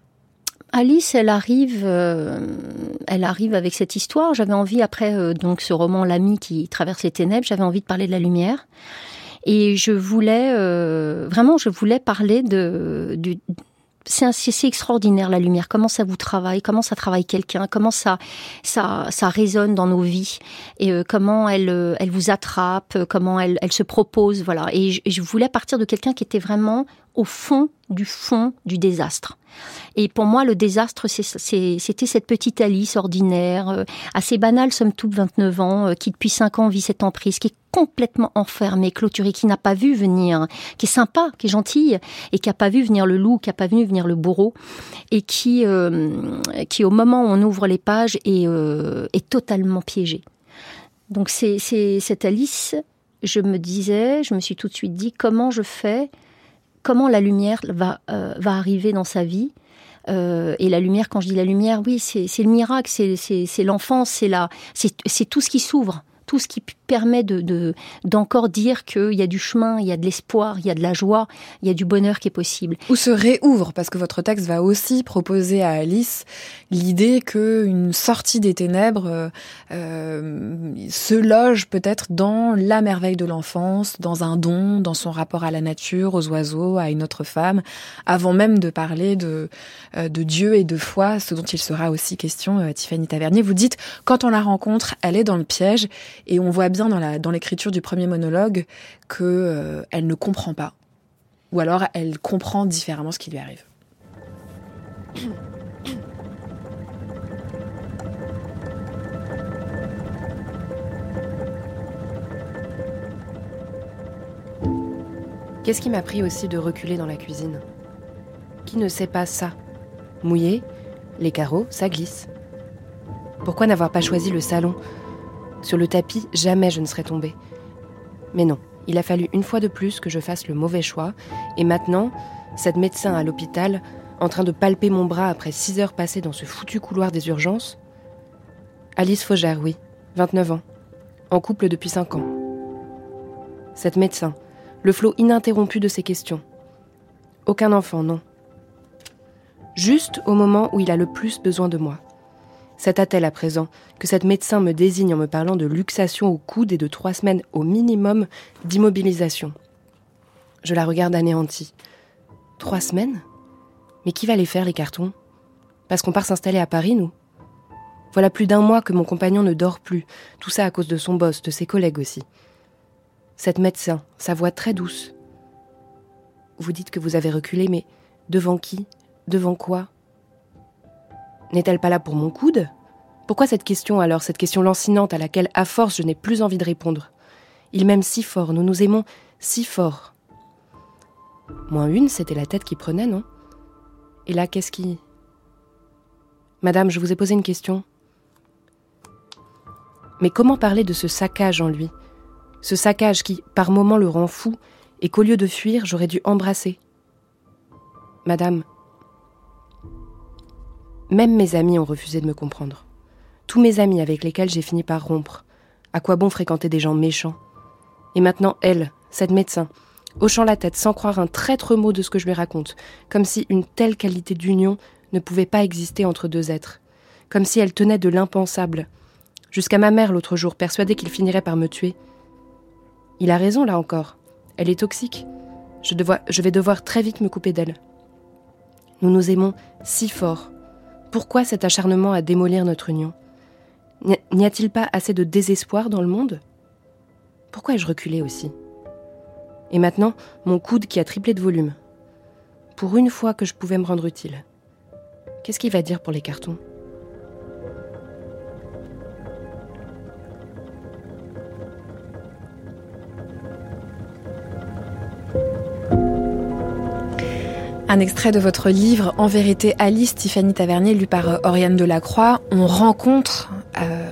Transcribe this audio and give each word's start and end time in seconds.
Alice, 0.71 1.15
elle 1.15 1.27
arrive, 1.27 1.85
elle 1.85 3.23
arrive 3.25 3.55
avec 3.55 3.73
cette 3.73 3.97
histoire. 3.97 4.33
J'avais 4.33 4.53
envie 4.53 4.81
après 4.81 5.33
donc 5.33 5.59
ce 5.59 5.73
roman 5.73 6.05
L'ami 6.05 6.39
qui 6.39 6.69
traverse 6.69 7.03
les 7.03 7.11
ténèbres. 7.11 7.45
J'avais 7.45 7.63
envie 7.63 7.81
de 7.81 7.85
parler 7.85 8.07
de 8.07 8.11
la 8.11 8.19
lumière. 8.19 8.67
Et 9.45 9.77
je 9.77 9.91
voulais 9.91 10.53
euh, 10.55 11.27
vraiment, 11.29 11.57
je 11.57 11.69
voulais 11.69 11.99
parler 11.99 12.41
de 12.43 13.15
du 13.17 13.37
c'est 14.07 14.67
extraordinaire 14.67 15.29
la 15.29 15.39
lumière. 15.39 15.67
Comment 15.67 15.87
ça 15.87 16.03
vous 16.03 16.15
travaille? 16.15 16.61
Comment 16.61 16.81
ça 16.81 16.95
travaille 16.95 17.25
quelqu'un? 17.25 17.67
Comment 17.67 17.91
ça, 17.91 18.17
ça, 18.63 19.07
ça 19.09 19.29
résonne 19.29 19.75
dans 19.75 19.87
nos 19.87 20.01
vies? 20.01 20.39
Et 20.79 20.91
euh, 20.91 21.03
comment 21.07 21.49
elle, 21.49 21.69
euh, 21.69 21.95
elle 21.99 22.11
vous 22.11 22.29
attrape? 22.29 22.97
Comment 23.09 23.39
elle, 23.39 23.57
elle 23.61 23.71
se 23.71 23.83
propose? 23.83 24.43
Voilà. 24.43 24.67
Et 24.73 25.01
je, 25.05 25.21
voulais 25.21 25.49
partir 25.49 25.79
de 25.79 25.85
quelqu'un 25.85 26.13
qui 26.13 26.23
était 26.23 26.39
vraiment 26.39 26.85
au 27.15 27.23
fond 27.23 27.69
du 27.89 28.05
fond 28.05 28.53
du 28.65 28.77
désastre. 28.77 29.37
Et 29.95 30.09
pour 30.09 30.25
moi, 30.25 30.43
le 30.43 30.55
désastre, 30.55 31.07
c'était 31.07 32.05
cette 32.05 32.27
petite 32.27 32.59
Alice 32.61 32.97
ordinaire, 32.97 33.69
euh, 33.69 33.83
assez 34.13 34.37
banale, 34.37 34.73
somme 34.73 34.91
toute, 34.91 35.13
29 35.13 35.59
ans, 35.61 35.87
euh, 35.87 35.93
qui 35.93 36.11
depuis 36.11 36.29
5 36.29 36.59
ans 36.59 36.67
vit 36.67 36.81
cette 36.81 37.03
emprise, 37.03 37.39
qui 37.39 37.53
complètement 37.75 38.31
enfermée, 38.35 38.89
clôturée, 38.89 39.33
qui 39.33 39.47
n'a 39.47 39.57
pas 39.57 39.73
vu 39.73 39.95
venir, 39.95 40.47
qui 40.77 40.85
est 40.85 40.89
sympa, 40.89 41.31
qui 41.37 41.47
est 41.47 41.49
gentille, 41.49 41.99
et 42.31 42.39
qui 42.39 42.47
n'a 42.47 42.53
pas 42.53 42.69
vu 42.69 42.83
venir 42.83 43.05
le 43.05 43.17
loup, 43.17 43.37
qui 43.37 43.49
n'a 43.49 43.53
pas 43.53 43.67
vu 43.67 43.83
venir 43.83 44.07
le 44.07 44.15
bourreau, 44.15 44.53
et 45.11 45.21
qui, 45.21 45.65
euh, 45.65 46.39
qui 46.69 46.85
au 46.85 46.89
moment 46.89 47.25
où 47.25 47.27
on 47.27 47.41
ouvre 47.41 47.67
les 47.67 47.77
pages, 47.77 48.17
est, 48.23 48.47
est 49.13 49.29
totalement 49.29 49.81
piégée. 49.81 50.21
Donc 51.09 51.27
c'est 51.27 51.59
cette 51.59 52.23
Alice, 52.23 52.75
je 53.23 53.41
me 53.41 53.59
disais, 53.59 54.23
je 54.23 54.33
me 54.33 54.39
suis 54.39 54.55
tout 54.55 54.69
de 54.69 54.73
suite 54.73 54.93
dit, 54.93 55.11
comment 55.11 55.51
je 55.51 55.61
fais 55.61 56.09
comment 56.85 57.09
la 57.09 57.19
lumière 57.19 57.59
va, 57.67 57.99
euh, 58.11 58.35
va 58.37 58.51
arriver 58.51 58.93
dans 58.93 59.03
sa 59.03 59.25
vie. 59.25 59.51
Euh, 60.07 60.55
et 60.59 60.69
la 60.69 60.79
lumière, 60.79 61.09
quand 61.09 61.19
je 61.19 61.27
dis 61.27 61.35
la 61.35 61.43
lumière, 61.43 61.81
oui, 61.83 61.97
c'est 61.97 62.27
le 62.37 62.49
miracle, 62.49 62.91
c'est 62.91 63.63
l'enfance, 63.63 64.23
c'est 64.75 65.25
tout 65.25 65.41
ce 65.41 65.49
qui 65.49 65.59
s'ouvre 65.59 66.03
tout 66.25 66.39
ce 66.39 66.47
qui 66.47 66.59
permet 66.87 67.23
de 67.23 67.73
d'encore 68.03 68.49
dire 68.49 68.85
qu'il 68.85 69.13
y 69.13 69.21
a 69.21 69.27
du 69.27 69.39
chemin, 69.39 69.79
il 69.79 69.85
y 69.85 69.91
a 69.91 69.97
de 69.97 70.05
l'espoir, 70.05 70.59
il 70.59 70.65
y 70.65 70.69
a 70.69 70.75
de 70.75 70.81
la 70.81 70.93
joie, 70.93 71.27
il 71.61 71.67
y 71.67 71.71
a 71.71 71.73
du 71.73 71.85
bonheur 71.85 72.19
qui 72.19 72.27
est 72.27 72.31
possible. 72.31 72.77
Ou 72.89 72.95
se 72.95 73.09
réouvre, 73.09 73.73
parce 73.73 73.89
que 73.89 73.97
votre 73.97 74.21
texte 74.21 74.45
va 74.45 74.61
aussi 74.61 75.03
proposer 75.03 75.61
à 75.61 75.71
Alice 75.71 76.25
l'idée 76.71 77.21
qu'une 77.21 77.93
sortie 77.93 78.39
des 78.39 78.53
ténèbres 78.53 79.07
euh, 79.07 79.29
euh, 79.71 80.73
se 80.89 81.15
loge 81.15 81.67
peut-être 81.67 82.07
dans 82.09 82.55
la 82.55 82.81
merveille 82.81 83.15
de 83.15 83.25
l'enfance, 83.25 83.95
dans 83.99 84.23
un 84.23 84.37
don, 84.37 84.79
dans 84.79 84.93
son 84.93 85.11
rapport 85.11 85.43
à 85.43 85.51
la 85.51 85.61
nature, 85.61 86.13
aux 86.13 86.27
oiseaux, 86.27 86.77
à 86.77 86.89
une 86.89 87.03
autre 87.03 87.23
femme, 87.23 87.61
avant 88.05 88.33
même 88.33 88.59
de 88.59 88.69
parler 88.69 89.15
de, 89.15 89.49
euh, 89.97 90.09
de 90.09 90.23
Dieu 90.23 90.55
et 90.55 90.63
de 90.63 90.77
foi, 90.77 91.19
ce 91.19 91.35
dont 91.35 91.43
il 91.43 91.59
sera 91.59 91.91
aussi 91.91 92.17
question, 92.17 92.73
Tiffany 92.73 93.07
Tavernier. 93.07 93.41
Vous 93.41 93.53
dites, 93.53 93.77
quand 94.03 94.23
on 94.23 94.29
la 94.29 94.41
rencontre, 94.41 94.95
elle 95.01 95.15
est 95.15 95.23
dans 95.23 95.37
le 95.37 95.43
piège 95.43 95.87
et 96.27 96.39
on 96.39 96.49
voit 96.49 96.69
dans 96.75 97.31
l'écriture 97.31 97.71
du 97.71 97.81
premier 97.81 98.07
monologue 98.07 98.65
que 99.07 99.23
euh, 99.23 99.83
elle 99.91 100.07
ne 100.07 100.13
comprend 100.13 100.53
pas, 100.53 100.73
ou 101.51 101.59
alors 101.59 101.85
elle 101.93 102.19
comprend 102.19 102.65
différemment 102.65 103.11
ce 103.11 103.19
qui 103.19 103.31
lui 103.31 103.37
arrive. 103.37 103.63
Qu'est-ce 115.63 115.81
qui 115.81 115.89
m'a 115.89 116.03
pris 116.03 116.21
aussi 116.21 116.47
de 116.47 116.59
reculer 116.59 116.95
dans 116.95 117.07
la 117.07 117.15
cuisine? 117.15 117.59
Qui 118.65 118.77
ne 118.77 118.87
sait 118.87 119.07
pas 119.07 119.25
ça? 119.25 119.51
Mouillé, 120.21 120.61
les 121.19 121.31
carreaux, 121.31 121.65
ça 121.71 121.89
glisse. 121.89 122.27
Pourquoi 123.43 123.65
n'avoir 123.65 123.91
pas 123.91 124.01
choisi 124.01 124.29
le 124.29 124.41
salon? 124.41 124.75
Sur 125.65 125.77
le 125.77 125.87
tapis, 125.87 126.27
jamais 126.33 126.69
je 126.69 126.79
ne 126.79 126.85
serais 126.85 127.03
tombée. 127.03 127.35
Mais 128.33 128.45
non, 128.45 128.59
il 128.87 128.97
a 128.97 129.03
fallu 129.03 129.27
une 129.33 129.43
fois 129.43 129.59
de 129.59 129.67
plus 129.67 129.99
que 129.99 130.09
je 130.09 130.19
fasse 130.19 130.47
le 130.47 130.53
mauvais 130.53 130.81
choix, 130.81 131.13
et 131.57 131.63
maintenant, 131.63 132.11
cette 132.55 132.77
médecin 132.77 133.13
à 133.13 133.23
l'hôpital, 133.23 133.81
en 134.19 134.29
train 134.29 134.43
de 134.43 134.51
palper 134.51 134.89
mon 134.89 135.05
bras 135.05 135.27
après 135.27 135.51
six 135.51 135.79
heures 135.79 135.93
passées 135.93 136.21
dans 136.21 136.31
ce 136.31 136.45
foutu 136.45 136.79
couloir 136.79 137.11
des 137.11 137.27
urgences. 137.27 137.77
Alice 138.95 139.23
Faugère, 139.23 139.59
oui, 139.61 139.75
29 140.15 140.51
ans, 140.51 140.61
en 141.31 141.41
couple 141.41 141.67
depuis 141.67 141.89
5 141.89 142.15
ans. 142.15 142.25
Cette 143.73 143.97
médecin, 143.97 144.35
le 144.83 144.91
flot 144.93 145.13
ininterrompu 145.17 145.79
de 145.79 145.87
ses 145.87 146.03
questions. 146.03 146.41
Aucun 147.45 147.73
enfant, 147.73 148.03
non. 148.03 148.21
Juste 149.75 150.21
au 150.25 150.33
moment 150.33 150.69
où 150.73 150.79
il 150.79 150.89
a 150.91 150.95
le 150.95 151.05
plus 151.05 151.41
besoin 151.41 151.67
de 151.67 151.77
moi. 151.77 151.99
Cet 152.77 152.99
attelle 152.99 153.25
à 153.25 153.31
présent 153.31 153.67
que 153.99 154.07
cette 154.07 154.23
médecin 154.23 154.59
me 154.59 154.73
désigne 154.73 155.13
en 155.13 155.17
me 155.17 155.27
parlant 155.27 155.55
de 155.55 155.65
luxation 155.65 156.27
au 156.27 156.37
coude 156.37 156.71
et 156.71 156.77
de 156.77 156.87
trois 156.87 157.13
semaines 157.13 157.41
au 157.53 157.63
minimum 157.63 158.27
d'immobilisation. 158.65 159.53
Je 160.63 160.75
la 160.75 160.85
regarde 160.85 161.15
anéantie. 161.15 161.73
Trois 162.59 162.81
semaines? 162.81 163.21
Mais 164.05 164.11
qui 164.11 164.25
va 164.25 164.35
les 164.35 164.45
faire, 164.45 164.65
les 164.65 164.73
cartons? 164.73 165.13
Parce 165.87 166.01
qu'on 166.01 166.11
part 166.11 166.25
s'installer 166.25 166.59
à 166.59 166.67
Paris, 166.67 166.95
nous. 166.95 167.11
Voilà 168.13 168.29
plus 168.29 168.47
d'un 168.47 168.61
mois 168.61 168.81
que 168.81 168.93
mon 168.93 169.03
compagnon 169.03 169.43
ne 169.43 169.53
dort 169.53 169.79
plus, 169.79 170.05
tout 170.39 170.49
ça 170.49 170.65
à 170.65 170.71
cause 170.71 170.87
de 170.87 170.97
son 170.97 171.15
boss, 171.15 171.41
de 171.41 171.51
ses 171.51 171.65
collègues 171.65 171.99
aussi. 171.99 172.23
Cette 173.35 173.59
médecin, 173.59 174.01
sa 174.17 174.33
voix 174.33 174.51
très 174.51 174.73
douce. 174.73 175.13
Vous 176.57 176.71
dites 176.71 176.91
que 176.91 176.99
vous 176.99 177.15
avez 177.15 177.29
reculé, 177.29 177.67
mais 177.67 177.85
devant 178.29 178.57
qui? 178.57 178.87
Devant 179.27 179.55
quoi? 179.55 179.89
N'est-elle 181.55 181.79
pas 181.79 181.89
là 181.89 182.01
pour 182.01 182.15
mon 182.15 182.29
coude? 182.29 182.67
Pourquoi 183.27 183.47
cette 183.47 183.63
question 183.63 184.01
alors, 184.01 184.21
cette 184.21 184.37
question 184.37 184.61
lancinante 184.61 185.13
à 185.13 185.17
laquelle, 185.17 185.47
à 185.53 185.63
force, 185.63 185.95
je 185.95 186.03
n'ai 186.03 186.13
plus 186.13 186.41
envie 186.41 186.57
de 186.57 186.65
répondre? 186.65 187.11
Il 187.71 187.85
m'aime 187.85 188.03
si 188.03 188.23
fort, 188.23 188.51
nous 188.51 188.61
nous 188.61 188.83
aimons 188.83 189.05
si 189.39 189.63
fort. 189.63 190.13
Moins 191.71 191.87
une, 191.87 192.09
c'était 192.09 192.35
la 192.35 192.45
tête 192.45 192.65
qui 192.65 192.75
prenait, 192.75 193.07
non? 193.07 193.23
Et 194.27 194.33
là, 194.33 194.47
qu'est-ce 194.47 194.69
qui... 194.69 194.99
Madame, 196.61 196.91
je 196.91 196.99
vous 196.99 197.13
ai 197.13 197.15
posé 197.15 197.33
une 197.33 197.41
question. 197.41 197.85
Mais 200.19 200.29
comment 200.29 200.57
parler 200.57 200.83
de 200.83 200.91
ce 200.93 201.07
saccage 201.07 201.61
en 201.61 201.69
lui? 201.69 201.89
Ce 202.61 202.75
saccage 202.75 203.23
qui, 203.23 203.41
par 203.55 203.71
moments, 203.71 203.97
le 203.97 204.09
rend 204.09 204.27
fou, 204.27 204.55
et 204.99 205.07
qu'au 205.07 205.23
lieu 205.23 205.37
de 205.37 205.47
fuir, 205.47 205.85
j'aurais 205.85 206.07
dû 206.07 206.19
embrasser. 206.25 206.79
Madame, 208.25 208.63
même 211.15 211.35
mes 211.35 211.55
amis 211.55 211.79
ont 211.79 211.85
refusé 211.85 212.19
de 212.19 212.27
me 212.27 212.33
comprendre. 212.33 212.83
Tous 213.47 213.61
mes 213.61 213.79
amis 213.79 214.01
avec 214.01 214.23
lesquels 214.23 214.49
j'ai 214.49 214.61
fini 214.61 214.83
par 214.83 215.05
rompre. 215.05 215.45
À 215.93 216.01
quoi 216.01 216.17
bon 216.17 216.29
fréquenter 216.29 216.67
des 216.67 216.81
gens 216.81 216.93
méchants? 216.93 217.35
Et 218.15 218.21
maintenant, 218.21 218.57
elle, 218.61 218.91
cette 219.11 219.31
médecin, 219.31 219.69
hochant 220.19 220.43
la 220.43 220.57
tête 220.57 220.75
sans 220.75 220.93
croire 220.93 221.19
un 221.19 221.27
traître 221.27 221.77
mot 221.77 221.93
de 221.93 222.01
ce 222.01 222.09
que 222.09 222.19
je 222.19 222.25
lui 222.25 222.33
raconte, 222.33 222.75
comme 223.09 223.23
si 223.23 223.45
une 223.49 223.63
telle 223.63 223.95
qualité 223.95 224.33
d'union 224.33 224.77
ne 225.13 225.19
pouvait 225.19 225.45
pas 225.45 225.63
exister 225.63 226.03
entre 226.03 226.27
deux 226.27 226.51
êtres, 226.51 226.81
comme 227.29 227.45
si 227.45 227.61
elle 227.61 227.73
tenait 227.73 227.97
de 227.97 228.09
l'impensable, 228.09 228.89
jusqu'à 229.51 229.77
ma 229.77 229.91
mère 229.91 230.11
l'autre 230.11 230.35
jour, 230.35 230.55
persuadée 230.55 230.95
qu'il 230.95 231.09
finirait 231.09 231.41
par 231.41 231.55
me 231.55 231.67
tuer. 231.67 231.95
Il 233.21 233.31
a 233.31 233.37
raison 233.37 233.63
là 233.63 233.79
encore, 233.79 234.17
elle 234.57 234.69
est 234.69 234.79
toxique. 234.79 235.25
Je, 235.81 235.93
je 236.27 236.41
vais 236.41 236.51
devoir 236.51 236.83
très 236.83 237.01
vite 237.01 237.21
me 237.21 237.29
couper 237.29 237.53
d'elle. 237.53 237.75
Nous 239.01 239.09
nous 239.09 239.31
aimons 239.31 239.53
si 239.83 240.09
fort. 240.09 240.49
Pourquoi 241.15 241.45
cet 241.45 241.63
acharnement 241.63 242.11
à 242.11 242.21
démolir 242.21 242.65
notre 242.65 242.89
union 242.89 243.13
N'y 244.33 244.45
a-t-il 244.45 244.69
pas 244.69 244.89
assez 244.91 245.13
de 245.13 245.23
désespoir 245.23 245.89
dans 245.89 246.01
le 246.01 246.09
monde? 246.09 246.41
Pourquoi 247.53 247.75
ai-je 247.75 247.87
reculé 247.87 248.21
aussi? 248.21 248.51
Et 249.71 249.79
maintenant, 249.79 250.13
mon 250.43 250.59
coude 250.59 250.87
qui 250.87 250.99
a 250.99 251.05
triplé 251.05 251.33
de 251.33 251.39
volume. 251.41 251.73
Pour 252.75 252.97
une 252.97 253.09
fois 253.09 253.33
que 253.33 253.45
je 253.45 253.53
pouvais 253.53 253.77
me 253.77 253.85
rendre 253.85 254.07
utile. 254.07 254.43
Qu'est-ce 255.45 255.57
qu'il 255.57 255.71
va 255.71 255.81
dire 255.81 256.01
pour 256.01 256.11
les 256.11 256.19
cartons? 256.19 256.57
Un 267.95 268.01
extrait 268.01 268.33
de 268.33 268.39
votre 268.39 268.69
livre 268.69 269.15
En 269.17 269.27
vérité 269.27 269.73
Alice, 269.79 270.15
Tiffany 270.15 270.53
Tavernier, 270.53 270.93
lu 270.93 271.07
par 271.07 271.29
euh, 271.29 271.37
Oriane 271.45 271.77
Delacroix. 271.77 272.41
On 272.51 272.67
rencontre 272.67 273.53
euh, 273.79 274.09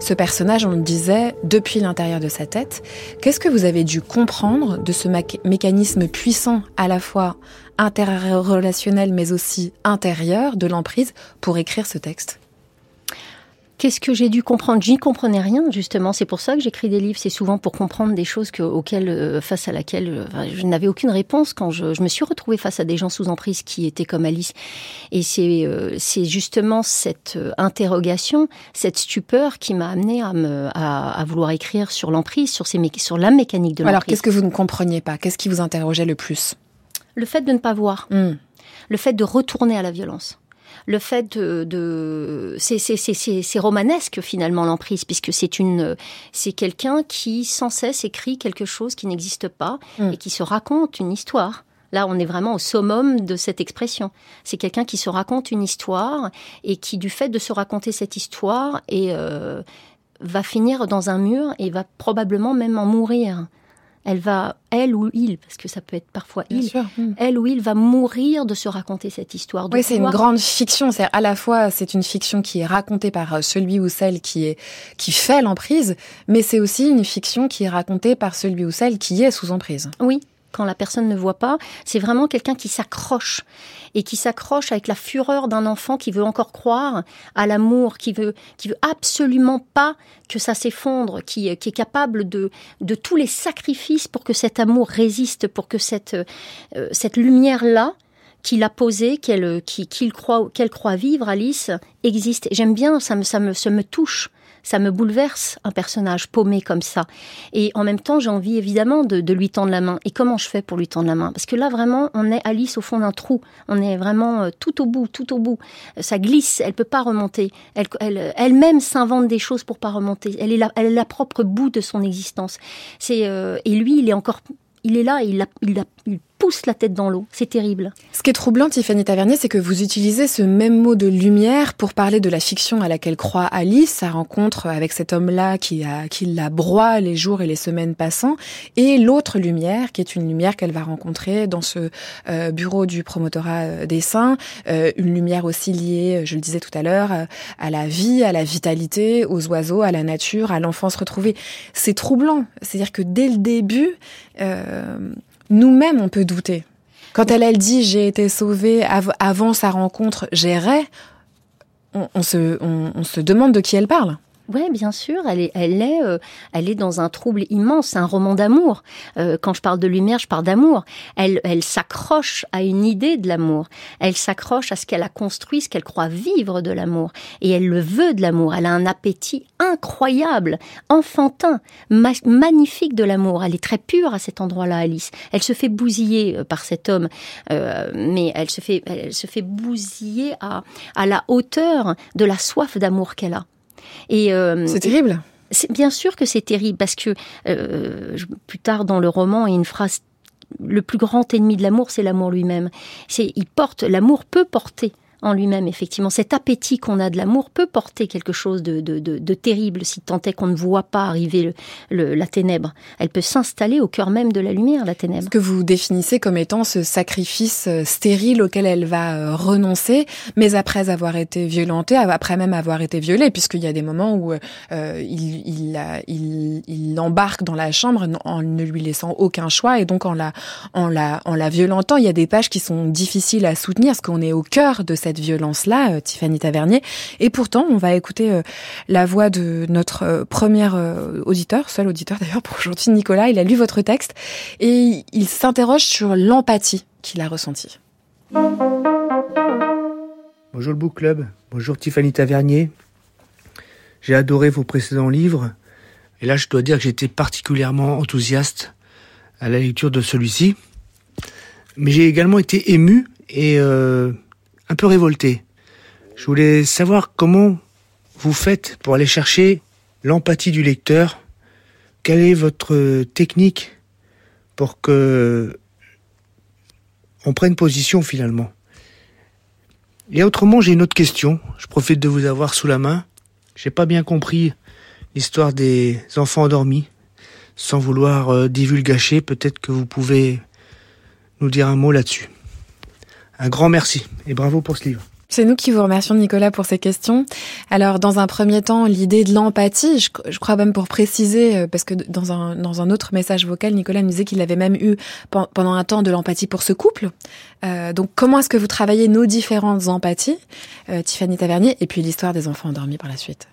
ce 0.00 0.14
personnage, 0.14 0.66
on 0.66 0.70
le 0.70 0.82
disait, 0.82 1.36
depuis 1.44 1.78
l'intérieur 1.78 2.18
de 2.18 2.26
sa 2.26 2.46
tête. 2.46 2.82
Qu'est-ce 3.22 3.38
que 3.38 3.48
vous 3.48 3.64
avez 3.64 3.84
dû 3.84 4.02
comprendre 4.02 4.82
de 4.82 4.90
ce 4.90 5.06
mécanisme 5.44 6.08
puissant 6.08 6.62
à 6.76 6.88
la 6.88 6.98
fois 6.98 7.36
interrelationnel 7.78 9.12
mais 9.12 9.30
aussi 9.30 9.72
intérieur 9.84 10.56
de 10.56 10.66
l'emprise 10.66 11.12
pour 11.40 11.56
écrire 11.56 11.86
ce 11.86 11.98
texte? 11.98 12.39
Qu'est-ce 13.80 13.98
que 13.98 14.12
j'ai 14.12 14.28
dû 14.28 14.42
comprendre? 14.42 14.82
J'y 14.82 14.98
comprenais 14.98 15.40
rien, 15.40 15.70
justement. 15.70 16.12
C'est 16.12 16.26
pour 16.26 16.40
ça 16.40 16.54
que 16.54 16.60
j'écris 16.60 16.90
des 16.90 17.00
livres. 17.00 17.18
C'est 17.18 17.30
souvent 17.30 17.56
pour 17.56 17.72
comprendre 17.72 18.12
des 18.12 18.26
choses 18.26 18.50
que, 18.50 18.62
auxquelles, 18.62 19.08
euh, 19.08 19.40
face 19.40 19.68
à 19.68 19.72
laquelle 19.72 20.26
euh, 20.34 20.48
je 20.54 20.66
n'avais 20.66 20.86
aucune 20.86 21.08
réponse 21.08 21.54
quand 21.54 21.70
je, 21.70 21.94
je, 21.94 22.02
me 22.02 22.08
suis 22.08 22.26
retrouvée 22.26 22.58
face 22.58 22.78
à 22.78 22.84
des 22.84 22.98
gens 22.98 23.08
sous 23.08 23.28
emprise 23.28 23.62
qui 23.62 23.86
étaient 23.86 24.04
comme 24.04 24.26
Alice. 24.26 24.52
Et 25.12 25.22
c'est 25.22 25.64
euh, 25.64 25.94
c'est 25.96 26.26
justement 26.26 26.82
cette 26.82 27.38
interrogation, 27.56 28.48
cette 28.74 28.98
stupeur 28.98 29.58
qui 29.58 29.72
m'a 29.72 29.88
amené 29.88 30.20
à, 30.20 30.34
me, 30.34 30.68
à, 30.74 31.12
à, 31.18 31.24
vouloir 31.24 31.48
écrire 31.48 31.90
sur 31.90 32.10
l'emprise, 32.10 32.52
sur, 32.52 32.66
ces, 32.66 32.78
sur 32.98 33.16
la 33.16 33.30
mécanique 33.30 33.76
de 33.76 33.82
l'emprise. 33.82 33.88
Alors, 33.88 34.04
qu'est-ce 34.04 34.20
que 34.20 34.28
vous 34.28 34.42
ne 34.42 34.50
compreniez 34.50 35.00
pas? 35.00 35.16
Qu'est-ce 35.16 35.38
qui 35.38 35.48
vous 35.48 35.62
interrogeait 35.62 36.04
le 36.04 36.16
plus? 36.16 36.54
Le 37.14 37.24
fait 37.24 37.40
de 37.40 37.52
ne 37.52 37.58
pas 37.58 37.72
voir. 37.72 38.08
Hmm. 38.10 38.32
Le 38.90 38.96
fait 38.98 39.14
de 39.14 39.24
retourner 39.24 39.78
à 39.78 39.82
la 39.82 39.90
violence 39.90 40.38
le 40.86 40.98
fait 40.98 41.36
de, 41.36 41.64
de 41.64 42.56
c'est 42.58 43.58
romanesque 43.58 44.20
finalement 44.20 44.64
l'emprise 44.64 45.04
puisque 45.04 45.32
c'est 45.32 45.58
une 45.58 45.96
c'est 46.32 46.52
quelqu'un 46.52 47.02
qui 47.02 47.44
sans 47.44 47.70
cesse 47.70 48.04
écrit 48.04 48.38
quelque 48.38 48.64
chose 48.64 48.94
qui 48.94 49.06
n'existe 49.06 49.48
pas 49.48 49.78
Mm. 49.98 50.12
et 50.12 50.16
qui 50.16 50.30
se 50.30 50.42
raconte 50.42 50.98
une 51.00 51.12
histoire. 51.12 51.64
Là, 51.92 52.06
on 52.06 52.18
est 52.18 52.24
vraiment 52.24 52.54
au 52.54 52.58
summum 52.58 53.20
de 53.20 53.36
cette 53.36 53.60
expression. 53.60 54.10
C'est 54.44 54.56
quelqu'un 54.56 54.84
qui 54.84 54.96
se 54.96 55.10
raconte 55.10 55.50
une 55.50 55.62
histoire 55.62 56.30
et 56.62 56.76
qui, 56.76 56.98
du 56.98 57.10
fait 57.10 57.28
de 57.28 57.38
se 57.38 57.52
raconter 57.52 57.90
cette 57.92 58.16
histoire, 58.16 58.80
et, 58.88 59.08
euh, 59.10 59.62
va 60.20 60.42
finir 60.42 60.86
dans 60.86 61.10
un 61.10 61.18
mur 61.18 61.52
et 61.58 61.70
va 61.70 61.84
probablement 61.98 62.54
même 62.54 62.78
en 62.78 62.86
mourir. 62.86 63.46
Elle 64.04 64.18
va, 64.18 64.56
elle 64.70 64.94
ou 64.94 65.10
il, 65.12 65.36
parce 65.36 65.56
que 65.58 65.68
ça 65.68 65.82
peut 65.82 65.96
être 65.96 66.10
parfois 66.10 66.44
Bien 66.48 66.60
il, 66.60 66.68
sûr. 66.68 66.84
Hmm. 66.96 67.12
elle 67.18 67.38
ou 67.38 67.46
il 67.46 67.60
va 67.60 67.74
mourir 67.74 68.46
de 68.46 68.54
se 68.54 68.68
raconter 68.68 69.10
cette 69.10 69.34
histoire. 69.34 69.68
de 69.68 69.76
Oui, 69.76 69.82
c'est 69.82 69.96
une 69.96 70.08
grande 70.08 70.38
fiction. 70.38 70.90
C'est 70.90 71.08
à 71.12 71.20
la 71.20 71.36
fois 71.36 71.70
c'est 71.70 71.92
une 71.92 72.02
fiction 72.02 72.40
qui 72.40 72.60
est 72.60 72.66
racontée 72.66 73.10
par 73.10 73.34
euh, 73.34 73.40
celui 73.42 73.78
ou 73.78 73.88
celle 73.88 74.20
qui 74.20 74.46
est 74.46 74.58
qui 74.96 75.12
fait 75.12 75.42
l'emprise, 75.42 75.96
mais 76.28 76.40
c'est 76.42 76.60
aussi 76.60 76.88
une 76.88 77.04
fiction 77.04 77.46
qui 77.46 77.64
est 77.64 77.68
racontée 77.68 78.16
par 78.16 78.34
celui 78.34 78.64
ou 78.64 78.70
celle 78.70 78.98
qui 78.98 79.22
est 79.22 79.30
sous 79.30 79.50
emprise. 79.50 79.90
Oui, 80.00 80.20
quand 80.52 80.64
la 80.64 80.74
personne 80.74 81.08
ne 81.08 81.16
voit 81.16 81.38
pas, 81.38 81.58
c'est 81.84 81.98
vraiment 81.98 82.26
quelqu'un 82.26 82.54
qui 82.54 82.68
s'accroche 82.68 83.42
et 83.94 84.02
qui 84.02 84.16
s'accroche 84.16 84.72
avec 84.72 84.86
la 84.86 84.94
fureur 84.94 85.48
d'un 85.48 85.66
enfant 85.66 85.96
qui 85.96 86.10
veut 86.10 86.22
encore 86.22 86.52
croire 86.52 87.02
à 87.34 87.46
l'amour, 87.46 87.98
qui 87.98 88.12
veut, 88.12 88.34
qui 88.56 88.68
veut 88.68 88.78
absolument 88.82 89.64
pas 89.74 89.96
que 90.28 90.38
ça 90.38 90.54
s'effondre, 90.54 91.22
qui, 91.24 91.56
qui 91.56 91.68
est 91.68 91.72
capable 91.72 92.28
de, 92.28 92.50
de 92.80 92.94
tous 92.94 93.16
les 93.16 93.26
sacrifices 93.26 94.08
pour 94.08 94.24
que 94.24 94.32
cet 94.32 94.60
amour 94.60 94.88
résiste, 94.88 95.48
pour 95.48 95.68
que 95.68 95.78
cette, 95.78 96.14
euh, 96.76 96.88
cette 96.92 97.16
lumière-là 97.16 97.94
qu'il 98.42 98.62
a 98.62 98.70
posée, 98.70 99.18
qu'elle, 99.18 99.62
qu'il 99.62 100.12
croit, 100.12 100.48
qu'elle 100.54 100.70
croit 100.70 100.96
vivre, 100.96 101.28
Alice, 101.28 101.70
existe. 102.04 102.48
J'aime 102.52 102.74
bien, 102.74 103.00
ça 103.00 103.14
me, 103.14 103.22
ça 103.22 103.38
me, 103.38 103.52
ça 103.52 103.70
me 103.70 103.84
touche. 103.84 104.30
Ça 104.62 104.78
me 104.78 104.90
bouleverse 104.90 105.58
un 105.64 105.70
personnage 105.70 106.28
paumé 106.28 106.60
comme 106.60 106.82
ça. 106.82 107.04
Et 107.52 107.70
en 107.74 107.84
même 107.84 108.00
temps, 108.00 108.20
j'ai 108.20 108.30
envie 108.30 108.56
évidemment 108.56 109.04
de, 109.04 109.32
lui 109.32 109.50
tendre 109.50 109.70
la 109.70 109.80
main. 109.80 109.98
Et 110.04 110.10
comment 110.10 110.36
je 110.38 110.48
fais 110.48 110.62
pour 110.62 110.76
lui 110.76 110.88
tendre 110.88 111.06
la 111.06 111.14
main? 111.14 111.32
Parce 111.32 111.46
que 111.46 111.56
là, 111.56 111.68
vraiment, 111.68 112.10
on 112.14 112.30
est 112.30 112.40
Alice 112.44 112.78
au 112.78 112.80
fond 112.80 112.98
d'un 112.98 113.12
trou. 113.12 113.40
On 113.68 113.80
est 113.80 113.96
vraiment 113.96 114.42
euh, 114.42 114.50
tout 114.58 114.80
au 114.82 114.86
bout, 114.86 115.06
tout 115.08 115.32
au 115.32 115.38
bout. 115.38 115.58
Euh, 115.98 116.02
Ça 116.02 116.18
glisse, 116.18 116.60
elle 116.64 116.72
peut 116.74 116.84
pas 116.84 117.02
remonter. 117.02 117.50
Elle, 117.74 117.86
elle, 118.00 118.32
elle-même 118.36 118.80
s'invente 118.80 119.28
des 119.28 119.38
choses 119.38 119.64
pour 119.64 119.78
pas 119.78 119.90
remonter. 119.90 120.36
Elle 120.38 120.52
est 120.52 120.56
la, 120.56 120.70
elle 120.76 120.94
la 120.94 121.04
propre 121.04 121.42
bout 121.42 121.70
de 121.70 121.80
son 121.80 122.02
existence. 122.02 122.58
C'est 122.98 123.26
euh, 123.26 123.58
et 123.64 123.74
lui, 123.76 123.98
il 124.00 124.08
est 124.08 124.12
encore, 124.12 124.40
il 124.84 124.96
est 124.96 125.02
là, 125.02 125.22
et 125.22 125.28
il, 125.28 125.38
la- 125.38 125.46
il, 125.62 125.74
la- 125.74 125.84
il 126.06 126.18
pousse 126.40 126.64
la 126.64 126.74
tête 126.74 126.94
dans 126.94 127.10
l'eau. 127.10 127.26
C'est 127.30 127.50
terrible. 127.50 127.92
Ce 128.12 128.22
qui 128.22 128.30
est 128.30 128.32
troublant, 128.32 128.70
Tiffany 128.70 129.04
Tavernier, 129.04 129.36
c'est 129.36 129.50
que 129.50 129.58
vous 129.58 129.82
utilisez 129.82 130.26
ce 130.26 130.42
même 130.42 130.80
mot 130.80 130.94
de 130.94 131.06
lumière 131.06 131.74
pour 131.74 131.92
parler 131.92 132.18
de 132.18 132.30
la 132.30 132.40
fiction 132.40 132.80
à 132.80 132.88
laquelle 132.88 133.16
croit 133.16 133.44
Alice, 133.44 133.90
sa 133.90 134.08
rencontre 134.08 134.66
avec 134.66 134.92
cet 134.92 135.12
homme-là 135.12 135.58
qui, 135.58 135.84
qui 136.10 136.24
la 136.24 136.48
broie 136.48 137.00
les 137.00 137.14
jours 137.14 137.42
et 137.42 137.46
les 137.46 137.56
semaines 137.56 137.94
passant, 137.94 138.36
et 138.76 138.96
l'autre 138.96 139.38
lumière, 139.38 139.92
qui 139.92 140.00
est 140.00 140.16
une 140.16 140.26
lumière 140.26 140.56
qu'elle 140.56 140.72
va 140.72 140.82
rencontrer 140.82 141.46
dans 141.46 141.60
ce 141.60 141.90
euh, 142.28 142.50
bureau 142.52 142.86
du 142.86 143.04
promotorat 143.04 143.60
euh, 143.60 143.86
des 143.86 144.00
saints, 144.00 144.38
euh, 144.66 144.92
une 144.96 145.14
lumière 145.14 145.44
aussi 145.44 145.72
liée, 145.72 146.22
je 146.24 146.36
le 146.36 146.40
disais 146.40 146.60
tout 146.60 146.70
à 146.72 146.82
l'heure, 146.82 147.10
à 147.58 147.70
la 147.70 147.86
vie, 147.86 148.24
à 148.24 148.32
la 148.32 148.44
vitalité, 148.44 149.26
aux 149.26 149.46
oiseaux, 149.48 149.82
à 149.82 149.92
la 149.92 150.02
nature, 150.02 150.52
à 150.52 150.58
l'enfance 150.58 150.96
retrouvée. 150.96 151.36
C'est 151.74 151.94
troublant, 151.94 152.46
c'est-à-dire 152.62 152.92
que 152.92 153.02
dès 153.02 153.28
le 153.28 153.36
début, 153.36 153.96
euh, 154.40 155.12
nous-mêmes, 155.50 156.00
on 156.00 156.08
peut 156.08 156.24
douter. 156.24 156.64
Quand 157.12 157.30
elle, 157.30 157.42
elle 157.42 157.58
dit 157.58 157.82
j'ai 157.82 158.06
été 158.06 158.28
sauvée 158.28 158.84
av- 158.84 159.12
avant 159.18 159.52
sa 159.52 159.70
rencontre, 159.70 160.28
j'errais, 160.32 160.84
on, 161.94 162.08
on 162.14 162.22
se, 162.22 162.56
on, 162.62 162.92
on 162.94 163.04
se 163.04 163.20
demande 163.20 163.52
de 163.52 163.60
qui 163.60 163.76
elle 163.76 163.88
parle. 163.88 164.16
Oui, 164.52 164.68
bien 164.70 164.90
sûr, 164.90 165.22
elle 165.28 165.38
est, 165.38 165.52
elle 165.54 165.80
est, 165.80 166.02
euh, 166.02 166.18
elle 166.52 166.68
est 166.68 166.74
dans 166.74 167.00
un 167.00 167.08
trouble 167.08 167.44
immense. 167.50 167.94
Un 167.94 168.04
roman 168.04 168.34
d'amour. 168.34 168.82
Euh, 169.16 169.36
quand 169.40 169.54
je 169.54 169.60
parle 169.60 169.78
de 169.78 169.86
lumière, 169.86 170.18
je 170.18 170.26
parle 170.26 170.44
d'amour. 170.44 170.84
Elle, 171.14 171.40
elle 171.44 171.62
s'accroche 171.62 172.44
à 172.50 172.62
une 172.62 172.84
idée 172.84 173.16
de 173.16 173.28
l'amour. 173.28 173.68
Elle 174.00 174.16
s'accroche 174.16 174.72
à 174.72 174.76
ce 174.76 174.86
qu'elle 174.86 175.04
a 175.04 175.08
construit, 175.08 175.60
ce 175.60 175.68
qu'elle 175.68 175.84
croit 175.84 176.08
vivre 176.08 176.62
de 176.62 176.72
l'amour. 176.72 177.12
Et 177.40 177.50
elle 177.50 177.68
le 177.68 177.80
veut 177.80 178.12
de 178.12 178.22
l'amour. 178.22 178.52
Elle 178.52 178.66
a 178.66 178.72
un 178.72 178.86
appétit 178.86 179.46
incroyable, 179.60 180.58
enfantin, 180.88 181.60
magnifique 181.90 182.96
de 182.96 183.04
l'amour. 183.04 183.44
Elle 183.44 183.54
est 183.54 183.62
très 183.62 183.78
pure 183.78 184.14
à 184.14 184.18
cet 184.18 184.40
endroit-là, 184.40 184.78
Alice. 184.78 185.12
Elle 185.30 185.44
se 185.44 185.52
fait 185.52 185.68
bousiller 185.68 186.38
euh, 186.38 186.44
par 186.44 186.64
cet 186.64 186.88
homme, 186.88 187.08
mais 187.50 188.32
elle 188.34 188.50
se 188.50 188.60
fait, 188.60 188.82
elle 188.86 189.12
se 189.12 189.26
fait 189.26 189.42
bousiller 189.42 190.34
à, 190.40 190.64
à 190.96 191.06
la 191.06 191.22
hauteur 191.28 191.94
de 192.16 192.24
la 192.24 192.38
soif 192.38 192.78
d'amour 192.78 193.14
qu'elle 193.14 193.34
a. 193.34 193.44
Et 194.08 194.32
euh, 194.32 194.66
c'est 194.66 194.80
terrible. 194.80 195.22
C'est 195.50 195.70
bien 195.70 195.90
sûr 195.90 196.14
que 196.14 196.24
c'est 196.24 196.42
terrible 196.42 196.78
parce 196.78 196.94
que 196.94 197.14
euh, 197.48 198.16
plus 198.46 198.58
tard 198.58 198.84
dans 198.84 199.00
le 199.00 199.08
roman, 199.08 199.46
il 199.46 199.50
y 199.50 199.52
a 199.54 199.56
une 199.56 199.64
phrase 199.64 200.00
le 200.64 200.82
plus 200.82 200.98
grand 200.98 201.32
ennemi 201.32 201.56
de 201.56 201.62
l'amour, 201.62 201.90
c'est 201.90 202.02
l'amour 202.02 202.30
lui-même. 202.30 202.70
C'est, 203.08 203.32
il 203.36 203.46
porte, 203.46 203.82
l'amour 203.82 204.24
peut 204.24 204.44
porter 204.44 204.92
en 205.22 205.32
lui-même, 205.32 205.68
effectivement. 205.68 206.10
Cet 206.10 206.32
appétit 206.32 206.78
qu'on 206.78 207.00
a 207.00 207.10
de 207.10 207.16
l'amour 207.16 207.50
peut 207.50 207.66
porter 207.66 208.06
quelque 208.06 208.32
chose 208.32 208.62
de, 208.62 208.80
de, 208.80 208.98
de, 208.98 209.34
terrible, 209.34 209.84
si 209.84 210.00
tant 210.00 210.20
est 210.22 210.32
qu'on 210.32 210.46
ne 210.46 210.54
voit 210.54 210.82
pas 210.82 211.04
arriver 211.06 211.54
le, 211.90 212.14
la 212.14 212.26
ténèbre. 212.26 212.74
Elle 212.98 213.08
peut 213.08 213.20
s'installer 213.20 213.80
au 213.80 213.88
cœur 213.88 214.10
même 214.10 214.32
de 214.32 214.40
la 214.40 214.52
lumière, 214.52 214.84
la 214.84 214.94
ténèbre. 214.94 215.24
Ce 215.24 215.28
que 215.28 215.38
vous 215.38 215.62
définissez 215.62 216.20
comme 216.20 216.36
étant 216.36 216.64
ce 216.64 216.82
sacrifice 216.82 217.66
euh, 217.68 217.84
stérile 217.84 218.42
auquel 218.42 218.66
elle 218.66 218.84
va 218.84 219.16
euh, 219.16 219.36
renoncer, 219.36 220.06
mais 220.36 220.54
après 220.54 220.90
avoir 220.90 221.16
été 221.16 221.46
violentée, 221.46 221.96
après 221.96 222.36
même 222.36 222.54
avoir 222.54 222.80
été 222.82 223.00
violée, 223.00 223.30
puisqu'il 223.30 223.60
y 223.60 223.66
a 223.66 223.72
des 223.72 223.82
moments 223.82 224.14
où 224.14 224.32
euh, 224.32 225.02
il, 225.02 225.42
il, 225.46 225.80
il, 226.06 226.62
il 226.66 226.94
l'embarque 226.94 227.42
dans 227.42 227.54
la 227.54 227.72
chambre 227.72 228.08
en 228.24 228.42
ne 228.42 228.62
lui 228.62 228.80
laissant 228.80 229.10
aucun 229.18 229.48
choix, 229.48 229.80
et 229.80 229.84
donc 229.84 230.06
en 230.06 230.14
la, 230.14 230.32
en 230.72 230.88
la, 230.88 231.20
en 231.24 231.34
la 231.34 231.48
violentant, 231.48 231.96
il 231.96 232.04
y 232.04 232.08
a 232.08 232.12
des 232.12 232.26
pages 232.26 232.48
qui 232.48 232.60
sont 232.60 232.86
difficiles 232.86 233.46
à 233.46 233.54
soutenir, 233.54 233.90
parce 233.90 234.00
qu'on 234.00 234.22
est 234.22 234.32
au 234.32 234.42
cœur 234.42 234.84
de 234.84 234.94
cette 234.94 235.09
cette 235.10 235.18
violence-là, 235.18 235.94
euh, 235.94 236.00
Tiffany 236.00 236.38
Tavernier. 236.38 236.82
Et 237.18 237.30
pourtant, 237.30 237.66
on 237.68 237.78
va 237.78 237.94
écouter 237.94 238.30
euh, 238.30 238.42
la 238.86 239.06
voix 239.06 239.28
de 239.28 239.66
notre 239.68 240.04
euh, 240.04 240.24
premier 240.24 240.68
auditeur, 241.26 241.68
seul 241.68 241.88
auditeur 241.88 242.18
d'ailleurs 242.20 242.42
pour 242.44 242.56
aujourd'hui, 242.58 242.92
Nicolas. 242.92 243.28
Il 243.28 243.38
a 243.40 243.44
lu 243.44 243.56
votre 243.56 243.80
texte 243.82 244.14
et 244.60 245.04
il 245.12 245.26
s'interroge 245.26 245.82
sur 245.82 246.14
l'empathie 246.14 246.84
qu'il 247.02 247.20
a 247.22 247.28
ressentie. 247.28 247.80
Bonjour 250.52 250.72
le 250.72 250.74
Book 250.74 250.94
Club, 250.94 251.26
bonjour 251.50 251.76
Tiffany 251.76 252.12
Tavernier. 252.12 252.70
J'ai 254.02 254.14
adoré 254.14 254.48
vos 254.48 254.62
précédents 254.62 255.08
livres 255.08 255.50
et 256.20 256.26
là 256.26 256.36
je 256.36 256.46
dois 256.48 256.62
dire 256.62 256.76
que 256.76 256.84
j'étais 256.84 257.08
particulièrement 257.08 257.98
enthousiaste 257.98 258.74
à 259.40 259.48
la 259.48 259.58
lecture 259.58 259.90
de 259.90 260.00
celui-ci. 260.00 260.54
Mais 261.76 261.90
j'ai 261.90 262.06
également 262.06 262.38
été 262.38 262.72
ému 262.72 263.08
et 263.28 263.58
un 264.70 264.76
peu 264.76 264.86
révolté. 264.86 265.42
Je 266.16 266.24
voulais 266.26 266.64
savoir 266.64 267.12
comment 267.14 267.58
vous 268.20 268.32
faites 268.32 268.78
pour 268.82 268.94
aller 268.94 269.06
chercher 269.06 269.62
l'empathie 270.04 270.52
du 270.52 270.62
lecteur. 270.62 271.20
Quelle 272.02 272.20
est 272.20 272.34
votre 272.34 273.02
technique 273.02 273.72
pour 274.56 274.80
que 274.80 275.58
on 277.26 277.34
prenne 277.34 277.56
position 277.56 278.00
finalement? 278.00 278.52
Et 280.12 280.22
autrement, 280.22 280.60
j'ai 280.60 280.72
une 280.72 280.82
autre 280.82 280.94
question. 280.94 281.40
Je 281.58 281.66
profite 281.66 282.00
de 282.00 282.08
vous 282.08 282.24
avoir 282.24 282.54
sous 282.54 282.66
la 282.66 282.78
main. 282.78 283.04
J'ai 283.56 283.70
pas 283.70 283.86
bien 283.86 284.02
compris 284.02 284.54
l'histoire 285.14 285.52
des 285.52 286.00
enfants 286.16 286.42
endormis. 286.42 286.88
Sans 287.56 287.78
vouloir 287.78 288.30
euh, 288.30 288.48
divulgacher, 288.48 289.20
peut-être 289.20 289.58
que 289.58 289.72
vous 289.72 289.84
pouvez 289.84 290.40
nous 291.40 291.50
dire 291.50 291.66
un 291.68 291.76
mot 291.76 291.92
là-dessus. 291.92 292.28
Un 293.42 293.48
grand 293.48 293.70
merci 293.70 294.06
et 294.26 294.34
bravo 294.34 294.60
pour 294.60 294.76
ce 294.76 294.84
livre. 294.84 295.00
C'est 295.30 295.44
nous 295.44 295.54
qui 295.54 295.70
vous 295.70 295.82
remercions, 295.82 296.14
Nicolas, 296.14 296.50
pour 296.50 296.66
ces 296.66 296.78
questions. 296.78 297.24
Alors, 297.70 298.00
dans 298.00 298.18
un 298.18 298.26
premier 298.26 298.60
temps, 298.60 298.84
l'idée 298.84 299.24
de 299.24 299.32
l'empathie, 299.32 299.98
je, 300.00 300.38
crois 300.38 300.56
même 300.56 300.72
pour 300.72 300.88
préciser, 300.88 301.56
euh, 301.56 301.66
parce 301.66 301.84
que 301.84 301.94
dans 301.94 302.32
un, 302.32 302.56
dans 302.56 302.82
un 302.82 302.90
autre 302.90 303.14
message 303.14 303.46
vocal, 303.46 303.72
Nicolas 303.72 304.02
nous 304.02 304.10
disait 304.10 304.24
qu'il 304.24 304.42
avait 304.42 304.56
même 304.56 304.74
eu 304.74 304.96
pendant 305.30 305.72
un 305.72 305.84
temps 305.84 306.02
de 306.02 306.10
l'empathie 306.10 306.48
pour 306.48 306.62
ce 306.62 306.72
couple. 306.72 307.10
Euh, 307.64 307.92
donc, 307.92 308.10
comment 308.14 308.40
est-ce 308.40 308.48
que 308.48 308.56
vous 308.56 308.66
travaillez 308.66 309.08
nos 309.08 309.24
différentes 309.24 309.86
empathies, 309.86 310.38
euh, 310.90 311.00
Tiffany 311.02 311.38
Tavernier, 311.38 311.76
et 311.80 311.86
puis 311.86 312.02
l'histoire 312.02 312.34
des 312.34 312.46
enfants 312.46 312.68
endormis 312.68 312.98
par 312.98 313.08
la 313.08 313.16
suite 313.16 313.46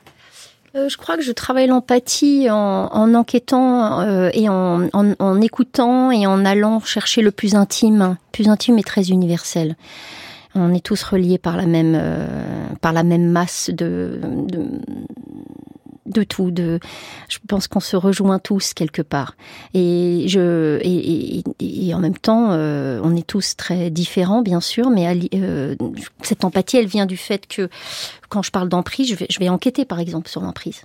euh, 0.75 0.89
je 0.89 0.97
crois 0.97 1.15
que 1.15 1.23
je 1.23 1.31
travaille 1.31 1.67
l'empathie 1.67 2.49
en, 2.49 2.89
en, 2.91 3.13
enquêtant 3.13 4.01
euh, 4.01 4.29
et 4.33 4.49
en, 4.49 4.89
en, 4.93 5.41
écoutant 5.41 6.11
et 6.11 6.27
en 6.27 6.43
allant 6.45 6.81
chercher 6.81 7.21
le 7.21 7.31
plus 7.31 7.55
intime, 7.55 8.17
plus 8.31 8.49
intime 8.49 8.77
et 8.77 8.83
très 8.83 9.09
universel. 9.09 9.75
On 10.55 10.73
est 10.73 10.83
tous 10.83 11.03
reliés 11.03 11.37
par 11.37 11.55
la 11.55 11.65
même, 11.65 11.95
euh, 11.95 12.25
par 12.81 12.91
la 12.91 13.03
même 13.03 13.29
masse 13.29 13.69
de, 13.71 14.19
de, 16.05 16.23
tout. 16.23 16.51
Je 16.55 17.37
pense 17.47 17.67
qu'on 17.67 17.79
se 17.79 17.95
rejoint 17.95 18.39
tous 18.39 18.73
quelque 18.73 19.03
part. 19.03 19.35
Et 19.75 20.25
je 20.27 20.79
et, 20.81 21.93
en 21.93 21.99
même 21.99 22.17
temps, 22.17 22.49
on 22.49 23.15
est 23.15 23.27
tous 23.27 23.55
très 23.55 23.91
différents, 23.91 24.41
bien 24.41 24.61
sûr, 24.61 24.89
mais 24.89 25.05
cette 26.23 26.43
empathie, 26.43 26.77
elle 26.77 26.87
vient 26.87 27.05
du 27.05 27.17
fait 27.17 27.45
que 27.45 27.69
quand 28.29 28.41
je 28.41 28.51
parle 28.51 28.69
d'emprise, 28.69 29.15
je 29.29 29.39
vais, 29.39 29.49
enquêter, 29.49 29.85
par 29.85 29.99
exemple, 29.99 30.29
sur 30.29 30.41
l'emprise. 30.41 30.81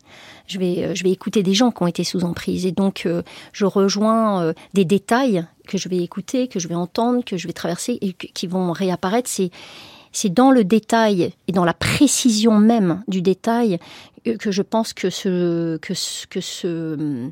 Je 0.47 0.59
vais, 0.59 0.85
euh, 0.85 0.95
je 0.95 1.03
vais 1.05 1.11
écouter 1.11 1.43
des 1.43 1.55
gens 1.55 1.71
qui 1.71 1.83
ont 1.83 1.87
été 1.87 2.05
sous 2.05 2.25
emprise, 2.25 2.67
et 2.67 2.73
donc 2.73 3.09
je 3.53 3.65
rejoins 3.65 4.53
des 4.75 4.85
détails 4.85 5.45
que 5.67 5.79
je 5.79 5.89
vais 5.89 5.99
écouter, 5.99 6.49
que 6.49 6.59
je 6.59 6.69
vais 6.69 6.75
entendre, 6.75 7.25
que 7.25 7.37
je 7.37 7.47
vais 7.47 7.53
traverser 7.53 7.99
et 8.01 8.13
qui 8.13 8.47
vont 8.47 8.73
réapparaître. 8.73 9.29
C'est 9.29 9.51
c'est 10.13 10.33
dans 10.33 10.51
le 10.51 10.63
détail 10.63 11.33
et 11.49 11.53
dans 11.53 11.65
la 11.65 11.73
précision 11.73 12.59
même 12.59 13.03
du 13.09 13.23
détail 13.23 13.79
que 14.39 14.51
je 14.51 14.63
pense 14.63 14.93
que 14.93 15.11
ce 15.11 15.79
que 15.79 15.95
que 16.29 16.41
ce 16.41 17.31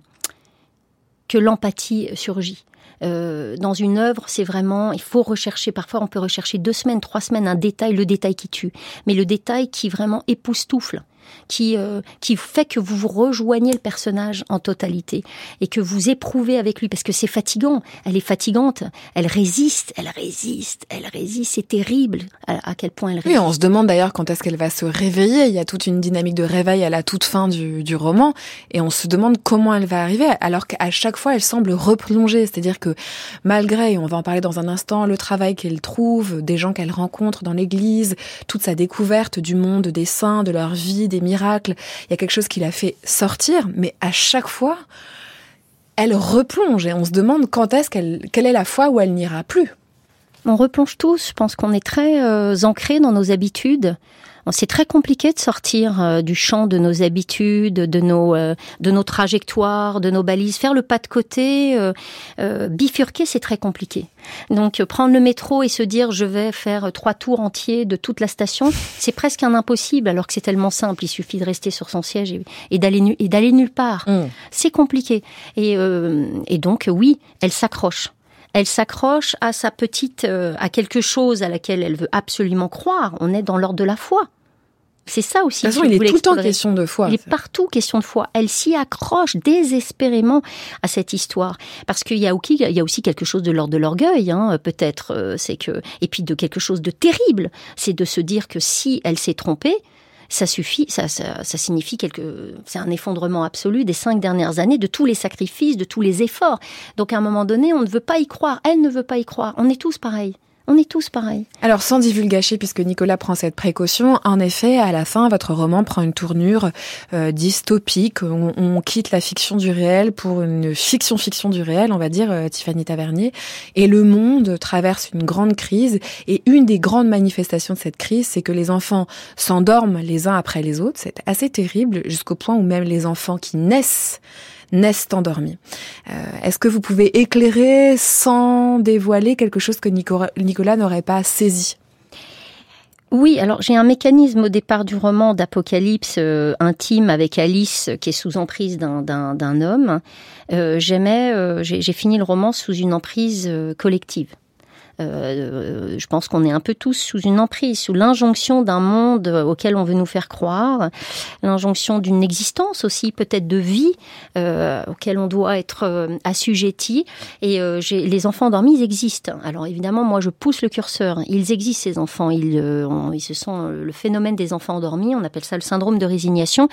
que 1.30 1.38
l'empathie 1.38 2.08
surgit. 2.14 2.64
Euh, 3.02 3.56
dans 3.56 3.72
une 3.72 3.98
œuvre, 3.98 4.24
c'est 4.26 4.42
vraiment, 4.42 4.90
il 4.90 5.00
faut 5.00 5.22
rechercher, 5.22 5.70
parfois 5.70 6.02
on 6.02 6.08
peut 6.08 6.18
rechercher 6.18 6.58
deux 6.58 6.72
semaines, 6.72 7.00
trois 7.00 7.20
semaines, 7.20 7.46
un 7.46 7.54
détail, 7.54 7.94
le 7.94 8.04
détail 8.04 8.34
qui 8.34 8.48
tue, 8.48 8.72
mais 9.06 9.14
le 9.14 9.24
détail 9.24 9.70
qui 9.70 9.88
vraiment 9.88 10.24
époustoufle 10.26 11.02
qui, 11.48 11.76
euh, 11.76 12.00
qui 12.20 12.36
fait 12.36 12.64
que 12.64 12.80
vous 12.80 12.96
vous 12.96 13.08
rejoignez 13.08 13.72
le 13.72 13.78
personnage 13.78 14.44
en 14.48 14.58
totalité 14.58 15.22
et 15.60 15.66
que 15.66 15.80
vous 15.80 16.08
éprouvez 16.08 16.58
avec 16.58 16.80
lui 16.80 16.88
parce 16.88 17.02
que 17.02 17.12
c'est 17.12 17.26
fatigant. 17.26 17.82
Elle 18.04 18.16
est 18.16 18.20
fatigante. 18.20 18.84
Elle 19.14 19.26
résiste, 19.26 19.92
elle 19.96 20.08
résiste, 20.08 20.86
elle 20.88 21.06
résiste. 21.06 21.52
C'est 21.54 21.68
terrible 21.68 22.20
à, 22.46 22.74
quel 22.74 22.90
point 22.90 23.10
elle 23.10 23.20
résiste. 23.20 23.34
Oui, 23.34 23.38
on 23.38 23.52
se 23.52 23.58
demande 23.58 23.86
d'ailleurs 23.86 24.12
quand 24.12 24.30
est-ce 24.30 24.42
qu'elle 24.42 24.56
va 24.56 24.70
se 24.70 24.84
réveiller. 24.84 25.46
Il 25.46 25.52
y 25.52 25.58
a 25.58 25.64
toute 25.64 25.86
une 25.86 26.00
dynamique 26.00 26.34
de 26.34 26.44
réveil 26.44 26.84
à 26.84 26.90
la 26.90 27.02
toute 27.02 27.24
fin 27.24 27.48
du, 27.48 27.82
du 27.82 27.96
roman 27.96 28.34
et 28.70 28.80
on 28.80 28.90
se 28.90 29.06
demande 29.06 29.36
comment 29.42 29.74
elle 29.74 29.86
va 29.86 30.02
arriver 30.02 30.26
alors 30.40 30.66
qu'à 30.66 30.90
chaque 30.90 31.16
fois 31.16 31.34
elle 31.34 31.42
semble 31.42 31.72
replonger. 31.72 32.46
C'est-à-dire 32.46 32.78
que 32.78 32.94
malgré, 33.44 33.92
et 33.92 33.98
on 33.98 34.06
va 34.06 34.18
en 34.18 34.22
parler 34.22 34.40
dans 34.40 34.58
un 34.58 34.68
instant, 34.68 35.06
le 35.06 35.16
travail 35.16 35.54
qu'elle 35.54 35.80
trouve, 35.80 36.42
des 36.42 36.56
gens 36.56 36.72
qu'elle 36.72 36.92
rencontre 36.92 37.44
dans 37.44 37.52
l'église, 37.52 38.16
toute 38.46 38.62
sa 38.62 38.74
découverte 38.74 39.38
du 39.38 39.54
monde 39.54 39.88
des 39.88 40.04
saints, 40.04 40.42
de 40.42 40.50
leur 40.50 40.74
vie, 40.74 41.08
des 41.10 41.20
miracles, 41.20 41.74
il 42.04 42.10
y 42.10 42.14
a 42.14 42.16
quelque 42.16 42.30
chose 42.30 42.48
qui 42.48 42.60
l'a 42.60 42.72
fait 42.72 42.96
sortir, 43.04 43.68
mais 43.74 43.94
à 44.00 44.10
chaque 44.10 44.48
fois, 44.48 44.78
elle 45.96 46.14
replonge 46.14 46.86
et 46.86 46.94
on 46.94 47.04
se 47.04 47.10
demande 47.10 47.50
quand 47.50 47.74
est-ce 47.74 47.90
qu'elle, 47.90 48.22
quelle 48.32 48.46
est 48.46 48.52
la 48.52 48.64
fois 48.64 48.88
où 48.88 49.00
elle 49.00 49.12
n'ira 49.12 49.44
plus. 49.44 49.74
On 50.46 50.56
replonge 50.56 50.96
tous, 50.96 51.28
je 51.28 51.32
pense 51.34 51.54
qu'on 51.54 51.72
est 51.72 51.84
très 51.84 52.22
euh, 52.22 52.56
ancrés 52.62 53.00
dans 53.00 53.12
nos 53.12 53.30
habitudes. 53.30 53.96
C'est 54.50 54.66
très 54.66 54.86
compliqué 54.86 55.32
de 55.32 55.38
sortir 55.38 56.00
euh, 56.00 56.22
du 56.22 56.34
champ 56.34 56.66
de 56.66 56.78
nos 56.78 57.02
habitudes, 57.02 57.74
de 57.74 58.00
nos, 58.00 58.34
euh, 58.34 58.54
de 58.80 58.90
nos 58.90 59.02
trajectoires, 59.02 60.00
de 60.00 60.10
nos 60.10 60.22
balises. 60.22 60.56
Faire 60.56 60.74
le 60.74 60.82
pas 60.82 60.98
de 60.98 61.06
côté, 61.06 61.78
euh, 61.78 62.68
bifurquer, 62.68 63.26
c'est 63.26 63.40
très 63.40 63.58
compliqué. 63.58 64.06
Donc 64.50 64.82
prendre 64.84 65.12
le 65.12 65.20
métro 65.20 65.62
et 65.62 65.68
se 65.68 65.82
dire 65.82 66.10
je 66.10 66.24
vais 66.24 66.52
faire 66.52 66.92
trois 66.92 67.14
tours 67.14 67.40
entiers 67.40 67.84
de 67.84 67.96
toute 67.96 68.20
la 68.20 68.26
station, 68.26 68.70
c'est 68.98 69.12
presque 69.12 69.42
un 69.42 69.54
impossible 69.54 70.08
alors 70.08 70.26
que 70.26 70.32
c'est 70.32 70.40
tellement 70.40 70.70
simple. 70.70 71.04
Il 71.04 71.08
suffit 71.08 71.38
de 71.38 71.44
rester 71.44 71.70
sur 71.70 71.90
son 71.90 72.02
siège 72.02 72.34
et, 72.70 72.78
d'aller 72.78 73.16
et 73.18 73.28
d'aller 73.28 73.52
nulle 73.52 73.70
part. 73.70 74.04
Mmh. 74.06 74.24
C'est 74.50 74.70
compliqué. 74.70 75.22
Et, 75.56 75.76
et 76.46 76.58
donc 76.58 76.88
oui, 76.90 77.18
elle 77.40 77.52
s'accroche 77.52 78.10
elle 78.52 78.66
s'accroche 78.66 79.36
à 79.40 79.52
sa 79.52 79.70
petite, 79.70 80.24
à 80.24 80.68
quelque 80.68 81.00
chose 81.00 81.42
à 81.42 81.48
laquelle 81.48 81.82
elle 81.82 81.96
veut 81.96 82.08
absolument 82.12 82.68
croire. 82.68 83.14
On 83.20 83.32
est 83.32 83.42
dans 83.42 83.56
l'ordre 83.56 83.76
de 83.76 83.84
la 83.84 83.96
foi. 83.96 84.28
C'est 85.10 85.22
ça 85.22 85.44
aussi. 85.44 85.66
De 85.66 85.72
toute 85.72 85.80
façon, 85.80 85.90
il 85.90 85.94
est 85.94 86.08
tout 86.08 86.14
le 86.14 86.20
temps 86.20 86.36
question 86.36 86.72
de 86.72 86.86
foi. 86.86 87.08
Il 87.08 87.14
est 87.14 87.28
partout 87.28 87.66
question 87.66 87.98
de 87.98 88.04
foi. 88.04 88.28
Elle 88.32 88.48
s'y 88.48 88.76
accroche 88.76 89.36
désespérément 89.36 90.40
à 90.82 90.88
cette 90.88 91.12
histoire 91.12 91.58
parce 91.88 92.04
qu'il 92.04 92.18
y 92.18 92.28
a 92.28 92.34
aussi, 92.34 92.56
il 92.60 92.70
y 92.70 92.78
a 92.78 92.84
aussi 92.84 93.02
quelque 93.02 93.24
chose 93.24 93.42
de 93.42 93.50
l'ordre 93.50 93.72
de 93.72 93.76
l'orgueil, 93.76 94.30
hein, 94.30 94.56
peut-être. 94.62 95.12
Euh, 95.12 95.34
c'est 95.36 95.56
que 95.56 95.82
et 96.00 96.06
puis 96.06 96.22
de 96.22 96.34
quelque 96.34 96.60
chose 96.60 96.80
de 96.80 96.92
terrible, 96.92 97.50
c'est 97.74 97.92
de 97.92 98.04
se 98.04 98.20
dire 98.20 98.46
que 98.46 98.60
si 98.60 99.00
elle 99.02 99.18
s'est 99.18 99.34
trompée, 99.34 99.74
ça 100.30 100.46
suffit, 100.46 100.86
ça, 100.88 101.08
ça, 101.08 101.44
ça 101.44 101.58
signifie 101.58 101.98
quelque, 101.98 102.54
c'est 102.64 102.78
un 102.78 102.88
effondrement 102.90 103.44
absolu 103.44 103.84
des 103.84 103.92
cinq 103.92 104.20
dernières 104.20 104.58
années, 104.58 104.78
de 104.78 104.86
tous 104.86 105.04
les 105.04 105.14
sacrifices, 105.14 105.76
de 105.76 105.84
tous 105.84 106.00
les 106.00 106.22
efforts. 106.22 106.60
Donc 106.96 107.12
à 107.12 107.18
un 107.18 107.20
moment 107.20 107.44
donné, 107.44 107.74
on 107.74 107.80
ne 107.80 107.88
veut 107.88 108.00
pas 108.00 108.18
y 108.18 108.26
croire. 108.26 108.60
Elle 108.64 108.80
ne 108.80 108.88
veut 108.88 109.02
pas 109.02 109.18
y 109.18 109.24
croire. 109.24 109.54
On 109.58 109.68
est 109.68 109.80
tous 109.80 109.98
pareils. 109.98 110.36
On 110.72 110.76
est 110.76 110.88
tous 110.88 111.10
pareils. 111.10 111.46
Alors, 111.62 111.82
sans 111.82 111.98
divulgacher, 111.98 112.56
puisque 112.56 112.78
Nicolas 112.78 113.16
prend 113.16 113.34
cette 113.34 113.56
précaution, 113.56 114.20
en 114.22 114.38
effet, 114.38 114.78
à 114.78 114.92
la 114.92 115.04
fin, 115.04 115.28
votre 115.28 115.52
roman 115.52 115.82
prend 115.82 116.00
une 116.00 116.12
tournure 116.12 116.70
euh, 117.12 117.32
dystopique. 117.32 118.22
On, 118.22 118.52
on, 118.56 118.80
quitte 118.80 119.10
la 119.10 119.20
fiction 119.20 119.56
du 119.56 119.72
réel 119.72 120.12
pour 120.12 120.42
une 120.42 120.72
fiction-fiction 120.72 121.48
du 121.48 121.62
réel, 121.62 121.92
on 121.92 121.98
va 121.98 122.08
dire, 122.08 122.30
euh, 122.30 122.48
Tiffany 122.48 122.84
Tavernier. 122.84 123.32
Et 123.74 123.88
le 123.88 124.04
monde 124.04 124.60
traverse 124.60 125.10
une 125.12 125.24
grande 125.24 125.56
crise. 125.56 125.98
Et 126.28 126.40
une 126.46 126.66
des 126.66 126.78
grandes 126.78 127.08
manifestations 127.08 127.74
de 127.74 127.78
cette 127.80 127.96
crise, 127.96 128.28
c'est 128.28 128.42
que 128.42 128.52
les 128.52 128.70
enfants 128.70 129.08
s'endorment 129.34 129.98
les 129.98 130.28
uns 130.28 130.36
après 130.36 130.62
les 130.62 130.80
autres. 130.80 131.00
C'est 131.02 131.18
assez 131.26 131.50
terrible, 131.50 132.02
jusqu'au 132.04 132.36
point 132.36 132.54
où 132.54 132.62
même 132.62 132.84
les 132.84 133.06
enfants 133.06 133.38
qui 133.38 133.56
naissent 133.56 134.20
naissent 134.72 135.08
endormis. 135.12 135.58
Euh, 136.08 136.12
Est-ce 136.42 136.58
que 136.58 136.68
vous 136.68 136.80
pouvez 136.80 137.18
éclairer 137.20 137.96
sans 137.96 138.78
dévoiler 138.78 139.36
quelque 139.36 139.60
chose 139.60 139.80
que 139.80 139.88
Nicolas, 139.88 140.76
n'aurait 140.76 141.02
pas 141.02 141.22
saisi? 141.22 141.76
Oui, 143.12 143.40
alors 143.40 143.60
j'ai 143.60 143.76
un 143.76 143.82
mécanisme 143.82 144.44
au 144.44 144.48
départ 144.48 144.84
du 144.84 144.94
roman 144.94 145.34
d'apocalypse 145.34 146.14
euh, 146.18 146.54
intime 146.60 147.10
avec 147.10 147.38
Alice 147.38 147.90
qui 148.00 148.10
est 148.10 148.12
sous 148.12 148.36
emprise 148.36 148.78
d'un 148.78 149.60
homme. 149.60 150.00
Euh, 150.52 150.78
J'aimais, 150.78 151.32
euh, 151.32 151.62
j'ai 151.64 151.92
fini 151.92 152.18
le 152.18 152.24
roman 152.24 152.52
sous 152.52 152.72
une 152.72 152.94
emprise 152.94 153.46
euh, 153.48 153.74
collective. 153.74 154.34
Euh, 155.00 155.96
je 155.98 156.06
pense 156.06 156.28
qu'on 156.28 156.44
est 156.44 156.50
un 156.50 156.60
peu 156.60 156.74
tous 156.74 156.94
sous 156.94 157.20
une 157.20 157.40
emprise, 157.40 157.78
sous 157.78 157.92
l'injonction 157.92 158.62
d'un 158.62 158.80
monde 158.80 159.28
auquel 159.28 159.76
on 159.76 159.84
veut 159.84 159.94
nous 159.94 160.06
faire 160.06 160.28
croire, 160.28 160.90
l'injonction 161.42 161.98
d'une 161.98 162.22
existence 162.22 162.84
aussi, 162.84 163.12
peut-être 163.12 163.46
de 163.46 163.56
vie, 163.56 163.92
euh, 164.36 164.82
auquel 164.86 165.18
on 165.18 165.26
doit 165.26 165.58
être 165.58 165.84
euh, 165.84 166.18
assujetti. 166.24 167.04
Et 167.42 167.60
euh, 167.60 167.80
les 167.90 168.26
enfants 168.26 168.46
endormis, 168.46 168.78
ils 168.78 168.82
existent. 168.82 169.32
Alors 169.44 169.66
évidemment, 169.66 170.04
moi, 170.04 170.20
je 170.20 170.30
pousse 170.30 170.62
le 170.62 170.68
curseur. 170.68 171.18
Ils 171.26 171.52
existent, 171.52 171.82
ces 171.82 171.98
enfants. 171.98 172.30
Ils, 172.30 172.58
euh, 172.58 173.10
ils 173.12 173.20
se 173.20 173.34
sont 173.34 173.68
le 173.68 173.92
phénomène 173.92 174.36
des 174.36 174.52
enfants 174.52 174.76
endormis. 174.76 175.14
On 175.14 175.24
appelle 175.24 175.44
ça 175.44 175.56
le 175.56 175.62
syndrome 175.62 175.98
de 175.98 176.06
résignation. 176.06 176.68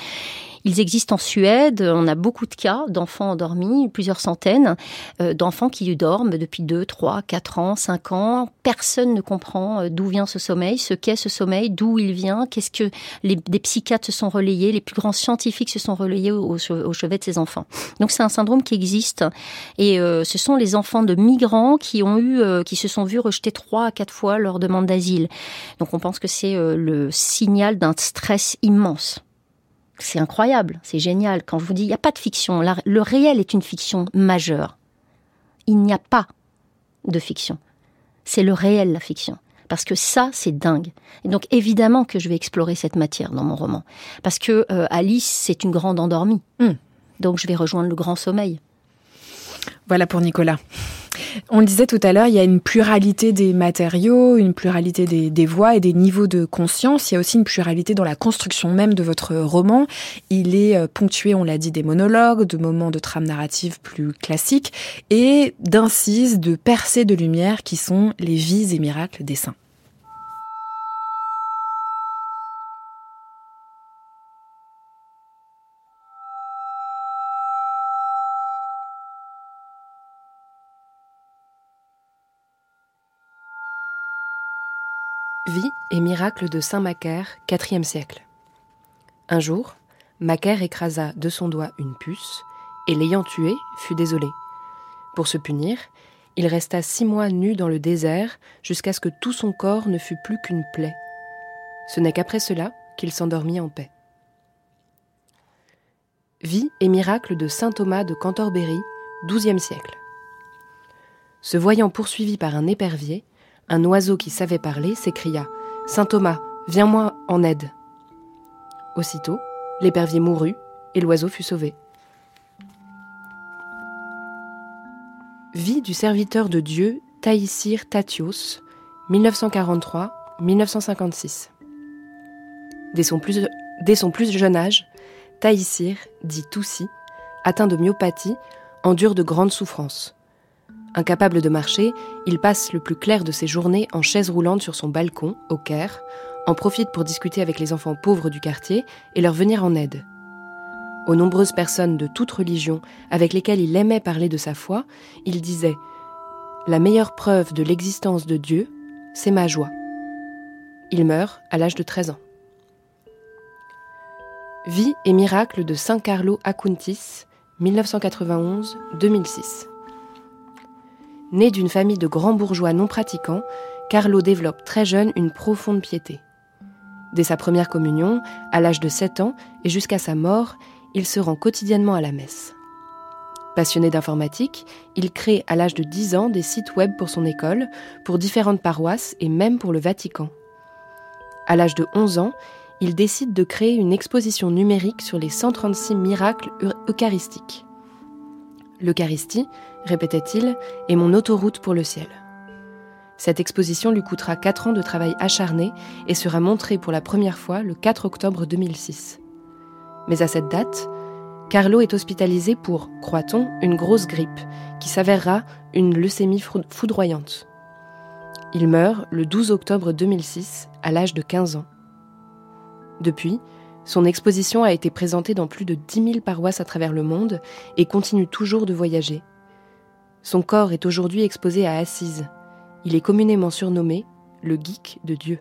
Ils 0.64 0.80
existent 0.80 1.16
en 1.16 1.18
Suède. 1.18 1.82
On 1.82 2.08
a 2.08 2.16
beaucoup 2.16 2.46
de 2.46 2.56
cas 2.56 2.86
d'enfants 2.88 3.32
endormis, 3.32 3.90
plusieurs 3.90 4.20
centaines 4.20 4.76
euh, 5.22 5.34
d'enfants 5.34 5.70
qui 5.70 5.96
dorment 5.96 6.32
depuis 6.32 6.64
2, 6.64 6.86
3, 6.86 7.22
4 7.22 7.60
ans, 7.60 7.76
5 7.76 8.12
ans. 8.12 8.50
Personne 8.64 9.14
ne 9.14 9.22
comprend 9.22 9.82
euh, 9.82 9.90
d'où 9.90 10.08
vient 10.08 10.26
ce 10.26 10.40
sommeil, 10.40 10.78
ce 10.78 10.94
qu'est 10.94 11.16
ce 11.16 11.30
sommeil, 11.30 11.70
d'où 11.70 12.00
il 12.00 12.14
vient, 12.14 12.46
qu'est-ce 12.46 12.72
que 12.72 12.90
les, 13.24 13.36
des 13.36 13.60
psychiatres 13.60 14.06
se 14.06 14.12
sont 14.12 14.30
relayés, 14.30 14.72
les 14.72 14.82
plus 14.82 14.96
grands 14.96 15.12
scientifiques 15.12 15.70
se 15.70 15.80
sont 15.80 15.96
relayés 15.96 16.32
au, 16.32 16.58
au 16.70 16.94
chevet 16.94 17.18
de 17.18 17.24
ces 17.24 17.38
enfants. 17.38 17.66
Donc 18.00 18.12
c'est 18.12 18.24
un 18.24 18.30
syndrome 18.30 18.64
qui 18.64 18.76
existe. 18.76 19.26
Et 19.78 20.00
euh, 20.00 20.24
ce 20.24 20.38
sont 20.38 20.56
les 20.56 20.76
enfants 20.76 21.04
de 21.04 21.16
migrants 21.16 21.78
qui 21.78 22.04
ont 22.04 22.18
eu, 22.18 22.42
euh, 22.42 22.64
qui 22.64 22.76
se 22.76 22.88
sont 22.88 23.04
vus 23.04 23.20
rejeter 23.20 23.52
trois 23.52 23.86
à 23.86 23.92
quatre 23.92 24.14
fois 24.14 24.38
leur 24.38 24.60
demande 24.60 24.86
d'asile. 24.86 25.28
Donc 25.80 25.94
on 25.94 26.00
pense 26.00 26.20
que 26.20 26.28
c'est 26.28 26.56
euh, 26.56 26.76
le 26.76 27.12
signal 27.12 27.78
d'un 27.78 27.94
stress 27.98 28.58
immense 28.62 29.20
c'est 30.00 30.20
incroyable, 30.20 30.80
c'est 30.84 31.00
génial. 31.00 31.44
Quand 31.44 31.60
je 31.60 31.66
vous 31.66 31.74
dis, 31.74 31.84
il 31.84 31.88
n'y 31.88 31.94
a 31.94 31.98
pas 31.98 32.12
de 32.12 32.20
fiction. 32.20 32.62
Le 32.86 33.02
réel 33.02 33.40
est 33.40 33.54
une 33.54 33.62
fiction 33.62 34.06
majeure. 34.14 34.78
Il 35.66 35.78
n'y 35.78 35.94
a 35.94 35.98
pas 35.98 36.28
de 37.06 37.20
fiction. 37.20 37.58
C'est 38.26 38.44
le 38.44 38.54
réel, 38.54 38.92
la 38.92 39.00
fiction. 39.00 39.38
Parce 39.68 39.84
que 39.84 39.96
ça, 39.96 40.30
c'est 40.34 40.58
dingue. 40.58 40.92
Et 41.26 41.30
donc, 41.30 41.46
évidemment 41.52 42.06
que 42.06 42.20
je 42.20 42.30
vais 42.30 42.36
explorer 42.36 42.76
cette 42.76 42.96
matière 42.96 43.32
dans 43.32 43.44
mon 43.44 43.56
roman. 43.56 43.84
Parce 44.24 44.40
que 44.40 44.66
euh, 44.72 44.88
Alice, 44.90 45.26
c'est 45.26 45.64
une 45.64 45.72
grande 45.72 46.00
endormie. 46.00 46.42
Mm. 46.60 46.72
Donc, 47.20 47.38
je 47.38 47.48
vais 47.48 47.56
rejoindre 47.56 47.90
le 47.90 47.96
grand 47.96 48.16
sommeil. 48.16 48.60
Voilà 49.88 50.08
pour 50.08 50.22
Nicolas. 50.22 50.58
On 51.50 51.60
le 51.60 51.66
disait 51.66 51.88
tout 51.88 52.00
à 52.04 52.14
l'heure, 52.14 52.28
il 52.28 52.34
y 52.34 52.40
a 52.40 52.44
une 52.44 52.60
pluralité 52.60 53.32
des 53.32 53.54
matériaux, 53.54 54.38
une 54.38 54.54
pluralité 54.54 55.06
des, 55.06 55.46
voix 55.46 55.76
et 55.76 55.80
des 55.80 55.94
niveaux 55.94 56.28
de 56.28 56.46
conscience. 56.46 57.12
Il 57.12 57.16
y 57.16 57.18
a 57.18 57.20
aussi 57.20 57.38
une 57.38 57.44
pluralité 57.44 57.94
dans 57.94 58.04
la 58.04 58.16
construction 58.16 58.72
même 58.72 58.94
de 58.94 59.04
votre 59.04 59.36
roman. 59.36 59.88
Il 60.30 60.56
est 60.56 60.76
euh, 60.76 60.88
ponctué, 60.92 61.36
on 61.36 61.44
l'a 61.44 61.58
dit, 61.58 61.72
des 61.72 61.84
monologues, 61.84 62.46
de 62.46 62.58
moments 62.58 62.92
de 62.92 63.00
trame 63.00 63.26
narrative 63.26 63.80
plus 63.82 64.14
classiques 64.14 64.74
et 65.10 65.54
d'incises, 65.60 66.40
de 66.40 66.56
percées 66.56 67.06
de 67.06 67.16
lumière 67.16 67.64
qui 67.64 67.76
sont 67.76 68.14
les 68.20 68.36
vies 68.36 68.76
et 68.76 68.80
miracles 68.80 69.24
des 69.24 69.36
saints. 69.36 69.56
Miracle 86.28 86.50
de 86.50 86.60
Saint 86.60 86.82
Macaire, 86.82 87.38
IVe 87.50 87.84
siècle. 87.84 88.22
Un 89.30 89.40
jour, 89.40 89.78
Macaire 90.20 90.62
écrasa 90.62 91.14
de 91.16 91.30
son 91.30 91.48
doigt 91.48 91.72
une 91.80 91.96
puce, 91.96 92.44
et 92.90 92.96
l'ayant 92.96 93.24
tué, 93.24 93.54
fut 93.78 93.96
désolé. 93.96 94.28
Pour 95.16 95.30
se 95.30 95.38
punir, 95.38 95.78
il 96.36 96.46
resta 96.46 96.82
six 96.82 97.06
mois 97.06 97.30
nu 97.30 97.56
dans 97.56 97.70
le 97.70 97.80
désert 97.80 98.40
jusqu'à 98.62 98.92
ce 98.92 99.00
que 99.00 99.08
tout 99.22 99.32
son 99.32 99.54
corps 99.54 99.88
ne 99.88 99.98
fût 99.98 100.18
plus 100.26 100.38
qu'une 100.44 100.66
plaie. 100.74 100.94
Ce 101.88 102.02
n'est 102.02 102.12
qu'après 102.12 102.42
cela 102.42 102.74
qu'il 102.98 103.14
s'endormit 103.14 103.62
en 103.62 103.70
paix. 103.70 103.90
Vie 106.42 106.70
et 106.82 106.90
miracle 106.90 107.38
de 107.38 107.48
saint 107.48 107.72
Thomas 107.72 108.04
de 108.04 108.16
Cantorbéry, 108.16 108.82
XIIe 109.28 109.62
siècle. 109.62 109.98
Se 111.42 111.56
voyant 111.56 111.90
poursuivi 111.90 112.36
par 112.36 112.58
un 112.58 112.68
épervier, 112.68 113.24
un 113.70 113.86
oiseau 113.86 114.18
qui 114.18 114.30
savait 114.30 114.60
parler 114.60 114.94
s'écria 114.94 115.48
Saint 115.88 116.06
Thomas, 116.06 116.40
viens-moi 116.68 117.16
en 117.30 117.44
aide. 117.44 117.72
Aussitôt, 118.98 119.40
l'épervier 119.80 120.20
mourut 120.20 120.56
et 120.94 121.00
l'oiseau 121.00 121.30
fut 121.30 121.44
sauvé. 121.44 121.74
Vie 125.54 125.82
du 125.82 125.94
serviteur 125.94 126.50
de 126.50 126.60
Dieu 126.60 127.02
Taïsir 127.22 127.88
Tatios, 127.88 128.62
1943-1956. 129.10 131.52
Dès 132.94 133.04
son, 133.04 133.22
plus, 134.12 134.32
jeune 134.32 134.58
âge, 134.58 134.90
Taïsir, 135.40 135.96
dit 136.22 136.44
Toussi, 136.52 136.86
atteint 137.46 137.68
de 137.68 137.78
myopathie, 137.78 138.36
endure 138.84 139.16
de 139.16 139.24
grandes 139.24 139.54
souffrances. 139.54 140.17
Incapable 140.96 141.42
de 141.42 141.50
marcher, 141.50 141.94
il 142.26 142.40
passe 142.40 142.74
le 142.74 142.80
plus 142.80 142.96
clair 142.96 143.24
de 143.24 143.32
ses 143.32 143.48
journées 143.48 143.88
en 143.94 144.02
chaise 144.02 144.30
roulante 144.30 144.62
sur 144.62 144.76
son 144.76 144.88
balcon, 144.88 145.36
au 145.50 145.58
Caire, 145.58 146.02
en 146.48 146.56
profite 146.56 146.92
pour 146.92 147.04
discuter 147.04 147.42
avec 147.42 147.60
les 147.60 147.74
enfants 147.74 147.96
pauvres 147.96 148.30
du 148.30 148.40
quartier 148.40 148.86
et 149.16 149.22
leur 149.22 149.34
venir 149.34 149.64
en 149.64 149.76
aide. 149.76 150.06
Aux 151.08 151.16
nombreuses 151.16 151.54
personnes 151.54 151.98
de 151.98 152.08
toute 152.08 152.32
religion 152.32 152.82
avec 153.12 153.34
lesquelles 153.34 153.62
il 153.62 153.76
aimait 153.76 154.00
parler 154.00 154.30
de 154.30 154.38
sa 154.38 154.54
foi, 154.54 154.86
il 155.26 155.42
disait 155.42 155.76
La 156.68 156.80
meilleure 156.80 157.16
preuve 157.16 157.54
de 157.54 157.64
l'existence 157.64 158.26
de 158.26 158.38
Dieu, 158.38 158.70
c'est 159.14 159.32
ma 159.32 159.48
joie. 159.48 159.70
Il 160.92 161.06
meurt 161.06 161.42
à 161.52 161.58
l'âge 161.58 161.76
de 161.76 161.84
13 161.84 162.12
ans. 162.12 162.20
Vie 164.68 164.94
et 165.06 165.14
miracle 165.14 165.64
de 165.64 165.74
Saint 165.74 166.00
Carlo 166.00 166.40
Acuntis, 166.44 167.26
1991-2006. 167.62 169.68
Né 171.32 171.52
d'une 171.52 171.70
famille 171.70 171.98
de 171.98 172.08
grands 172.08 172.34
bourgeois 172.34 172.72
non 172.72 172.88
pratiquants, 172.88 173.42
Carlo 173.90 174.22
développe 174.22 174.64
très 174.64 174.86
jeune 174.86 175.12
une 175.16 175.32
profonde 175.32 175.82
piété. 175.82 176.22
Dès 177.14 177.24
sa 177.24 177.36
première 177.36 177.68
communion, 177.68 178.22
à 178.52 178.62
l'âge 178.62 178.80
de 178.80 178.88
7 178.88 179.20
ans 179.20 179.36
et 179.64 179.70
jusqu'à 179.70 179.98
sa 179.98 180.16
mort, 180.16 180.56
il 180.94 181.06
se 181.06 181.20
rend 181.20 181.36
quotidiennement 181.36 181.96
à 181.96 182.02
la 182.02 182.12
messe. 182.12 182.54
Passionné 183.56 183.90
d'informatique, 183.90 184.66
il 184.96 185.12
crée 185.12 185.44
à 185.48 185.56
l'âge 185.56 185.74
de 185.74 185.84
10 185.84 186.16
ans 186.16 186.30
des 186.30 186.42
sites 186.42 186.76
web 186.76 186.92
pour 186.98 187.10
son 187.10 187.26
école, 187.26 187.68
pour 188.06 188.20
différentes 188.20 188.62
paroisses 188.62 189.16
et 189.20 189.30
même 189.30 189.58
pour 189.58 189.74
le 189.74 189.80
Vatican. 189.80 190.30
À 191.48 191.56
l'âge 191.56 191.76
de 191.76 191.88
11 191.94 192.20
ans, 192.20 192.34
il 192.80 192.94
décide 192.94 193.34
de 193.34 193.44
créer 193.44 193.74
une 193.74 193.92
exposition 193.94 194.52
numérique 194.52 195.02
sur 195.02 195.18
les 195.18 195.30
136 195.30 195.96
miracles 195.96 196.52
eucharistiques. 196.88 197.66
L'Eucharistie, 198.80 199.48
répétait-il, 199.88 200.56
est 200.90 200.96
mon 200.96 201.14
autoroute 201.14 201.60
pour 201.60 201.74
le 201.74 201.84
ciel. 201.84 202.08
Cette 203.18 203.40
exposition 203.40 203.92
lui 203.92 204.04
coûtera 204.04 204.36
4 204.36 204.68
ans 204.68 204.74
de 204.74 204.82
travail 204.82 205.16
acharné 205.20 205.72
et 206.08 206.14
sera 206.14 206.40
montrée 206.40 206.78
pour 206.78 206.92
la 206.92 207.02
première 207.02 207.38
fois 207.38 207.64
le 207.64 207.74
4 207.74 208.06
octobre 208.06 208.46
2006. 208.46 209.20
Mais 210.08 210.22
à 210.22 210.28
cette 210.28 210.50
date, 210.50 210.88
Carlo 211.50 211.82
est 211.82 211.94
hospitalisé 211.94 212.56
pour, 212.56 212.90
croit-on, 213.02 213.48
une 213.62 213.76
grosse 213.76 214.06
grippe, 214.06 214.30
qui 214.80 214.90
s'avérera 214.90 215.44
une 215.74 215.98
leucémie 215.98 216.44
foudroyante. 216.70 217.48
Il 218.54 218.68
meurt 218.68 219.08
le 219.12 219.26
12 219.26 219.52
octobre 219.52 219.94
2006, 219.94 220.70
à 220.84 220.92
l'âge 220.92 221.14
de 221.14 221.22
15 221.22 221.56
ans. 221.56 221.66
Depuis, 223.02 223.40
son 223.84 224.06
exposition 224.06 224.64
a 224.64 224.74
été 224.74 224.90
présentée 224.90 225.34
dans 225.34 225.48
plus 225.48 225.66
de 225.66 225.76
10 225.76 226.04
000 226.04 226.20
paroisses 226.20 226.60
à 226.60 226.66
travers 226.66 226.92
le 226.92 227.04
monde 227.04 227.42
et 227.78 227.86
continue 227.86 228.28
toujours 228.28 228.66
de 228.66 228.74
voyager. 228.74 229.24
Son 230.24 230.42
corps 230.42 230.74
est 230.74 230.86
aujourd'hui 230.86 231.24
exposé 231.24 231.66
à 231.66 231.78
Assise. 231.78 232.28
Il 232.86 232.96
est 232.96 233.02
communément 233.02 233.50
surnommé 233.50 234.06
le 234.44 234.56
geek 234.56 235.00
de 235.04 235.16
Dieu. 235.16 235.40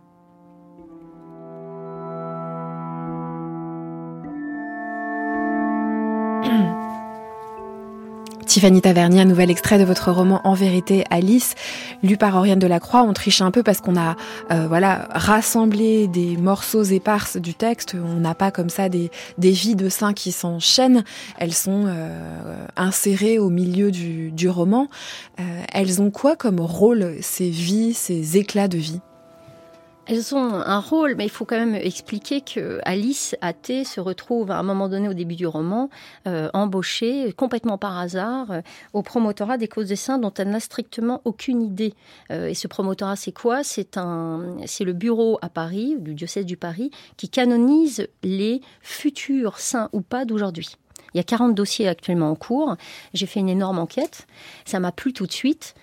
Tiffany 8.47 8.81
Tavernier, 8.81 9.21
un 9.21 9.25
nouvel 9.25 9.51
extrait 9.51 9.79
de 9.79 9.85
votre 9.85 10.13
roman 10.13 10.41
En 10.45 10.55
vérité 10.55 11.05
Alice, 11.11 11.55
lu 12.03 12.17
par 12.17 12.37
Oriane 12.37 12.61
Delacroix. 12.61 13.03
On 13.03 13.13
triche 13.13 13.43
un 13.43 13.51
peu 13.51 13.63
parce 13.63 13.81
qu'on 13.81 13.97
a 13.97 14.17
euh, 14.53 14.67
voilà 14.69 15.09
rassemblé 15.11 16.07
des 16.07 16.37
morceaux 16.37 16.85
éparses 16.85 17.37
du 17.37 17.55
texte. 17.55 17.97
On 17.97 18.21
n'a 18.21 18.35
pas 18.35 18.53
comme 18.53 18.71
ça 18.71 18.89
des, 18.89 19.11
des 19.37 19.51
vies 19.51 19.75
de 19.75 19.89
saints 19.89 20.15
qui 20.15 20.31
s'enchaînent. 20.31 21.05
Elles 21.39 21.55
sont 21.55 21.85
euh, 21.87 22.67
insérées 22.77 23.39
au 23.39 23.51
milieu 23.51 23.91
du, 23.91 24.31
du 24.31 24.49
roman. 24.49 24.89
Euh, 25.41 25.63
elles 25.73 26.01
ont 26.01 26.11
quoi 26.11 26.37
comme 26.37 26.61
rôle 26.61 27.17
ces 27.21 27.51
vies, 27.51 27.95
ces 27.95 28.39
éclats 28.39 28.69
de 28.69 28.79
vie? 28.79 29.01
Elles 30.07 30.35
ont 30.35 30.55
un 30.55 30.79
rôle, 30.79 31.17
mais 31.17 31.25
il 31.25 31.31
faut 31.31 31.45
quand 31.45 31.59
même 31.59 31.75
expliquer 31.75 32.41
que 32.41 32.81
Alice 32.85 33.35
athée 33.41 33.85
se 33.85 34.01
retrouve 34.01 34.51
à 34.53 34.59
un 34.59 34.63
moment 34.63 34.89
donné 34.89 35.09
au 35.09 35.15
début 35.15 35.35
du 35.35 35.47
roman 35.47 35.91
euh, 36.29 36.49
embauchée 36.55 37.33
complètement 37.33 37.77
par 37.77 37.99
hasard 37.99 38.51
euh, 38.51 38.61
au 38.93 39.03
promotorat 39.03 39.59
des 39.59 39.67
causes 39.67 39.89
des 39.89 39.97
saints 39.97 40.19
dont 40.19 40.33
elle 40.39 40.51
n'a 40.51 40.61
strictement 40.61 41.23
aucune 41.25 41.61
idée. 41.61 41.93
Euh, 42.31 42.47
et 42.47 42.55
ce 42.55 42.69
promotorat, 42.69 43.17
c'est 43.17 43.33
quoi? 43.33 43.65
C'est 43.65 43.97
un, 43.97 44.57
c'est 44.67 44.85
le 44.85 44.93
bureau 44.93 45.39
à 45.43 45.49
Paris 45.49 45.97
du 45.99 46.15
diocèse 46.15 46.47
du 46.47 46.57
Paris 46.57 46.91
qui 47.17 47.29
canonise 47.29 48.07
les 48.23 48.61
futurs 48.83 49.59
saints 49.59 49.89
ou 49.93 50.03
pas 50.03 50.25
d'aujourd'hui. 50.25 50.77
Il 51.17 51.19
y 51.19 51.21
a 51.21 51.25
40 51.25 51.55
dossiers 51.55 51.89
actuellement 51.89 52.31
en 52.31 52.35
cours. 52.35 52.77
J'ai 53.15 53.25
fait 53.25 53.41
une 53.41 53.49
énorme 53.49 53.79
enquête. 53.79 54.27
Ça 54.67 54.81
m'a 54.81 54.93
plu 54.93 55.15
tout 55.15 55.27
de 55.27 55.33
suite. 55.33 55.75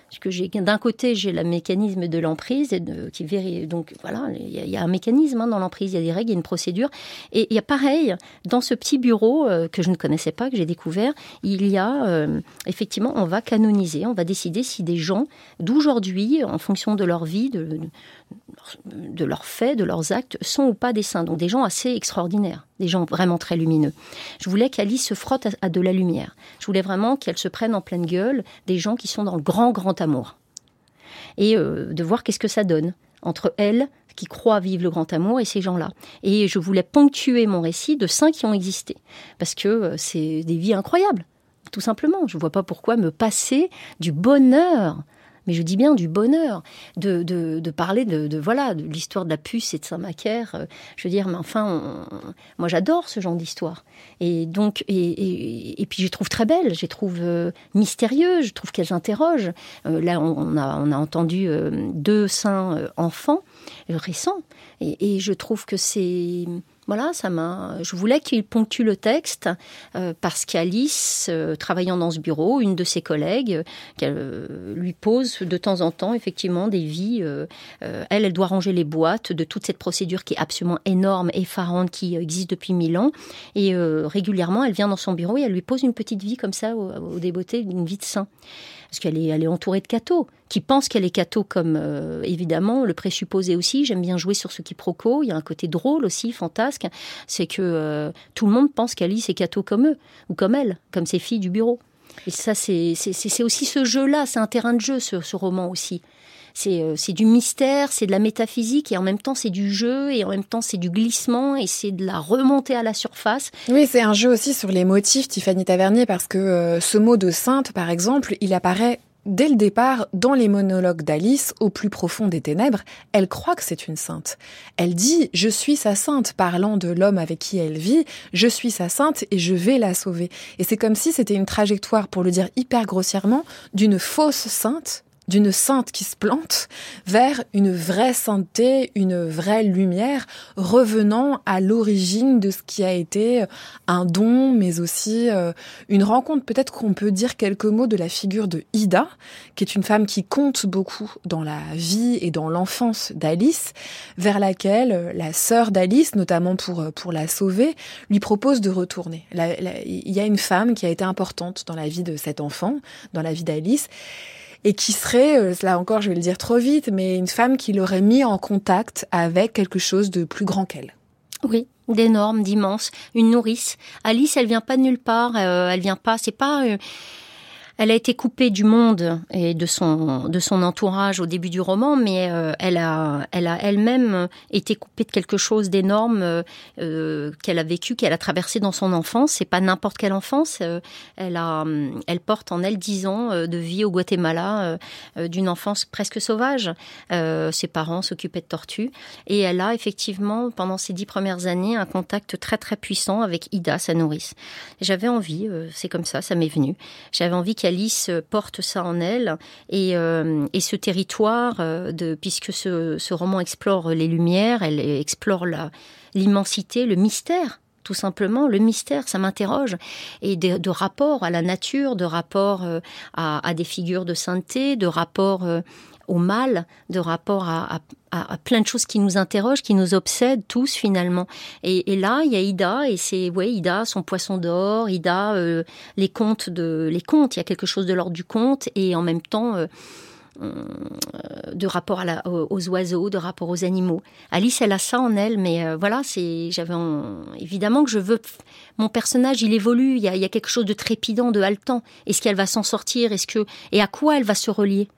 D'un 0.53 0.77
côté, 0.77 1.15
j'ai 1.15 1.31
le 1.31 1.43
mécanisme 1.43 2.07
de 2.07 2.19
l'emprise 2.19 2.69
qui 3.11 3.23
vérifie. 3.25 3.65
Donc 3.65 3.95
voilà, 4.03 4.27
il 4.37 4.69
y, 4.69 4.77
a, 4.77 4.83
un 4.83 4.87
mécanisme 4.87 5.41
hein, 5.41 5.47
dans 5.47 5.57
l'emprise, 5.57 5.93
il 5.93 5.95
y 5.95 5.97
a 5.97 6.01
des 6.01 6.11
règles, 6.11 6.29
il 6.29 6.33
y 6.33 6.35
a 6.35 6.37
une 6.37 6.43
procédure. 6.43 6.89
Et 7.31 7.47
il 7.49 7.55
y 7.55 7.57
a 7.57 7.63
pareil, 7.63 8.15
dans 8.45 8.61
ce 8.61 8.75
petit 8.75 8.99
bureau 8.99 9.47
euh, 9.47 9.67
que 9.67 9.81
je 9.81 9.89
ne 9.89 9.95
connaissais 9.95 10.31
pas, 10.31 10.51
que 10.51 10.55
j'ai 10.55 10.67
découvert, 10.67 11.13
il 11.41 11.67
y 11.67 11.79
a 11.79 12.05
euh, 12.05 12.41
effectivement, 12.67 13.13
on 13.15 13.25
va 13.25 13.41
canoniser, 13.41 14.05
on 14.05 14.13
va 14.13 14.23
décider 14.23 14.61
si 14.61 14.83
des 14.83 14.97
gens 14.97 15.25
d'aujourd'hui, 15.59 16.43
en 16.43 16.59
fonction 16.59 16.93
de 16.93 17.03
leur 17.03 17.25
vie, 17.25 17.49
de, 17.49 17.79
de 18.95 19.25
leurs 19.25 19.45
faits, 19.45 19.77
de 19.77 19.83
leurs 19.83 20.11
actes, 20.11 20.37
sont 20.41 20.63
ou 20.63 20.73
pas 20.73 20.93
des 20.93 21.03
saints. 21.03 21.23
Donc 21.23 21.37
des 21.37 21.49
gens 21.49 21.63
assez 21.63 21.89
extraordinaires, 21.89 22.67
des 22.79 22.87
gens 22.87 23.05
vraiment 23.05 23.37
très 23.37 23.57
lumineux. 23.57 23.93
Je 24.39 24.49
voulais 24.49 24.69
qu'Alice 24.69 25.07
se 25.07 25.15
frotte 25.23 25.47
à, 25.61 25.69
de 25.69 25.81
la 25.81 25.93
lumière. 25.93 26.35
Je 26.59 26.65
voulais 26.65 26.81
vraiment 26.81 27.15
qu'elle 27.15 27.37
se 27.37 27.47
prenne 27.47 27.73
en 27.73 27.81
pleine 27.81 28.05
gueule 28.05 28.43
des 28.67 28.77
gens 28.77 28.95
qui 28.95 29.07
sont 29.07 29.23
dans 29.23 29.35
le 29.35 29.41
grand, 29.41 29.71
grand 29.71 29.99
amour. 30.01 30.37
Et 31.37 31.57
euh, 31.57 31.93
de 31.93 32.03
voir 32.03 32.23
qu'est-ce 32.23 32.39
que 32.39 32.47
ça 32.47 32.63
donne 32.63 32.93
entre 33.21 33.53
elle, 33.57 33.87
qui 34.17 34.25
croit 34.25 34.59
vivre 34.59 34.83
le 34.83 34.89
grand 34.89 35.11
amour, 35.13 35.39
et 35.39 35.45
ces 35.45 35.61
gens-là. 35.61 35.89
Et 36.23 36.49
je 36.49 36.59
voulais 36.59 36.83
ponctuer 36.83 37.47
mon 37.47 37.61
récit 37.61 37.95
de 37.95 38.05
saints 38.05 38.31
qui 38.31 38.45
ont 38.45 38.53
existé. 38.53 38.97
Parce 39.39 39.55
que 39.55 39.69
euh, 39.69 39.97
c'est 39.97 40.43
des 40.43 40.57
vies 40.57 40.73
incroyables 40.73 41.25
tout 41.71 41.81
simplement. 41.81 42.27
Je 42.27 42.37
ne 42.37 42.39
vois 42.39 42.51
pas 42.51 42.63
pourquoi 42.63 42.97
me 42.97 43.11
passer 43.11 43.69
du 43.99 44.11
bonheur 44.11 45.03
mais 45.47 45.53
je 45.53 45.61
dis 45.61 45.77
bien 45.77 45.93
du 45.93 46.07
bonheur, 46.07 46.63
de, 46.97 47.23
de, 47.23 47.71
parler 47.71 48.05
de, 48.05 48.27
de, 48.27 48.39
voilà 48.39 48.73
de 48.73 48.83
l'histoire 48.83 49.25
de 49.25 49.29
la 49.29 49.37
puce 49.37 49.73
et 49.73 49.79
de 49.79 49.85
Saint-Macaire. 49.85 50.51
Euh, 50.55 50.65
je 50.95 51.07
veux 51.07 51.11
dire, 51.11 51.27
mais 51.27 51.35
enfin, 51.37 52.07
moi 52.57 52.67
j'adore 52.67 53.09
ce 53.09 53.19
genre 53.19 53.35
d'histoire. 53.35 53.83
Et 54.19 54.45
donc, 54.45 54.83
et, 54.87 55.81
et, 55.81 55.85
puis 55.85 56.03
je 56.03 56.07
trouve 56.07 56.29
très 56.29 56.45
belles, 56.45 56.73
je 56.73 56.81
les 56.81 56.87
trouve 56.87 57.17
euh, 57.21 57.51
mystérieuses, 57.73 58.47
je 58.47 58.53
trouve 58.53 58.71
qu'elles 58.71 58.93
interrogent. 58.93 59.51
Euh, 59.85 60.01
là, 60.01 60.19
on, 60.19 60.57
a, 60.57 60.77
on 60.77 60.91
a 60.91 60.97
entendu 60.97 61.47
deux 61.93 62.27
saints 62.27 62.89
enfants 62.97 63.41
récents, 63.89 64.39
et 64.81 65.19
je 65.19 65.33
trouve 65.33 65.65
que 65.65 65.77
c'est 65.77 66.45
voilà, 66.87 67.11
ça 67.13 67.29
m'a. 67.29 67.77
Je 67.81 67.95
voulais 67.95 68.19
qu'il 68.19 68.43
ponctue 68.43 68.81
le 68.81 68.95
texte 68.95 69.49
euh, 69.95 70.13
parce 70.19 70.45
qu'Alice, 70.45 71.27
euh, 71.29 71.55
travaillant 71.55 71.97
dans 71.97 72.11
ce 72.11 72.19
bureau, 72.19 72.59
une 72.59 72.75
de 72.75 72.83
ses 72.83 73.01
collègues, 73.01 73.63
euh, 74.01 74.73
lui 74.75 74.93
pose 74.93 75.39
de 75.39 75.57
temps 75.57 75.81
en 75.81 75.91
temps 75.91 76.13
effectivement 76.13 76.67
des 76.67 76.83
vies. 76.83 77.23
elle, 77.81 78.25
elle 78.25 78.33
doit 78.33 78.47
ranger 78.47 78.73
les 78.73 78.83
boîtes 78.83 79.31
de 79.31 79.43
toute 79.43 79.65
cette 79.65 79.77
procédure 79.77 80.23
qui 80.23 80.33
est 80.33 80.39
absolument 80.39 80.79
énorme, 80.85 81.29
effarante, 81.33 81.91
qui 81.91 82.15
existe 82.15 82.49
depuis 82.49 82.73
mille 82.73 82.97
ans. 82.97 83.11
Et 83.55 83.75
régulièrement, 83.75 84.63
elle 84.63 84.73
vient 84.73 84.87
dans 84.87 84.97
son 84.97 85.13
bureau 85.13 85.37
et 85.37 85.41
elle 85.41 85.53
lui 85.53 85.61
pose 85.61 85.83
une 85.83 85.93
petite 85.93 86.21
vie 86.21 86.37
comme 86.37 86.53
ça 86.53 86.75
au, 86.75 86.91
au 86.91 87.19
une 87.19 87.85
vie 87.85 87.97
de 87.97 88.03
saint 88.03 88.27
parce 88.93 88.99
qu'elle 88.99 89.17
est, 89.17 89.25
elle 89.25 89.41
est 89.41 89.47
entourée 89.47 89.81
de 89.81 89.87
cathos, 89.87 90.27
qui 90.53 90.61
pensent 90.61 90.87
qu'elle 90.87 91.03
est 91.03 91.09
catho 91.09 91.43
comme, 91.43 91.75
euh, 91.75 92.21
évidemment, 92.21 92.85
le 92.85 92.93
présupposé 92.93 93.55
aussi. 93.55 93.85
J'aime 93.85 94.03
bien 94.03 94.17
jouer 94.17 94.35
sur 94.35 94.51
ce 94.51 94.61
quiproquo. 94.61 95.23
Il 95.23 95.29
y 95.29 95.31
a 95.31 95.35
un 95.35 95.41
côté 95.41 95.67
drôle 95.67 96.05
aussi, 96.05 96.31
fantasque. 96.31 96.85
C'est 97.25 97.47
que 97.47 97.63
euh, 97.63 98.11
tout 98.35 98.45
le 98.45 98.51
monde 98.51 98.71
pense 98.71 98.93
qu'Alice 98.93 99.29
est 99.29 99.33
catho 99.33 99.63
comme 99.63 99.87
eux, 99.87 99.97
ou 100.29 100.35
comme 100.35 100.53
elle, 100.53 100.77
comme 100.91 101.07
ses 101.07 101.17
filles 101.17 101.39
du 101.39 101.49
bureau. 101.49 101.79
Et 102.27 102.29
ça, 102.29 102.53
c'est 102.53 102.93
aussi 103.41 103.65
ce 103.65 103.83
jeu-là, 103.83 104.27
c'est 104.27 104.37
un 104.37 104.45
terrain 104.45 104.75
de 104.75 104.79
jeu, 104.79 104.99
ce, 104.99 105.21
ce 105.21 105.35
roman 105.35 105.71
aussi. 105.71 106.03
Euh, 106.67 106.93
c'est 106.97 107.13
du 107.13 107.25
mystère, 107.25 107.91
c'est 107.91 108.05
de 108.05 108.11
la 108.11 108.19
métaphysique 108.19 108.91
et 108.91 108.97
en 108.97 109.01
même 109.01 109.17
temps 109.17 109.33
c'est 109.33 109.49
du 109.49 109.73
jeu 109.73 110.13
et 110.13 110.23
en 110.23 110.29
même 110.29 110.43
temps 110.43 110.61
c'est 110.61 110.77
du 110.77 110.91
glissement 110.91 111.55
et 111.55 111.65
c'est 111.65 111.89
de 111.89 112.05
la 112.05 112.19
remontée 112.19 112.75
à 112.75 112.83
la 112.83 112.93
surface. 112.93 113.49
Oui, 113.69 113.87
c'est 113.89 114.03
un 114.03 114.13
jeu 114.13 114.29
aussi 114.29 114.53
sur 114.53 114.69
les 114.69 114.85
motifs, 114.85 115.27
Tiffany 115.27 115.65
Tavernier, 115.65 116.05
parce 116.05 116.27
que 116.27 116.77
ce 116.79 116.99
mot 116.99 117.17
de 117.17 117.31
sainte, 117.31 117.71
par 117.71 117.89
exemple, 117.89 118.37
il 118.39 118.53
apparaît 118.53 118.99
Dès 119.25 119.47
le 119.47 119.55
départ, 119.55 120.07
dans 120.11 120.33
les 120.33 120.49
monologues 120.49 121.03
d'Alice, 121.03 121.53
au 121.61 121.69
plus 121.69 121.89
profond 121.89 122.27
des 122.27 122.41
ténèbres, 122.41 122.81
elle 123.13 123.29
croit 123.29 123.55
que 123.55 123.63
c'est 123.63 123.87
une 123.87 123.95
sainte. 123.95 124.37
Elle 124.75 124.95
dit⁇ 124.95 125.23
Je 125.33 125.47
suis 125.47 125.77
sa 125.77 125.95
sainte⁇ 125.95 126.29
parlant 126.33 126.75
de 126.75 126.89
l'homme 126.89 127.17
avec 127.17 127.39
qui 127.39 127.57
elle 127.57 127.77
vit,⁇ 127.77 128.01
Je 128.33 128.47
suis 128.49 128.71
sa 128.71 128.89
sainte 128.89 129.23
et 129.31 129.39
je 129.39 129.55
vais 129.55 129.77
la 129.77 129.93
sauver⁇ 129.93 130.25
Et 130.59 130.65
c'est 130.65 130.75
comme 130.75 130.95
si 130.95 131.13
c'était 131.13 131.35
une 131.35 131.45
trajectoire, 131.45 132.09
pour 132.09 132.23
le 132.23 132.31
dire 132.31 132.49
hyper 132.57 132.85
grossièrement, 132.85 133.45
d'une 133.73 133.97
fausse 133.97 134.35
sainte 134.35 135.05
d'une 135.27 135.51
sainte 135.51 135.91
qui 135.91 136.03
se 136.03 136.15
plante 136.15 136.67
vers 137.05 137.43
une 137.53 137.73
vraie 137.73 138.13
sainteté, 138.13 138.91
une 138.95 139.25
vraie 139.25 139.63
lumière, 139.63 140.25
revenant 140.57 141.41
à 141.45 141.61
l'origine 141.61 142.39
de 142.39 142.51
ce 142.51 142.63
qui 142.65 142.83
a 142.83 142.93
été 142.93 143.45
un 143.87 144.05
don, 144.05 144.51
mais 144.51 144.79
aussi 144.79 145.29
euh, 145.29 145.53
une 145.89 146.03
rencontre. 146.03 146.45
Peut-être 146.45 146.73
qu'on 146.73 146.93
peut 146.93 147.11
dire 147.11 147.37
quelques 147.37 147.65
mots 147.65 147.87
de 147.87 147.97
la 147.97 148.09
figure 148.09 148.47
de 148.47 148.63
Ida, 148.73 149.07
qui 149.55 149.63
est 149.63 149.75
une 149.75 149.83
femme 149.83 150.05
qui 150.05 150.23
compte 150.23 150.65
beaucoup 150.65 151.11
dans 151.25 151.43
la 151.43 151.61
vie 151.73 152.17
et 152.21 152.31
dans 152.31 152.49
l'enfance 152.49 153.11
d'Alice, 153.15 153.73
vers 154.17 154.39
laquelle 154.39 155.11
la 155.15 155.33
sœur 155.33 155.71
d'Alice, 155.71 156.15
notamment 156.15 156.55
pour, 156.55 156.91
pour 156.93 157.11
la 157.11 157.27
sauver, 157.27 157.75
lui 158.09 158.19
propose 158.19 158.61
de 158.61 158.69
retourner. 158.69 159.25
il 159.33 160.11
y 160.11 160.19
a 160.19 160.25
une 160.25 160.37
femme 160.37 160.73
qui 160.73 160.85
a 160.85 160.89
été 160.89 161.03
importante 161.03 161.63
dans 161.67 161.75
la 161.75 161.87
vie 161.87 162.03
de 162.03 162.17
cet 162.17 162.41
enfant, 162.41 162.79
dans 163.13 163.21
la 163.21 163.33
vie 163.33 163.43
d'Alice, 163.43 163.89
et 164.63 164.73
qui 164.73 164.91
serait, 164.91 165.37
euh, 165.37 165.53
là 165.61 165.79
encore 165.79 166.01
je 166.01 166.09
vais 166.09 166.15
le 166.15 166.21
dire 166.21 166.37
trop 166.37 166.57
vite, 166.57 166.89
mais 166.91 167.17
une 167.17 167.27
femme 167.27 167.57
qui 167.57 167.73
l'aurait 167.73 168.01
mis 168.01 168.23
en 168.23 168.37
contact 168.37 169.07
avec 169.11 169.53
quelque 169.53 169.79
chose 169.79 170.09
de 170.09 170.23
plus 170.23 170.45
grand 170.45 170.65
qu'elle. 170.65 170.93
Oui, 171.43 171.67
d'énorme, 171.87 172.43
d'immense, 172.43 172.91
une 173.15 173.31
nourrice. 173.31 173.77
Alice, 174.03 174.37
elle 174.37 174.47
vient 174.47 174.61
pas 174.61 174.77
de 174.77 174.81
nulle 174.81 174.99
part, 174.99 175.35
euh, 175.35 175.69
elle 175.69 175.81
vient 175.81 175.97
pas, 175.97 176.17
c'est 176.17 176.31
pas 176.31 176.65
euh, 176.65 176.77
elle 177.77 177.89
a 177.89 177.95
été 177.95 178.13
coupée 178.13 178.51
du 178.51 178.63
monde 178.63 179.21
et 179.31 179.55
de 179.55 179.65
son, 179.65 180.29
de 180.29 180.39
son 180.39 180.61
entourage 180.61 181.19
au 181.19 181.25
début 181.25 181.49
du 181.49 181.59
roman, 181.59 181.95
mais 181.95 182.29
euh, 182.29 182.53
elle 182.59 182.77
a 182.77 183.27
elle 183.31 183.47
a 183.47 183.57
elle-même 183.61 184.27
été 184.51 184.75
coupée 184.75 185.03
de 185.05 185.11
quelque 185.11 185.37
chose 185.37 185.71
d'énorme 185.71 186.21
euh, 186.21 186.43
euh, 186.79 187.31
qu'elle 187.41 187.57
a 187.57 187.63
vécu, 187.63 187.95
qu'elle 187.95 188.13
a 188.13 188.19
traversé 188.19 188.59
dans 188.59 188.71
son 188.71 188.93
enfance. 188.93 189.31
C'est 189.31 189.45
pas 189.45 189.59
n'importe 189.59 189.97
quelle 189.97 190.13
enfance. 190.13 190.61
elle 191.15 191.35
a, 191.35 191.65
elle 192.05 192.19
porte 192.19 192.51
en 192.51 192.61
elle 192.61 192.77
dix 192.77 193.07
ans 193.07 193.29
de 193.29 193.57
vie 193.57 193.85
au 193.85 193.91
Guatemala, 193.91 194.77
d'une 195.17 195.49
enfance 195.49 195.85
presque 195.85 196.21
sauvage. 196.21 196.71
ses 197.09 197.67
parents 197.67 198.01
s'occupaient 198.01 198.41
de 198.41 198.45
tortues 198.45 198.91
et 199.27 199.39
elle 199.39 199.61
a 199.61 199.73
effectivement 199.73 200.51
pendant 200.51 200.77
ces 200.77 200.93
dix 200.93 201.05
premières 201.05 201.47
années 201.47 201.75
un 201.75 201.85
contact 201.85 202.39
très 202.39 202.57
très 202.57 202.75
puissant 202.75 203.21
avec 203.21 203.49
Ida, 203.51 203.79
sa 203.79 203.93
nourrice. 203.93 204.35
J'avais 204.81 205.07
envie, 205.07 205.49
c'est 205.73 205.89
comme 205.89 206.05
ça, 206.05 206.21
ça 206.21 206.35
m'est 206.35 206.47
venu. 206.47 206.75
J'avais 207.11 207.35
envie 207.35 207.55
qu'Alice 207.63 208.11
porte 208.29 208.59
ça 208.59 208.83
en 208.83 208.99
elle 208.99 209.37
et, 209.69 209.95
euh, 209.95 210.45
et 210.51 210.59
ce 210.59 210.75
territoire, 210.75 211.55
euh, 211.61 211.93
de, 211.93 212.13
puisque 212.13 212.51
ce, 212.51 212.97
ce, 212.97 213.13
roman 213.13 213.39
explore 213.39 213.91
les 213.91 214.09
lumières, 214.09 214.63
elle 214.63 214.81
explore 214.81 215.45
l'immensité, 216.13 216.85
le 216.85 216.95
mystère 216.95 217.61
tout 217.83 217.93
simplement. 217.93 218.47
Le 218.47 218.57
mystère, 218.57 219.07
ça 219.07 219.19
m'interroge. 219.19 219.77
Et 220.21 220.35
de, 220.35 220.69
rapport 220.69 221.23
à 221.23 221.29
la 221.29 221.41
nature, 221.41 221.95
de 221.95 222.05
rapport 222.05 222.63
euh, 222.63 222.79
à, 223.13 223.53
des 223.53 223.63
figures 223.63 224.05
de 224.05 224.13
sainteté, 224.13 224.75
de 224.75 224.87
rapport 224.87 225.43
euh, 225.43 225.61
au 226.07 226.17
mal, 226.17 226.65
de 226.89 226.99
rapport 226.99 227.47
à, 227.47 227.79
plein 228.43 228.61
de 228.61 228.67
choses 228.67 228.85
qui 228.85 228.99
nous 228.99 229.17
interrogent, 229.17 229.63
qui 229.63 229.73
nous 229.73 229.95
obsèdent 229.95 230.43
tous 230.47 230.73
finalement. 230.73 231.27
Et, 231.63 231.95
là, 231.95 232.21
il 232.23 232.31
y 232.31 232.35
a 232.35 232.41
Ida 232.41 232.89
et 232.89 232.97
c'est 232.97 233.29
ouais 233.31 233.51
Ida, 233.51 233.85
son 233.85 234.03
poisson 234.03 234.37
d'or, 234.37 234.89
Ida, 234.89 235.33
euh, 235.33 235.63
les 235.97 236.09
contes 236.09 236.49
de 236.49 236.89
les 236.91 237.01
contes. 237.01 237.35
Il 237.35 237.39
y 237.39 237.41
a 237.41 237.43
quelque 237.43 237.65
chose 237.65 237.87
de 237.87 237.93
l'ordre 237.93 238.11
du 238.11 238.23
conte 238.23 238.69
et 238.75 238.95
en 238.95 239.01
même 239.01 239.21
temps. 239.21 239.55
Euh, 239.55 239.67
euh 240.41 240.63
de 241.53 241.67
rapport 241.67 242.03
aux 242.25 242.69
oiseaux, 242.69 243.11
de 243.11 243.17
rapport 243.17 243.47
aux 243.47 243.63
animaux. 243.63 244.01
Alice, 244.31 244.59
elle 244.63 244.71
a 244.71 244.79
ça 244.79 244.99
en 244.99 245.15
elle, 245.15 245.37
mais 245.37 245.75
voilà, 245.75 246.01
c'est, 246.03 246.49
j'avais 246.49 246.73
évidemment 247.39 247.83
que 247.83 247.91
je 247.91 247.99
veux. 247.99 248.19
Mon 248.79 248.89
personnage, 248.89 249.43
il 249.43 249.53
évolue. 249.53 249.97
Il 249.97 250.01
y, 250.01 250.07
a, 250.07 250.15
il 250.15 250.21
y 250.21 250.25
a 250.25 250.29
quelque 250.29 250.49
chose 250.49 250.65
de 250.65 250.73
trépidant, 250.73 251.29
de 251.29 251.41
haletant. 251.41 251.83
Est-ce 252.07 252.23
qu'elle 252.23 252.35
va 252.35 252.47
s'en 252.47 252.63
sortir? 252.63 253.11
Est-ce 253.11 253.27
que 253.27 253.45
et 253.71 253.81
à 253.81 253.87
quoi 253.87 254.17
elle 254.17 254.23
va 254.23 254.33
se 254.33 254.49
relier? 254.49 254.89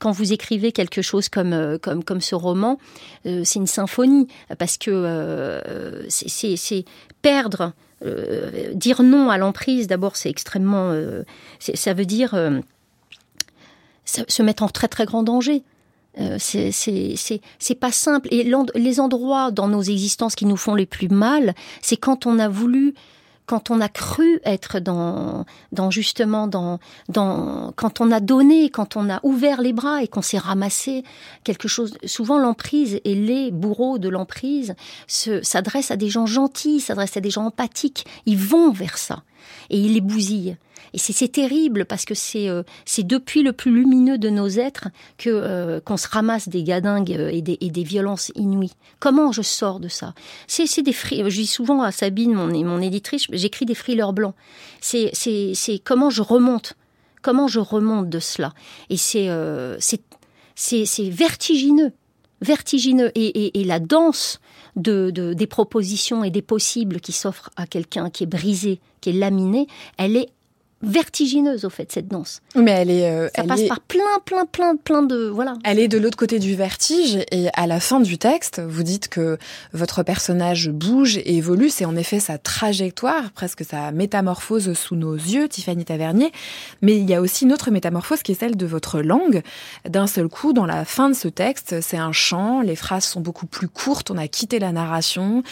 Quand 0.00 0.10
vous 0.10 0.32
écrivez 0.32 0.72
quelque 0.72 1.02
chose 1.02 1.28
comme 1.28 1.52
euh, 1.52 1.78
comme 1.78 2.02
comme 2.02 2.20
ce 2.20 2.34
roman, 2.34 2.78
euh, 3.26 3.42
c'est 3.44 3.60
une 3.60 3.68
symphonie 3.68 4.26
parce 4.58 4.76
que 4.76 4.90
euh, 4.90 6.04
c'est 6.08 6.84
perdre, 7.22 7.72
dire 8.74 9.02
non 9.02 9.30
à 9.30 9.38
l'emprise. 9.38 9.86
D'abord, 9.86 10.16
c'est 10.16 10.30
extrêmement, 10.30 10.92
ça 11.58 11.94
veut 11.94 12.06
dire 12.06 12.34
se 14.04 14.42
mettre 14.42 14.62
en 14.62 14.68
très 14.68 14.88
très 14.88 15.04
grand 15.04 15.22
danger. 15.22 15.62
Euh, 16.18 16.36
c'est 16.38 17.74
pas 17.78 17.92
simple. 17.92 18.28
Et 18.32 18.50
les 18.74 19.00
endroits 19.00 19.50
dans 19.50 19.68
nos 19.68 19.82
existences 19.82 20.34
qui 20.34 20.46
nous 20.46 20.56
font 20.56 20.74
les 20.74 20.86
plus 20.86 21.08
mal, 21.08 21.54
c'est 21.82 21.96
quand 21.96 22.26
on 22.26 22.38
a 22.38 22.48
voulu 22.48 22.94
quand 23.50 23.72
on 23.72 23.80
a 23.80 23.88
cru 23.88 24.38
être 24.44 24.78
dans, 24.78 25.44
dans 25.72 25.90
justement 25.90 26.46
dans, 26.46 26.78
dans, 27.08 27.72
quand 27.74 28.00
on 28.00 28.12
a 28.12 28.20
donné, 28.20 28.70
quand 28.70 28.96
on 28.96 29.10
a 29.10 29.18
ouvert 29.24 29.60
les 29.60 29.72
bras 29.72 30.04
et 30.04 30.06
qu'on 30.06 30.22
s'est 30.22 30.38
ramassé 30.38 31.02
quelque 31.42 31.66
chose. 31.66 31.98
Souvent, 32.04 32.38
l'emprise 32.38 33.00
et 33.04 33.16
les 33.16 33.50
bourreaux 33.50 33.98
de 33.98 34.08
l'emprise 34.08 34.76
s'adressent 35.08 35.90
à 35.90 35.96
des 35.96 36.10
gens 36.10 36.26
gentils, 36.26 36.78
s'adressent 36.78 37.16
à 37.16 37.20
des 37.20 37.30
gens 37.30 37.46
empathiques. 37.46 38.06
Ils 38.24 38.38
vont 38.38 38.70
vers 38.70 38.98
ça 38.98 39.24
et 39.68 39.80
ils 39.80 39.94
les 39.94 40.00
bousillent. 40.00 40.56
Et 40.92 40.98
c'est 40.98 41.28
terrible 41.28 41.84
parce 41.84 42.04
que 42.04 42.14
c'est 42.14 42.48
euh, 42.48 42.62
c'est 42.84 43.06
depuis 43.06 43.42
le 43.42 43.52
plus 43.52 43.72
lumineux 43.72 44.18
de 44.18 44.30
nos 44.30 44.48
êtres 44.48 44.88
que 45.18 45.30
euh, 45.30 45.80
qu'on 45.80 45.96
se 45.96 46.08
ramasse 46.08 46.48
des 46.48 46.62
gadingues 46.62 47.10
et 47.10 47.42
des, 47.42 47.58
et 47.60 47.70
des 47.70 47.84
violences 47.84 48.32
inouïes. 48.34 48.72
Comment 48.98 49.32
je 49.32 49.42
sors 49.42 49.80
de 49.80 49.88
ça? 49.88 50.14
C'est 50.46 50.82
des 50.82 50.92
fri 50.92 51.22
je 51.28 51.40
dis 51.40 51.46
souvent 51.46 51.82
à 51.82 51.92
Sabine, 51.92 52.34
mon 52.34 52.48
mon 52.64 52.80
éditrice, 52.80 53.26
j'écris 53.32 53.66
des 53.66 53.74
frileurs 53.74 54.12
blancs. 54.12 54.34
C'est 54.80 55.10
c'est 55.14 55.78
comment 55.78 56.10
je 56.10 56.22
remonte, 56.22 56.74
comment 57.22 57.48
je 57.48 57.60
remonte 57.60 58.08
de 58.08 58.18
cela. 58.18 58.52
Et 58.88 58.96
c'est 58.96 59.28
euh, 59.28 59.76
c'est 60.54 61.08
vertigineux, 61.08 61.92
vertigineux 62.42 63.10
et, 63.14 63.26
et, 63.26 63.60
et 63.60 63.64
la 63.64 63.80
danse 63.80 64.40
de, 64.76 65.10
de, 65.10 65.32
des 65.32 65.46
propositions 65.46 66.22
et 66.22 66.30
des 66.30 66.42
possibles 66.42 67.00
qui 67.00 67.12
s'offrent 67.12 67.50
à 67.56 67.66
quelqu'un 67.66 68.10
qui 68.10 68.24
est 68.24 68.26
brisé, 68.26 68.80
qui 69.00 69.10
est 69.10 69.14
laminé, 69.14 69.66
elle 69.96 70.16
est 70.16 70.28
vertigineuse 70.82 71.64
au 71.64 71.70
fait 71.70 71.90
cette 71.92 72.08
danse. 72.08 72.40
Mais 72.54 72.70
elle 72.70 72.90
est, 72.90 73.10
euh, 73.10 73.26
ça 73.26 73.42
elle 73.42 73.46
passe 73.46 73.60
est... 73.60 73.68
par 73.68 73.80
plein, 73.80 74.00
plein, 74.24 74.46
plein, 74.46 74.76
plein 74.76 75.02
de 75.02 75.28
voilà. 75.28 75.54
Elle 75.64 75.78
est 75.78 75.88
de 75.88 75.98
l'autre 75.98 76.16
côté 76.16 76.38
du 76.38 76.54
vertige 76.54 77.18
et 77.30 77.48
à 77.54 77.66
la 77.66 77.80
fin 77.80 78.00
du 78.00 78.16
texte, 78.18 78.60
vous 78.60 78.82
dites 78.82 79.08
que 79.08 79.38
votre 79.72 80.02
personnage 80.02 80.70
bouge 80.70 81.18
et 81.18 81.36
évolue. 81.36 81.68
C'est 81.68 81.84
en 81.84 81.96
effet 81.96 82.20
sa 82.20 82.38
trajectoire, 82.38 83.30
presque 83.32 83.64
sa 83.64 83.92
métamorphose 83.92 84.72
sous 84.72 84.96
nos 84.96 85.14
yeux, 85.14 85.48
Tiffany 85.48 85.84
Tavernier. 85.84 86.32
Mais 86.80 86.96
il 86.96 87.08
y 87.08 87.14
a 87.14 87.20
aussi 87.20 87.44
une 87.44 87.52
autre 87.52 87.70
métamorphose 87.70 88.22
qui 88.22 88.32
est 88.32 88.40
celle 88.40 88.56
de 88.56 88.66
votre 88.66 89.00
langue. 89.00 89.42
D'un 89.88 90.06
seul 90.06 90.28
coup, 90.28 90.52
dans 90.52 90.66
la 90.66 90.84
fin 90.84 91.10
de 91.10 91.14
ce 91.14 91.28
texte, 91.28 91.80
c'est 91.82 91.98
un 91.98 92.12
chant. 92.12 92.62
Les 92.62 92.76
phrases 92.76 93.04
sont 93.04 93.20
beaucoup 93.20 93.46
plus 93.46 93.68
courtes. 93.68 94.10
On 94.10 94.16
a 94.16 94.28
quitté 94.28 94.58
la 94.58 94.72
narration. 94.72 95.42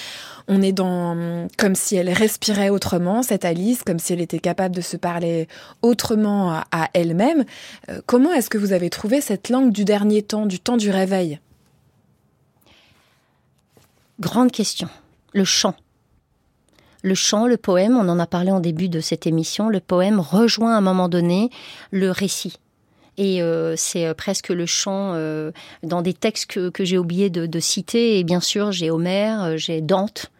On 0.50 0.62
est 0.62 0.72
dans 0.72 1.46
comme 1.58 1.74
si 1.74 1.96
elle 1.96 2.08
respirait 2.08 2.70
autrement 2.70 3.22
cette 3.22 3.44
Alice, 3.44 3.82
comme 3.84 3.98
si 3.98 4.14
elle 4.14 4.22
était 4.22 4.38
capable 4.38 4.74
de 4.74 4.80
se 4.80 4.96
parler 4.96 5.46
autrement 5.82 6.62
à, 6.72 6.88
elle-même. 6.94 7.44
Euh, 7.90 8.00
comment 8.06 8.32
est-ce 8.32 8.48
que 8.48 8.56
vous 8.56 8.72
avez 8.72 8.88
trouvé 8.88 9.20
cette 9.20 9.50
langue 9.50 9.72
du 9.72 9.84
dernier 9.84 10.22
temps, 10.22 10.46
du 10.46 10.58
temps 10.58 10.78
du 10.78 10.90
réveil? 10.90 11.38
Grande 14.20 14.50
question. 14.50 14.88
Le 15.34 15.44
chant. 15.44 15.74
Le 17.02 17.14
chant, 17.14 17.46
le 17.46 17.58
poème, 17.58 17.96
on 17.96 18.08
en 18.08 18.18
a 18.18 18.26
parlé 18.26 18.50
en 18.50 18.60
début 18.60 18.88
de 18.88 19.00
cette 19.00 19.26
émission, 19.26 19.68
le 19.68 19.80
poème 19.80 20.18
rejoint 20.18 20.74
à 20.74 20.78
un 20.78 20.80
moment 20.80 21.10
donné 21.10 21.50
le 21.90 22.10
récit. 22.10 22.56
Et 23.18 23.42
euh, 23.42 23.74
c'est 23.76 24.14
presque 24.14 24.48
le 24.48 24.64
chant 24.64 25.12
euh, 25.12 25.50
dans 25.82 26.00
des 26.00 26.14
textes 26.14 26.46
que, 26.46 26.70
que 26.70 26.84
j'ai 26.84 26.96
oublié 26.96 27.28
de, 27.28 27.46
de, 27.46 27.60
citer. 27.60 28.18
Et 28.18 28.24
bien 28.24 28.40
sûr, 28.40 28.72
j'ai 28.72 28.90
Homère, 28.90 29.58
j'ai 29.58 29.82
Dante. 29.82 30.30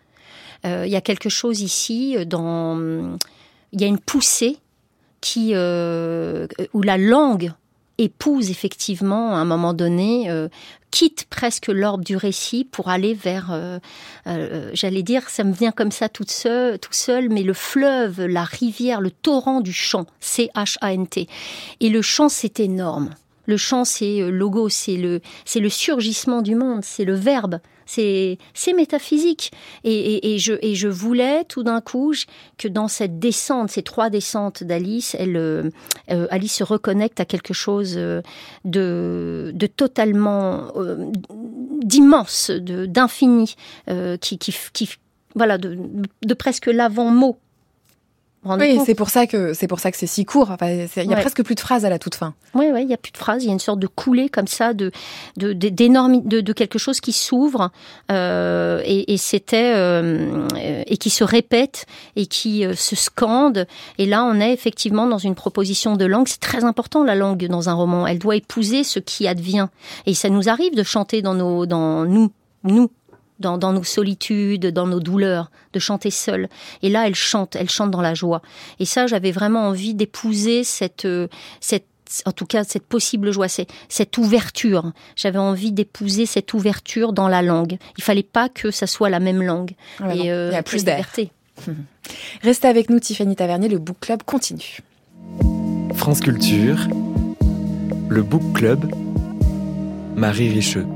Euh, 0.67 0.85
il 0.87 0.93
y 0.93 0.97
a 0.97 1.01
quelque 1.01 1.29
chose 1.29 1.61
ici 1.61 2.17
dans... 2.27 3.17
Il 3.73 3.81
y 3.81 3.85
a 3.85 3.87
une 3.87 3.99
poussée 3.99 4.59
qui 5.21 5.51
euh, 5.55 6.47
où 6.73 6.83
la 6.83 6.97
langue 6.97 7.53
épouse 7.99 8.51
effectivement 8.51 9.35
à 9.35 9.39
un 9.39 9.45
moment 9.45 9.75
donné 9.75 10.31
euh, 10.31 10.49
quitte 10.91 11.27
presque 11.29 11.67
l'orbe 11.67 12.05
du 12.05 12.17
récit 12.17 12.65
pour 12.65 12.89
aller 12.89 13.13
vers 13.13 13.51
euh, 13.51 13.79
euh, 14.29 14.71
j'allais 14.73 15.03
dire 15.03 15.29
ça 15.29 15.43
me 15.43 15.53
vient 15.53 15.73
comme 15.73 15.91
ça 15.91 16.09
toute 16.09 16.31
seule 16.31 16.79
tout 16.79 16.93
seul 16.93 17.29
mais 17.29 17.43
le 17.43 17.55
fleuve 17.55 18.25
la 18.25 18.45
rivière 18.45 19.01
le 19.01 19.11
torrent 19.11 19.61
du 19.61 19.73
chant 19.73 20.07
C 20.21 20.49
H 20.55 20.77
A 20.81 20.93
N 20.93 21.09
T. 21.09 21.29
Et 21.81 21.89
le 21.89 22.01
chant 22.01 22.29
c'est 22.29 22.61
énorme 22.61 23.11
le 23.49 23.57
chant 23.57 23.85
c'est 23.85 24.31
logo 24.31 24.69
c'est 24.69 24.97
le 24.97 25.21
c'est 25.45 25.61
le 25.61 25.69
surgissement 25.69 26.43
du 26.43 26.55
monde 26.55 26.85
c'est 26.85 27.05
le 27.05 27.15
verbe 27.15 27.59
c'est 27.89 28.39
c'est 28.55 28.75
métaphysique. 28.75 29.51
Et, 29.83 30.39
je 30.39 30.53
et 30.61 30.75
je 30.75 30.89
voulais 30.89 31.45
tout 31.45 31.63
d'un 31.63 31.81
coup 31.81 32.13
que 32.59 32.69
dans 32.69 32.87
cette 32.87 33.19
descente 33.19 33.71
ces 33.71 33.83
trois 33.83 34.11
descentes 34.11 34.63
d'Alice 34.63 35.17
elle 35.19 35.37
euh, 35.37 35.71
Alice 36.31 36.55
se 36.57 36.65
reconnecte 36.65 37.19
à 37.19 37.25
quelque 37.25 37.55
chose 37.55 37.95
de 37.95 38.23
de 39.55 39.67
totalement 39.67 40.71
euh, 40.77 41.11
d'immense 41.83 42.51
de 42.51 42.85
d'infini 42.85 43.55
euh, 43.89 44.19
qui, 44.19 44.39
qui 44.39 44.91
voilà 45.35 45.57
de, 45.57 45.79
de 46.25 46.35
presque 46.35 46.67
l'avant 46.67 47.11
oui, 48.57 48.81
c'est 48.85 48.95
pour 48.95 49.11
ça 49.11 49.27
que 49.27 49.53
c'est 49.55 49.67
pour 49.67 49.81
ça 49.81 49.91
que 49.91 49.97
c'est 49.97 50.07
si 50.07 50.25
court. 50.25 50.51
Enfin, 50.51 50.69
il 50.69 51.05
y 51.05 51.13
a 51.13 51.17
ouais. 51.17 51.21
presque 51.21 51.43
plus 51.43 51.55
de 51.55 51.61
phrases 51.61 51.85
à 51.85 51.91
la 51.91 51.99
toute 51.99 52.15
fin. 52.15 52.35
Oui, 52.55 52.67
oui, 52.73 52.83
il 52.83 52.89
y 52.89 52.95
a 52.95 52.97
plus 52.97 53.13
de 53.13 53.17
phrases. 53.17 53.45
Il 53.45 53.47
y 53.47 53.51
a 53.51 53.53
une 53.53 53.59
sorte 53.59 53.79
de 53.79 53.87
coulée 53.87 54.29
comme 54.29 54.47
ça 54.47 54.75
de 54.75 54.91
de 55.37 55.53
d'énorme 55.53 56.23
de, 56.23 56.41
de, 56.41 56.53
quelque 56.53 56.79
chose 56.79 57.01
qui 57.01 57.13
s'ouvre 57.13 57.71
euh, 58.11 58.81
et, 58.85 59.13
et 59.13 59.17
c'était 59.17 59.73
euh, 59.75 60.47
et 60.87 60.97
qui 60.97 61.11
se 61.11 61.25
répète 61.25 61.87
et 62.17 62.27
qui 62.27 62.65
euh, 62.65 62.75
se 62.75 62.97
scande. 62.97 63.67
Et 63.99 64.07
là, 64.07 64.25
on 64.25 64.41
est 64.41 64.53
effectivement 64.53 65.07
dans 65.07 65.19
une 65.19 65.35
proposition 65.35 65.97
de 65.97 66.05
langue. 66.05 66.29
C'est 66.29 66.41
très 66.41 66.65
important 66.65 67.05
la 67.05 67.15
langue 67.15 67.47
dans 67.47 67.69
un 67.69 67.75
roman. 67.75 68.07
Elle 68.07 68.19
doit 68.19 68.37
épouser 68.37 68.85
ce 68.85 68.99
qui 68.99 69.29
advient. 69.29 69.69
Et 70.07 70.15
ça 70.15 70.29
nous 70.29 70.49
arrive 70.49 70.75
de 70.75 70.83
chanter 70.83 71.23
dans 71.23 71.35
nos 71.35 71.67
dans 71.67 72.05
nous 72.05 72.31
nous 72.65 72.91
dans, 73.39 73.59
dans, 73.59 73.73
nos 73.73 73.85
solitudes, 73.85 74.67
dans 74.67 74.87
nos 74.87 75.01
douleurs, 75.01 75.51
de 75.73 75.79
chanter 75.79 76.11
seule. 76.11 76.49
Et 76.83 76.89
là, 76.89 77.07
elle 77.07 77.15
chante, 77.15 77.57
elle 77.57 77.71
chante 77.71 77.91
dans 77.91 78.01
la 78.01 78.15
joie. 78.15 78.43
Et 78.81 78.85
ça, 78.85 79.07
j'avais 79.07 79.33
vraiment 79.33 79.69
envie 79.69 79.95
d'épouser 79.95 80.65
cette, 80.65 81.09
cette 81.61 81.87
en 82.27 82.33
tout 82.33 82.47
cas 82.47 82.65
cette 82.65 82.85
possible 82.85 83.31
joie, 83.33 83.49
c'est 83.49 83.67
cette 83.89 84.17
ouverture. 84.19 84.93
J'avais 85.17 85.39
envie 85.39 85.73
d'épouser 85.73 86.27
cette 86.27 86.55
ouverture 86.55 87.13
dans 87.13 87.29
la 87.29 87.43
langue. 87.43 87.79
Il 87.97 88.05
fallait 88.05 88.23
pas 88.23 88.49
que 88.49 88.71
ça 88.71 88.87
soit 88.87 89.11
la 89.11 89.21
même 89.21 89.43
langue. 89.43 89.73
Et 90.15 90.33
euh, 90.33 90.49
il 90.51 90.55
y 90.55 90.57
a 90.57 90.63
plus 90.63 90.85
d'air. 90.85 91.09
Restez 92.43 92.69
avec 92.69 92.91
nous, 92.91 93.01
Tiffany 93.01 93.37
Tavernier. 93.37 93.69
Le 93.69 93.79
book 93.79 93.99
club 94.01 94.23
continue. 94.23 94.79
France 95.95 96.21
Culture, 96.21 96.89
le 98.09 98.23
book 98.23 98.53
club, 98.55 98.91
Marie 100.15 100.51
Richeux. 100.51 100.87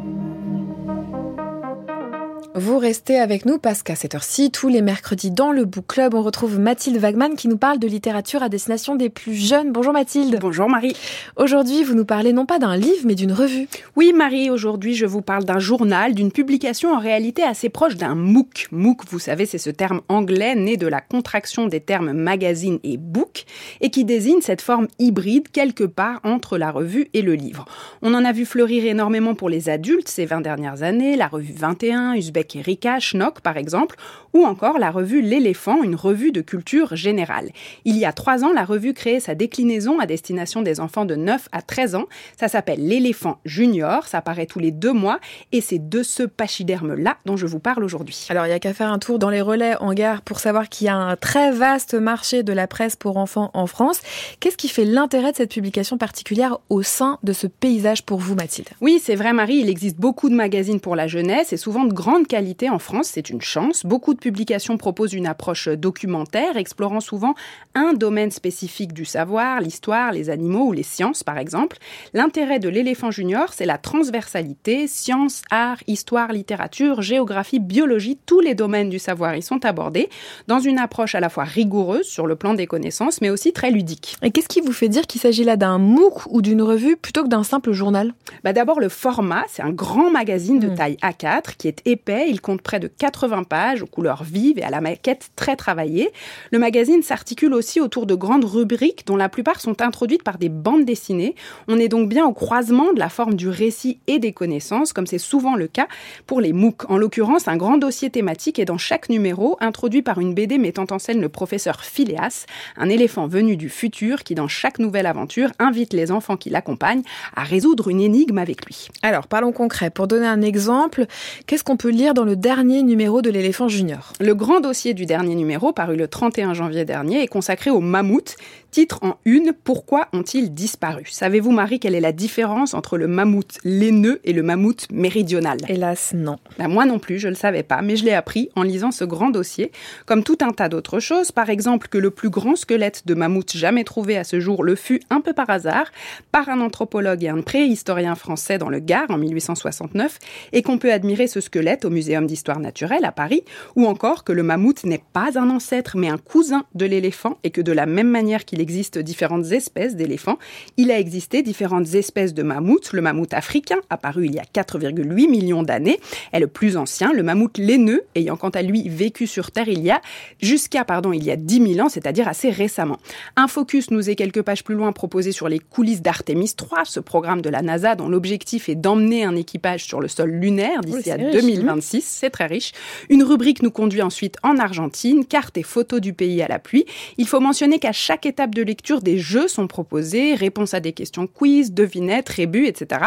Vous 2.55 2.77
restez 2.77 3.19
avec 3.19 3.47
nous 3.47 3.57
parce 3.57 3.83
qu'à 3.83 3.95
cette 3.95 4.15
heure-ci, 4.15 4.51
tous 4.51 4.69
les 4.69 4.83
mercredis 4.83 5.31
dans 5.31 5.53
le 5.53 5.65
Book 5.65 5.87
Club, 5.87 6.13
on 6.13 6.21
retrouve 6.21 6.59
Mathilde 6.59 6.99
Wagman 6.99 7.35
qui 7.35 7.49
nous 7.49 7.57
parle 7.57 7.79
de 7.79 7.87
littérature 7.87 8.43
à 8.43 8.51
destination 8.51 8.95
des 8.95 9.09
plus 9.09 9.33
jeunes. 9.33 9.73
Bonjour 9.73 9.95
Mathilde. 9.95 10.37
Bonjour 10.39 10.69
Marie. 10.69 10.95
Aujourd'hui, 11.37 11.83
vous 11.83 11.95
nous 11.95 12.05
parlez 12.05 12.35
non 12.35 12.45
pas 12.45 12.59
d'un 12.59 12.77
livre, 12.77 13.07
mais 13.07 13.15
d'une 13.15 13.33
revue. 13.33 13.69
Oui 13.97 14.13
Marie, 14.13 14.51
aujourd'hui 14.51 14.95
je 14.95 15.07
vous 15.07 15.23
parle 15.23 15.45
d'un 15.45 15.61
journal, 15.61 16.15
d'une 16.15 16.31
publication 16.31 16.93
en 16.93 16.99
réalité 16.99 17.43
assez 17.43 17.71
proche 17.71 17.97
d'un 17.97 18.15
MOOC. 18.15 18.69
MOOC, 18.71 19.07
vous 19.09 19.19
savez, 19.19 19.47
c'est 19.47 19.57
ce 19.57 19.71
terme 19.71 20.03
anglais 20.11 20.55
né 20.55 20.77
de 20.77 20.87
la 20.87 21.01
contraction 21.01 21.69
des 21.69 21.81
termes 21.81 22.13
magazine 22.13 22.81
et 22.85 22.99
book 22.99 23.47
et 23.81 23.89
qui 23.89 24.05
désigne 24.05 24.43
cette 24.43 24.61
forme 24.61 24.89
hybride 24.99 25.49
quelque 25.49 25.85
part 25.85 26.21
entre 26.23 26.59
la 26.59 26.71
revue 26.71 27.09
et 27.15 27.23
le 27.23 27.33
livre. 27.33 27.65
On 28.03 28.13
en 28.13 28.27
a 28.27 28.33
vu 28.33 28.45
fleurir 28.45 28.85
énormément 28.85 29.35
pour 29.35 29.49
les 29.49 29.71
adultes 29.71 30.09
ces 30.09 30.27
20 30.27 30.43
dernières 30.43 30.83
années, 30.83 31.17
la 31.17 31.29
revue 31.29 31.55
21, 31.55 32.13
Uzbek 32.13 32.42
avec 32.43 32.57
Erika 32.57 32.99
Schnock 32.99 33.41
par 33.41 33.57
exemple, 33.57 33.97
ou 34.35 34.45
encore 34.45 34.79
la 34.79 34.91
revue 34.91 35.23
L'éléphant, 35.23 35.83
une 35.83 35.95
revue 35.95 36.33
de 36.33 36.41
culture 36.41 36.97
générale. 36.97 37.51
Il 37.85 37.97
y 37.97 38.05
a 38.05 38.13
trois 38.13 38.43
ans, 38.43 38.53
la 38.53 38.65
revue 38.65 38.95
créait 38.95 39.21
sa 39.21 39.35
déclinaison 39.35 40.01
à 40.01 40.07
destination 40.07 40.63
des 40.63 40.81
enfants 40.81 41.05
de 41.05 41.15
9 41.15 41.49
à 41.53 41.63
13 41.63 41.95
ans. 41.95 42.07
Ça 42.37 42.49
s'appelle 42.49 42.85
L'éléphant 42.85 43.39
junior, 43.45 44.09
ça 44.09 44.21
paraît 44.21 44.47
tous 44.47 44.59
les 44.59 44.73
deux 44.73 44.93
mois, 44.93 45.21
et 45.53 45.61
c'est 45.61 45.89
de 45.89 46.03
ce 46.03 46.25
pachyderme-là 46.25 47.19
dont 47.27 47.37
je 47.37 47.47
vous 47.47 47.61
parle 47.61 47.85
aujourd'hui. 47.85 48.27
Alors 48.31 48.47
il 48.47 48.51
y 48.51 48.55
a 48.55 48.59
qu'à 48.59 48.75
faire 48.75 48.91
un 48.91 48.99
tour 48.99 49.21
dans 49.21 49.31
les 49.31 49.41
relais 49.41 49.77
en 49.81 49.93
gare 49.93 50.23
pour 50.23 50.41
savoir 50.41 50.69
qu'il 50.69 50.89
y 50.89 50.91
a 50.91 50.97
un 50.97 51.15
très 51.15 51.53
vaste 51.53 51.95
marché 51.95 52.43
de 52.43 52.53
la 52.53 52.67
presse 52.67 52.97
pour 52.97 53.19
enfants 53.19 53.51
en 53.55 53.67
France. 53.69 54.01
Qu'est-ce 54.41 54.57
qui 54.57 54.69
fait 54.69 54.85
l'intérêt 54.85 55.31
de 55.31 55.37
cette 55.37 55.53
publication 55.53 55.99
particulière 55.99 56.59
au 56.69 56.83
sein 56.83 57.19
de 57.23 57.33
ce 57.33 57.47
paysage 57.47 58.03
pour 58.03 58.19
vous, 58.19 58.35
Mathilde? 58.35 58.69
Oui, 58.81 59.01
c'est 59.01 59.15
vrai, 59.15 59.33
Marie, 59.33 59.59
il 59.59 59.69
existe 59.69 59.99
beaucoup 59.99 60.29
de 60.29 60.35
magazines 60.35 60.81
pour 60.81 60.97
la 60.97 61.07
jeunesse 61.07 61.53
et 61.53 61.57
souvent 61.57 61.85
de 61.85 61.93
grande 61.93 62.27
qualité 62.33 62.71
en 62.71 62.79
France, 62.79 63.11
c'est 63.13 63.29
une 63.29 63.43
chance. 63.43 63.85
Beaucoup 63.85 64.15
de 64.15 64.19
publications 64.19 64.79
proposent 64.79 65.13
une 65.13 65.27
approche 65.27 65.69
documentaire, 65.69 66.57
explorant 66.57 67.01
souvent 67.01 67.35
un 67.75 67.93
domaine 67.93 68.31
spécifique 68.31 68.95
du 68.95 69.05
savoir, 69.05 69.61
l'histoire, 69.61 70.13
les 70.13 70.31
animaux 70.31 70.69
ou 70.69 70.73
les 70.73 70.83
sciences, 70.83 71.23
par 71.23 71.37
exemple. 71.37 71.77
L'intérêt 72.15 72.59
de 72.59 72.71
l'éléphant 72.71 73.11
junior, 73.11 73.53
c'est 73.53 73.67
la 73.67 73.77
transversalité, 73.77 74.87
sciences, 74.87 75.43
art, 75.51 75.77
histoire, 75.87 76.33
littérature, 76.33 77.03
géographie, 77.03 77.61
biologie, 77.61 78.17
tous 78.25 78.41
les 78.41 78.55
domaines 78.55 78.89
du 78.89 78.99
savoir 78.99 79.37
y 79.37 79.43
sont 79.43 79.67
abordés, 79.67 80.09
dans 80.49 80.59
une 80.59 80.79
approche 80.79 81.15
à 81.15 81.21
la 81.21 81.29
fois 81.29 81.45
rigoureuse 81.45 82.07
sur 82.07 82.27
le 82.27 82.35
plan 82.35 82.55
des 82.55 82.67
connaissances, 82.67 83.21
mais 83.21 83.29
aussi 83.29 83.53
très 83.53 83.71
ludique. 83.71 84.17
Et 84.23 84.31
qu'est-ce 84.31 84.49
qui 84.49 84.63
vous 84.63 84.73
fait 84.73 84.89
dire 84.89 85.07
qu'il 85.07 85.21
s'agit 85.21 85.45
là 85.45 85.59
d'un 85.59 85.77
MOOC 85.77 86.23
ou 86.31 86.41
d'une 86.41 86.63
revue 86.63 86.97
plutôt 86.97 87.25
que 87.25 87.29
d'un 87.29 87.45
simple 87.45 87.73
journal? 87.73 88.15
Bah 88.43 88.55
D'abord, 88.55 88.81
le 88.81 88.89
format, 88.89 89.45
c'est 89.49 89.63
un 89.63 89.71
grand 89.71 90.11
magazine 90.11 90.61
de 90.61 90.69
mmh. 90.69 90.75
taille 90.77 90.97
A4 91.03 91.57
qui 91.59 91.69
est 91.69 91.83
épais, 91.85 92.22
il 92.29 92.41
compte 92.41 92.63
près 92.63 92.81
de 92.81 92.89
80 92.89 93.45
pages 93.45 93.83
aux 93.83 93.87
couleurs 93.87 94.25
vives 94.25 94.59
et 94.59 94.63
à 94.63 94.71
la 94.71 94.81
maquette 94.81 95.31
très 95.37 95.57
travaillée. 95.57 96.11
Le 96.51 96.59
magazine 96.59 97.03
s'articule 97.03 97.55
aussi 97.55 97.81
autour 97.81 98.07
de 98.07 98.15
grandes 98.15 98.45
rubriques 98.45 99.07
dont 99.07 99.17
la 99.17 99.29
plupart 99.29 99.61
sont 99.61 99.81
introduites 99.83 100.23
par 100.23 100.39
des 100.39 100.49
bandes 100.49 100.85
dessinées. 100.85 101.35
On 101.69 101.79
est 101.79 101.89
donc 101.89 102.09
bien 102.09 102.25
au 102.27 102.33
croisement 102.33 102.93
de 102.93 102.99
la 102.99 103.09
forme 103.09 103.35
du 103.35 103.49
récit 103.49 103.99
et 104.07 104.19
des 104.19 104.33
connaissances, 104.33 104.93
comme 104.93 105.07
c'est 105.07 105.19
souvent 105.19 105.57
le 105.57 105.67
cas 105.67 105.87
pour 106.27 106.41
les 106.41 106.53
MOOC. 106.53 106.91
En 106.91 106.97
l'occurrence, 106.97 107.49
un 107.49 107.57
grand 107.57 107.79
dossier 107.79 108.11
thématique 108.11 108.59
est 108.59 108.65
dans 108.65 108.79
chaque 108.79 109.09
numéro, 109.09 109.57
introduit 109.61 110.03
par 110.03 110.21
une 110.21 110.35
BD 110.35 110.59
mettant 110.59 110.87
en 110.91 110.99
scène 110.99 111.21
le 111.21 111.29
professeur 111.29 111.85
Phileas, 111.85 112.47
un 112.77 112.89
éléphant 112.89 113.27
venu 113.27 113.57
du 113.57 113.69
futur 113.69 114.23
qui, 114.23 114.35
dans 114.35 114.49
chaque 114.49 114.79
nouvelle 114.79 115.07
aventure, 115.07 115.51
invite 115.59 115.93
les 115.93 116.11
enfants 116.11 116.37
qui 116.37 116.51
l'accompagnent 116.51 117.03
à 117.35 117.43
résoudre 117.43 117.89
une 117.89 118.01
énigme 118.01 118.39
avec 118.39 118.67
lui. 118.67 118.89
Alors, 119.03 119.27
parlons 119.27 119.53
concret. 119.53 119.91
Pour 119.91 120.07
donner 120.07 120.27
un 120.27 120.43
exemple, 120.43 121.07
qu'est-ce 121.47 121.65
qu'on 121.65 121.77
peut 121.77 121.91
lire 121.91 122.12
dans 122.15 122.25
le 122.25 122.37
dernier 122.37 122.83
numéro 122.83 123.23
de 123.23 123.31
l'éléphant 123.31 123.69
junior. 123.69 124.13
Le 124.21 124.35
grand 124.35 124.61
dossier 124.61 124.95
du 124.95 125.07
dernier 125.07 125.35
numéro, 125.35 125.73
paru 125.73 125.97
le 125.97 126.09
31 126.09 126.55
janvier 126.55 126.85
dernier, 126.85 127.23
est 127.23 127.29
consacré 127.29 127.71
au 127.71 127.81
mammouth 127.81 128.37
Titre 128.73 129.01
en 129.03 129.19
une, 129.27 129.53
pourquoi 129.53 130.09
ont-ils 130.15 130.55
disparu? 130.55 131.05
Savez-vous, 131.11 131.51
Marie, 131.51 131.79
quelle 131.79 131.95
est 131.95 132.01
la 132.01 132.13
différence 132.13 132.73
entre 132.73 132.97
le 132.97 133.07
mammouth 133.07 133.59
laineux 133.65 134.19
et 134.25 134.33
le 134.33 134.43
mammouth 134.43 134.87
méridional? 134.91 135.59
Hélas, 135.69 136.15
non. 136.15 136.39
Ben, 136.59 136.69
moi 136.69 136.87
non 136.87 136.99
plus, 136.99 137.19
je 137.19 137.27
ne 137.27 137.33
le 137.33 137.37
savais 137.37 137.65
pas, 137.65 137.83
mais 137.83 137.97
je 137.97 138.07
l'ai 138.07 138.15
appris 138.15 138.49
en 138.57 138.63
lisant 138.63 138.91
ce 138.91 139.05
grand 139.05 139.29
dossier, 139.29 139.73
comme 140.07 140.25
tout 140.25 140.39
un 140.41 140.53
tas 140.53 140.71
d'autres 140.71 141.01
choses. 141.01 141.33
Par 141.33 141.51
exemple, 141.51 141.89
que 141.89 141.99
le 141.99 142.11
plus 142.11 142.31
grand 142.31 142.57
squelette 142.57 143.03
de 143.07 143.13
mammouth 143.13 143.55
jamais 143.55 143.85
trouvé 143.85 144.17
à 144.17 144.25
ce 144.25 144.41
jour 144.41 144.65
le 144.65 144.75
fut 144.75 145.03
un 145.11 145.21
peu 145.21 145.35
par 145.35 145.51
hasard 145.51 145.93
par 146.31 146.49
un 146.49 146.63
anthropologue 146.63 147.25
et 147.25 147.29
un 147.29 147.43
préhistorien 147.43 148.15
français 148.15 148.57
dans 148.57 148.71
le 148.71 148.79
Gard 148.79 149.11
en 149.11 149.19
1869, 149.19 150.19
et 150.55 150.63
qu'on 150.63 150.79
peut 150.79 150.95
admirer 150.95 151.27
ce 151.27 151.43
squelette 151.43 151.85
au 151.85 151.91
Muséum 151.91 152.27
d'histoire 152.27 152.59
naturelle 152.59 153.05
à 153.05 153.13
Paris, 153.13 153.45
ou 153.77 153.85
encore 153.85 154.25
que 154.25 154.33
le 154.33 154.43
mammouth 154.43 154.85
n'est 154.85 155.05
pas 155.13 155.39
un 155.39 155.51
ancêtre 155.51 155.99
mais 155.99 156.09
un 156.09 156.17
cousin 156.17 156.65
de 156.75 156.87
l'éléphant, 156.87 157.37
et 157.45 157.51
que 157.51 157.61
de 157.61 157.73
la 157.73 157.85
même 157.85 158.09
manière 158.09 158.47
qu'il 158.47 158.62
existe 158.63 158.99
différentes 158.99 159.53
espèces 159.53 159.97
d'éléphants. 159.97 160.39
Il 160.79 160.91
a 160.91 160.99
existé 160.99 161.43
différentes 161.43 161.95
espèces 161.95 162.33
de 162.33 162.43
mammouths. 162.43 162.93
Le 162.93 163.03
mammouth 163.03 163.35
africain, 163.35 163.77
apparu 163.91 164.27
il 164.27 164.35
y 164.35 164.39
a 164.39 164.45
4,8 164.45 165.29
millions 165.29 165.63
d'années, 165.63 166.01
est 166.33 166.41
le 166.41 166.47
plus 166.47 166.77
ancien. 166.79 167.13
Le 167.13 167.23
mammouth 167.23 167.59
laineux, 167.59 168.05
ayant 168.15 168.37
quant 168.37 168.51
à 168.51 168.63
lui 168.63 168.89
vécu 168.89 169.27
sur 169.27 169.51
Terre 169.51 169.69
il 169.69 169.83
y 169.83 169.91
a 169.91 170.01
jusqu'à 170.41 170.85
pardon 170.85 171.13
il 171.13 171.25
y 171.25 171.31
a 171.31 171.37
10 171.37 171.75
000 171.75 171.87
ans, 171.87 171.91
c'est-à-dire 171.91 172.29
assez 172.29 172.51
récemment. 172.51 172.99
Un 173.37 173.49
focus 173.49 173.91
nous 173.91 174.09
est 174.09 174.15
quelques 174.15 174.43
pages 174.43 174.65
plus 174.65 174.75
loin 174.75 174.93
proposé 174.93 175.33
sur 175.33 175.49
les 175.49 175.59
coulisses 175.59 176.03
d'Artemis 176.03 176.55
3, 176.57 176.85
ce 176.85 177.01
programme 177.01 177.43
de 177.43 177.51
la 177.51 177.63
NASA 177.63 177.95
dont 177.95 178.09
l'objectif 178.09 178.69
est 178.69 178.75
d'emmener 178.75 179.25
un 179.25 179.37
équipage 179.37 179.85
sur 179.85 180.01
le 180.01 180.09
sol 180.09 180.31
lunaire 180.31 180.81
d'ici 180.81 181.11
à 181.11 181.19
2026. 181.19 182.05
C'est 182.05 182.31
très 182.31 182.47
riche. 182.47 182.73
Une 183.11 183.23
rubrique 183.23 183.63
nous 183.63 183.71
conduit 183.71 184.03
ensuite 184.03 184.37
en 184.43 184.59
Argentine, 184.59 185.25
cartes 185.25 185.57
et 185.59 185.63
photos 185.63 186.01
du 186.01 186.13
pays 186.13 186.43
à 186.43 186.49
la 186.49 186.59
pluie. 186.59 186.85
Il 187.19 187.27
faut 187.27 187.41
mentionner 187.41 187.79
qu'à 187.79 187.93
chaque 187.93 188.27
étape 188.27 188.52
de 188.55 188.63
lecture, 188.63 189.01
des 189.01 189.19
jeux 189.19 189.49
sont 189.49 189.67
proposés, 189.67 190.35
réponses 190.35 190.75
à 190.75 190.81
des 190.81 190.93
questions 190.93 191.27
quiz, 191.27 191.73
devinettes, 191.73 192.29
rébus, 192.29 192.67
etc. 192.67 193.01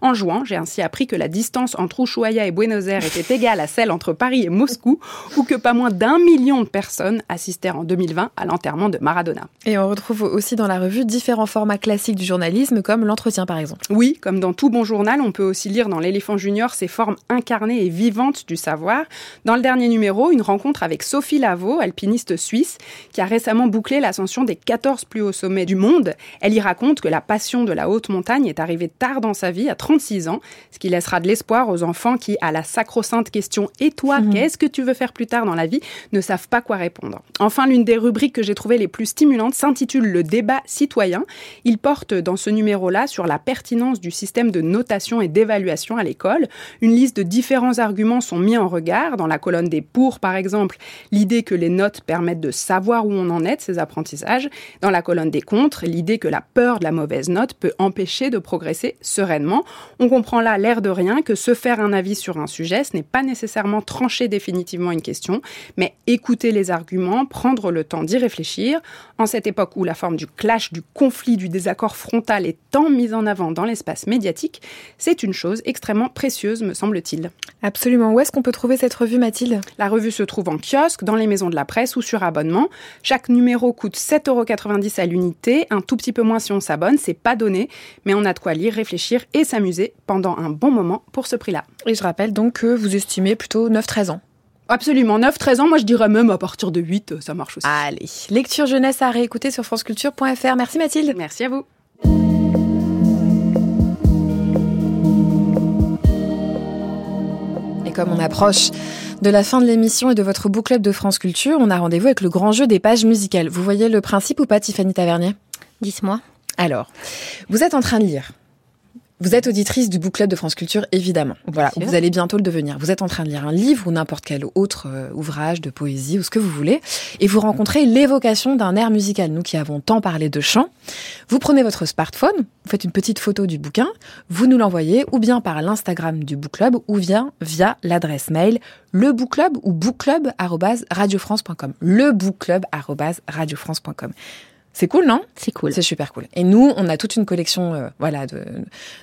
En 0.00 0.14
jouant, 0.14 0.44
j'ai 0.44 0.56
ainsi 0.56 0.82
appris 0.82 1.06
que 1.06 1.16
la 1.16 1.28
distance 1.28 1.74
entre 1.78 2.00
Ushuaia 2.00 2.46
et 2.46 2.50
Buenos 2.50 2.86
Aires 2.86 3.04
était 3.04 3.34
égale 3.34 3.60
à 3.60 3.66
celle 3.66 3.90
entre 3.90 4.12
Paris 4.12 4.44
et 4.44 4.48
Moscou, 4.48 5.00
ou 5.36 5.42
que 5.42 5.54
pas 5.54 5.72
moins 5.72 5.90
d'un 5.90 6.18
million 6.18 6.62
de 6.62 6.68
personnes 6.68 7.22
assistèrent 7.28 7.78
en 7.78 7.84
2020 7.84 8.30
à 8.36 8.44
l'enterrement 8.44 8.88
de 8.88 8.98
Maradona. 9.00 9.48
Et 9.66 9.78
on 9.78 9.88
retrouve 9.88 10.22
aussi 10.22 10.56
dans 10.56 10.66
la 10.66 10.78
revue 10.78 11.04
différents 11.04 11.46
formats 11.46 11.78
classiques 11.78 12.16
du 12.16 12.24
journalisme, 12.24 12.82
comme 12.82 13.04
l'entretien 13.04 13.46
par 13.46 13.58
exemple. 13.58 13.86
Oui, 13.90 14.18
comme 14.20 14.40
dans 14.40 14.52
tout 14.52 14.70
bon 14.70 14.84
journal, 14.84 15.20
on 15.20 15.32
peut 15.32 15.44
aussi 15.44 15.68
lire 15.68 15.88
dans 15.88 16.00
l'éléphant 16.00 16.36
junior 16.36 16.74
ces 16.74 16.88
formes 16.88 17.16
incarnées 17.28 17.84
et 17.84 17.88
vivantes 17.88 18.46
du 18.46 18.56
savoir. 18.56 19.04
Dans 19.44 19.56
le 19.56 19.62
dernier 19.62 19.88
numéro, 19.88 20.30
une 20.30 20.42
rencontre 20.42 20.82
avec 20.82 21.02
Sophie 21.02 21.38
Lavaux, 21.38 21.80
alpiniste 21.80 22.36
suisse, 22.36 22.78
qui 23.12 23.20
a 23.20 23.24
récemment 23.24 23.66
bouclé 23.66 24.00
l'ascension 24.00 24.44
des 24.44 24.56
14 24.56 24.91
plus 25.08 25.22
haut 25.22 25.32
sommet 25.32 25.66
du 25.66 25.74
monde. 25.74 26.14
Elle 26.40 26.54
y 26.54 26.60
raconte 26.60 27.00
que 27.00 27.08
la 27.08 27.20
passion 27.20 27.64
de 27.64 27.72
la 27.72 27.88
haute 27.88 28.08
montagne 28.08 28.46
est 28.46 28.60
arrivée 28.60 28.88
tard 28.88 29.20
dans 29.20 29.34
sa 29.34 29.50
vie, 29.50 29.68
à 29.68 29.74
36 29.74 30.28
ans, 30.28 30.40
ce 30.70 30.78
qui 30.78 30.88
laissera 30.88 31.20
de 31.20 31.26
l'espoir 31.26 31.68
aux 31.68 31.82
enfants 31.82 32.16
qui, 32.16 32.36
à 32.40 32.52
la 32.52 32.62
sacro-sainte 32.62 33.30
question 33.30 33.70
Et 33.80 33.90
toi, 33.90 34.20
mhm. 34.20 34.32
qu'est-ce 34.32 34.58
que 34.58 34.66
tu 34.66 34.82
veux 34.82 34.94
faire 34.94 35.12
plus 35.12 35.26
tard 35.26 35.46
dans 35.46 35.54
la 35.54 35.66
vie? 35.66 35.80
ne 36.12 36.20
savent 36.20 36.48
pas 36.48 36.60
quoi 36.60 36.76
répondre. 36.76 37.22
Enfin, 37.40 37.66
l'une 37.66 37.84
des 37.84 37.96
rubriques 37.96 38.34
que 38.34 38.42
j'ai 38.42 38.54
trouvées 38.54 38.78
les 38.78 38.88
plus 38.88 39.06
stimulantes 39.06 39.54
s'intitule 39.54 40.10
Le 40.10 40.22
débat 40.22 40.60
citoyen. 40.66 41.24
Il 41.64 41.78
porte 41.78 42.14
dans 42.14 42.36
ce 42.36 42.50
numéro-là 42.50 43.06
sur 43.06 43.26
la 43.26 43.38
pertinence 43.38 44.00
du 44.00 44.10
système 44.10 44.50
de 44.50 44.60
notation 44.60 45.20
et 45.20 45.28
d'évaluation 45.28 45.96
à 45.96 46.02
l'école. 46.02 46.48
Une 46.80 46.92
liste 46.92 47.16
de 47.16 47.22
différents 47.22 47.78
arguments 47.78 48.20
sont 48.20 48.38
mis 48.38 48.56
en 48.56 48.68
regard. 48.68 49.16
Dans 49.16 49.26
la 49.26 49.38
colonne 49.38 49.68
des 49.68 49.82
pour, 49.82 50.20
par 50.20 50.34
exemple, 50.34 50.76
l'idée 51.10 51.42
que 51.42 51.54
les 51.54 51.68
notes 51.68 52.02
permettent 52.02 52.40
de 52.40 52.50
savoir 52.50 53.06
où 53.06 53.12
on 53.12 53.30
en 53.30 53.44
est 53.44 53.56
de 53.56 53.60
ses 53.60 53.78
apprentissages. 53.78 54.48
Dans 54.82 54.90
la 54.90 55.00
colonne 55.00 55.30
des 55.30 55.42
contre, 55.42 55.86
l'idée 55.86 56.18
que 56.18 56.26
la 56.26 56.40
peur 56.40 56.80
de 56.80 56.84
la 56.84 56.90
mauvaise 56.90 57.28
note 57.28 57.54
peut 57.54 57.70
empêcher 57.78 58.30
de 58.30 58.38
progresser 58.38 58.96
sereinement. 59.00 59.62
On 60.00 60.08
comprend 60.08 60.40
là, 60.40 60.58
l'air 60.58 60.82
de 60.82 60.90
rien, 60.90 61.22
que 61.22 61.36
se 61.36 61.54
faire 61.54 61.78
un 61.78 61.92
avis 61.92 62.16
sur 62.16 62.38
un 62.38 62.48
sujet, 62.48 62.82
ce 62.82 62.96
n'est 62.96 63.04
pas 63.04 63.22
nécessairement 63.22 63.80
trancher 63.80 64.26
définitivement 64.26 64.90
une 64.90 65.00
question, 65.00 65.40
mais 65.76 65.94
écouter 66.08 66.50
les 66.50 66.72
arguments, 66.72 67.26
prendre 67.26 67.70
le 67.70 67.84
temps 67.84 68.02
d'y 68.02 68.18
réfléchir. 68.18 68.80
En 69.18 69.26
cette 69.26 69.46
époque 69.46 69.76
où 69.76 69.84
la 69.84 69.94
forme 69.94 70.16
du 70.16 70.26
clash, 70.26 70.72
du 70.72 70.82
conflit, 70.82 71.36
du 71.36 71.48
désaccord 71.48 71.94
frontal 71.94 72.44
est 72.44 72.58
tant 72.72 72.90
mise 72.90 73.14
en 73.14 73.24
avant 73.24 73.52
dans 73.52 73.64
l'espace 73.64 74.08
médiatique, 74.08 74.62
c'est 74.98 75.22
une 75.22 75.32
chose 75.32 75.62
extrêmement 75.64 76.08
précieuse, 76.08 76.64
me 76.64 76.74
semble-t-il. 76.74 77.30
Absolument. 77.62 78.12
Où 78.12 78.18
est-ce 78.18 78.32
qu'on 78.32 78.42
peut 78.42 78.50
trouver 78.50 78.76
cette 78.76 78.94
revue, 78.94 79.18
Mathilde? 79.18 79.60
La 79.78 79.88
revue 79.88 80.10
se 80.10 80.24
trouve 80.24 80.48
en 80.48 80.58
kiosque, 80.58 81.04
dans 81.04 81.14
les 81.14 81.28
maisons 81.28 81.50
de 81.50 81.54
la 81.54 81.64
presse 81.64 81.94
ou 81.94 82.02
sur 82.02 82.24
abonnement. 82.24 82.68
Chaque 83.04 83.28
numéro 83.28 83.72
coûte 83.72 83.96
7,90 83.96 84.71
euros 84.78 84.88
à 84.98 85.06
l'unité, 85.06 85.66
un 85.70 85.80
tout 85.80 85.96
petit 85.96 86.12
peu 86.12 86.22
moins 86.22 86.38
si 86.38 86.52
on 86.52 86.60
s'abonne, 86.60 86.98
c'est 86.98 87.14
pas 87.14 87.36
donné, 87.36 87.68
mais 88.04 88.14
on 88.14 88.24
a 88.24 88.32
de 88.32 88.38
quoi 88.38 88.54
lire, 88.54 88.74
réfléchir 88.74 89.24
et 89.34 89.44
s'amuser 89.44 89.94
pendant 90.06 90.36
un 90.36 90.50
bon 90.50 90.70
moment 90.70 91.02
pour 91.12 91.26
ce 91.26 91.36
prix-là. 91.36 91.64
Et 91.86 91.94
je 91.94 92.02
rappelle 92.02 92.32
donc 92.32 92.54
que 92.54 92.74
vous 92.74 92.94
estimez 92.96 93.36
plutôt 93.36 93.70
9-13 93.70 94.10
ans. 94.10 94.20
Absolument, 94.68 95.18
9-13 95.18 95.60
ans, 95.60 95.68
moi 95.68 95.78
je 95.78 95.84
dirais 95.84 96.08
même 96.08 96.30
à 96.30 96.38
partir 96.38 96.70
de 96.70 96.80
8, 96.80 97.20
ça 97.20 97.34
marche 97.34 97.58
aussi. 97.58 97.66
Allez, 97.68 98.06
lecture 98.30 98.66
jeunesse 98.66 99.02
à 99.02 99.10
réécouter 99.10 99.50
sur 99.50 99.64
franceculture.fr. 99.64 100.56
Merci 100.56 100.78
Mathilde. 100.78 101.14
Merci 101.16 101.44
à 101.44 101.48
vous. 101.48 101.64
Et 107.92 107.94
comme 107.94 108.10
on 108.10 108.18
approche 108.20 108.70
de 109.20 109.28
la 109.28 109.44
fin 109.44 109.60
de 109.60 109.66
l'émission 109.66 110.10
et 110.10 110.14
de 110.14 110.22
votre 110.22 110.48
book 110.48 110.66
club 110.66 110.80
de 110.80 110.92
France 110.92 111.18
Culture, 111.18 111.58
on 111.60 111.68
a 111.68 111.76
rendez-vous 111.76 112.06
avec 112.06 112.22
le 112.22 112.30
grand 112.30 112.50
jeu 112.50 112.66
des 112.66 112.80
pages 112.80 113.04
musicales. 113.04 113.50
Vous 113.50 113.62
voyez 113.62 113.90
le 113.90 114.00
principe 114.00 114.40
ou 114.40 114.46
pas, 114.46 114.60
Tiffany 114.60 114.94
Tavernier? 114.94 115.34
Dites-moi. 115.82 116.20
Alors, 116.56 116.90
vous 117.50 117.62
êtes 117.62 117.74
en 117.74 117.80
train 117.80 117.98
de 117.98 118.04
lire. 118.04 118.32
Vous 119.22 119.36
êtes 119.36 119.46
auditrice 119.46 119.88
du 119.88 120.00
Book 120.00 120.14
Club 120.14 120.28
de 120.28 120.34
France 120.34 120.56
Culture, 120.56 120.84
évidemment. 120.90 121.36
Voilà, 121.46 121.70
vous 121.76 121.94
allez 121.94 122.10
bientôt 122.10 122.36
le 122.36 122.42
devenir. 122.42 122.76
Vous 122.80 122.90
êtes 122.90 123.02
en 123.02 123.06
train 123.06 123.22
de 123.22 123.28
lire 123.28 123.46
un 123.46 123.52
livre 123.52 123.86
ou 123.86 123.92
n'importe 123.92 124.24
quel 124.24 124.42
autre 124.56 124.88
euh, 124.88 125.10
ouvrage 125.14 125.60
de 125.60 125.70
poésie 125.70 126.18
ou 126.18 126.24
ce 126.24 126.30
que 126.30 126.40
vous 126.40 126.50
voulez, 126.50 126.80
et 127.20 127.28
vous 127.28 127.38
rencontrez 127.38 127.86
l'évocation 127.86 128.56
d'un 128.56 128.74
air 128.74 128.90
musical. 128.90 129.30
Nous 129.30 129.42
qui 129.42 129.56
avons 129.56 129.78
tant 129.78 130.00
parlé 130.00 130.28
de 130.28 130.40
chant, 130.40 130.70
vous 131.28 131.38
prenez 131.38 131.62
votre 131.62 131.86
smartphone, 131.86 132.34
vous 132.36 132.70
faites 132.70 132.82
une 132.82 132.90
petite 132.90 133.20
photo 133.20 133.46
du 133.46 133.58
bouquin, 133.58 133.86
vous 134.28 134.48
nous 134.48 134.58
l'envoyez 134.58 135.04
ou 135.12 135.20
bien 135.20 135.40
par 135.40 135.62
l'Instagram 135.62 136.24
du 136.24 136.36
Book 136.36 136.54
Club 136.54 136.78
ou 136.88 136.98
bien 136.98 137.30
via 137.40 137.76
l'adresse 137.84 138.28
mail 138.28 138.58
le 138.90 139.12
book 139.12 139.30
club 139.30 139.56
ou 139.62 139.72
bookclub@radiofrance.com. 139.72 141.74
Le. 141.80 142.12
C'est 144.72 144.88
cool, 144.88 145.06
non? 145.06 145.20
C'est 145.36 145.52
cool. 145.52 145.72
c'est 145.72 145.82
super 145.82 146.12
cool. 146.12 146.26
Et 146.34 146.44
nous, 146.44 146.72
on 146.76 146.88
a 146.88 146.96
toute 146.96 147.16
une 147.16 147.26
collection 147.26 147.74
euh, 147.74 147.88
voilà, 147.98 148.26
de, 148.26 148.44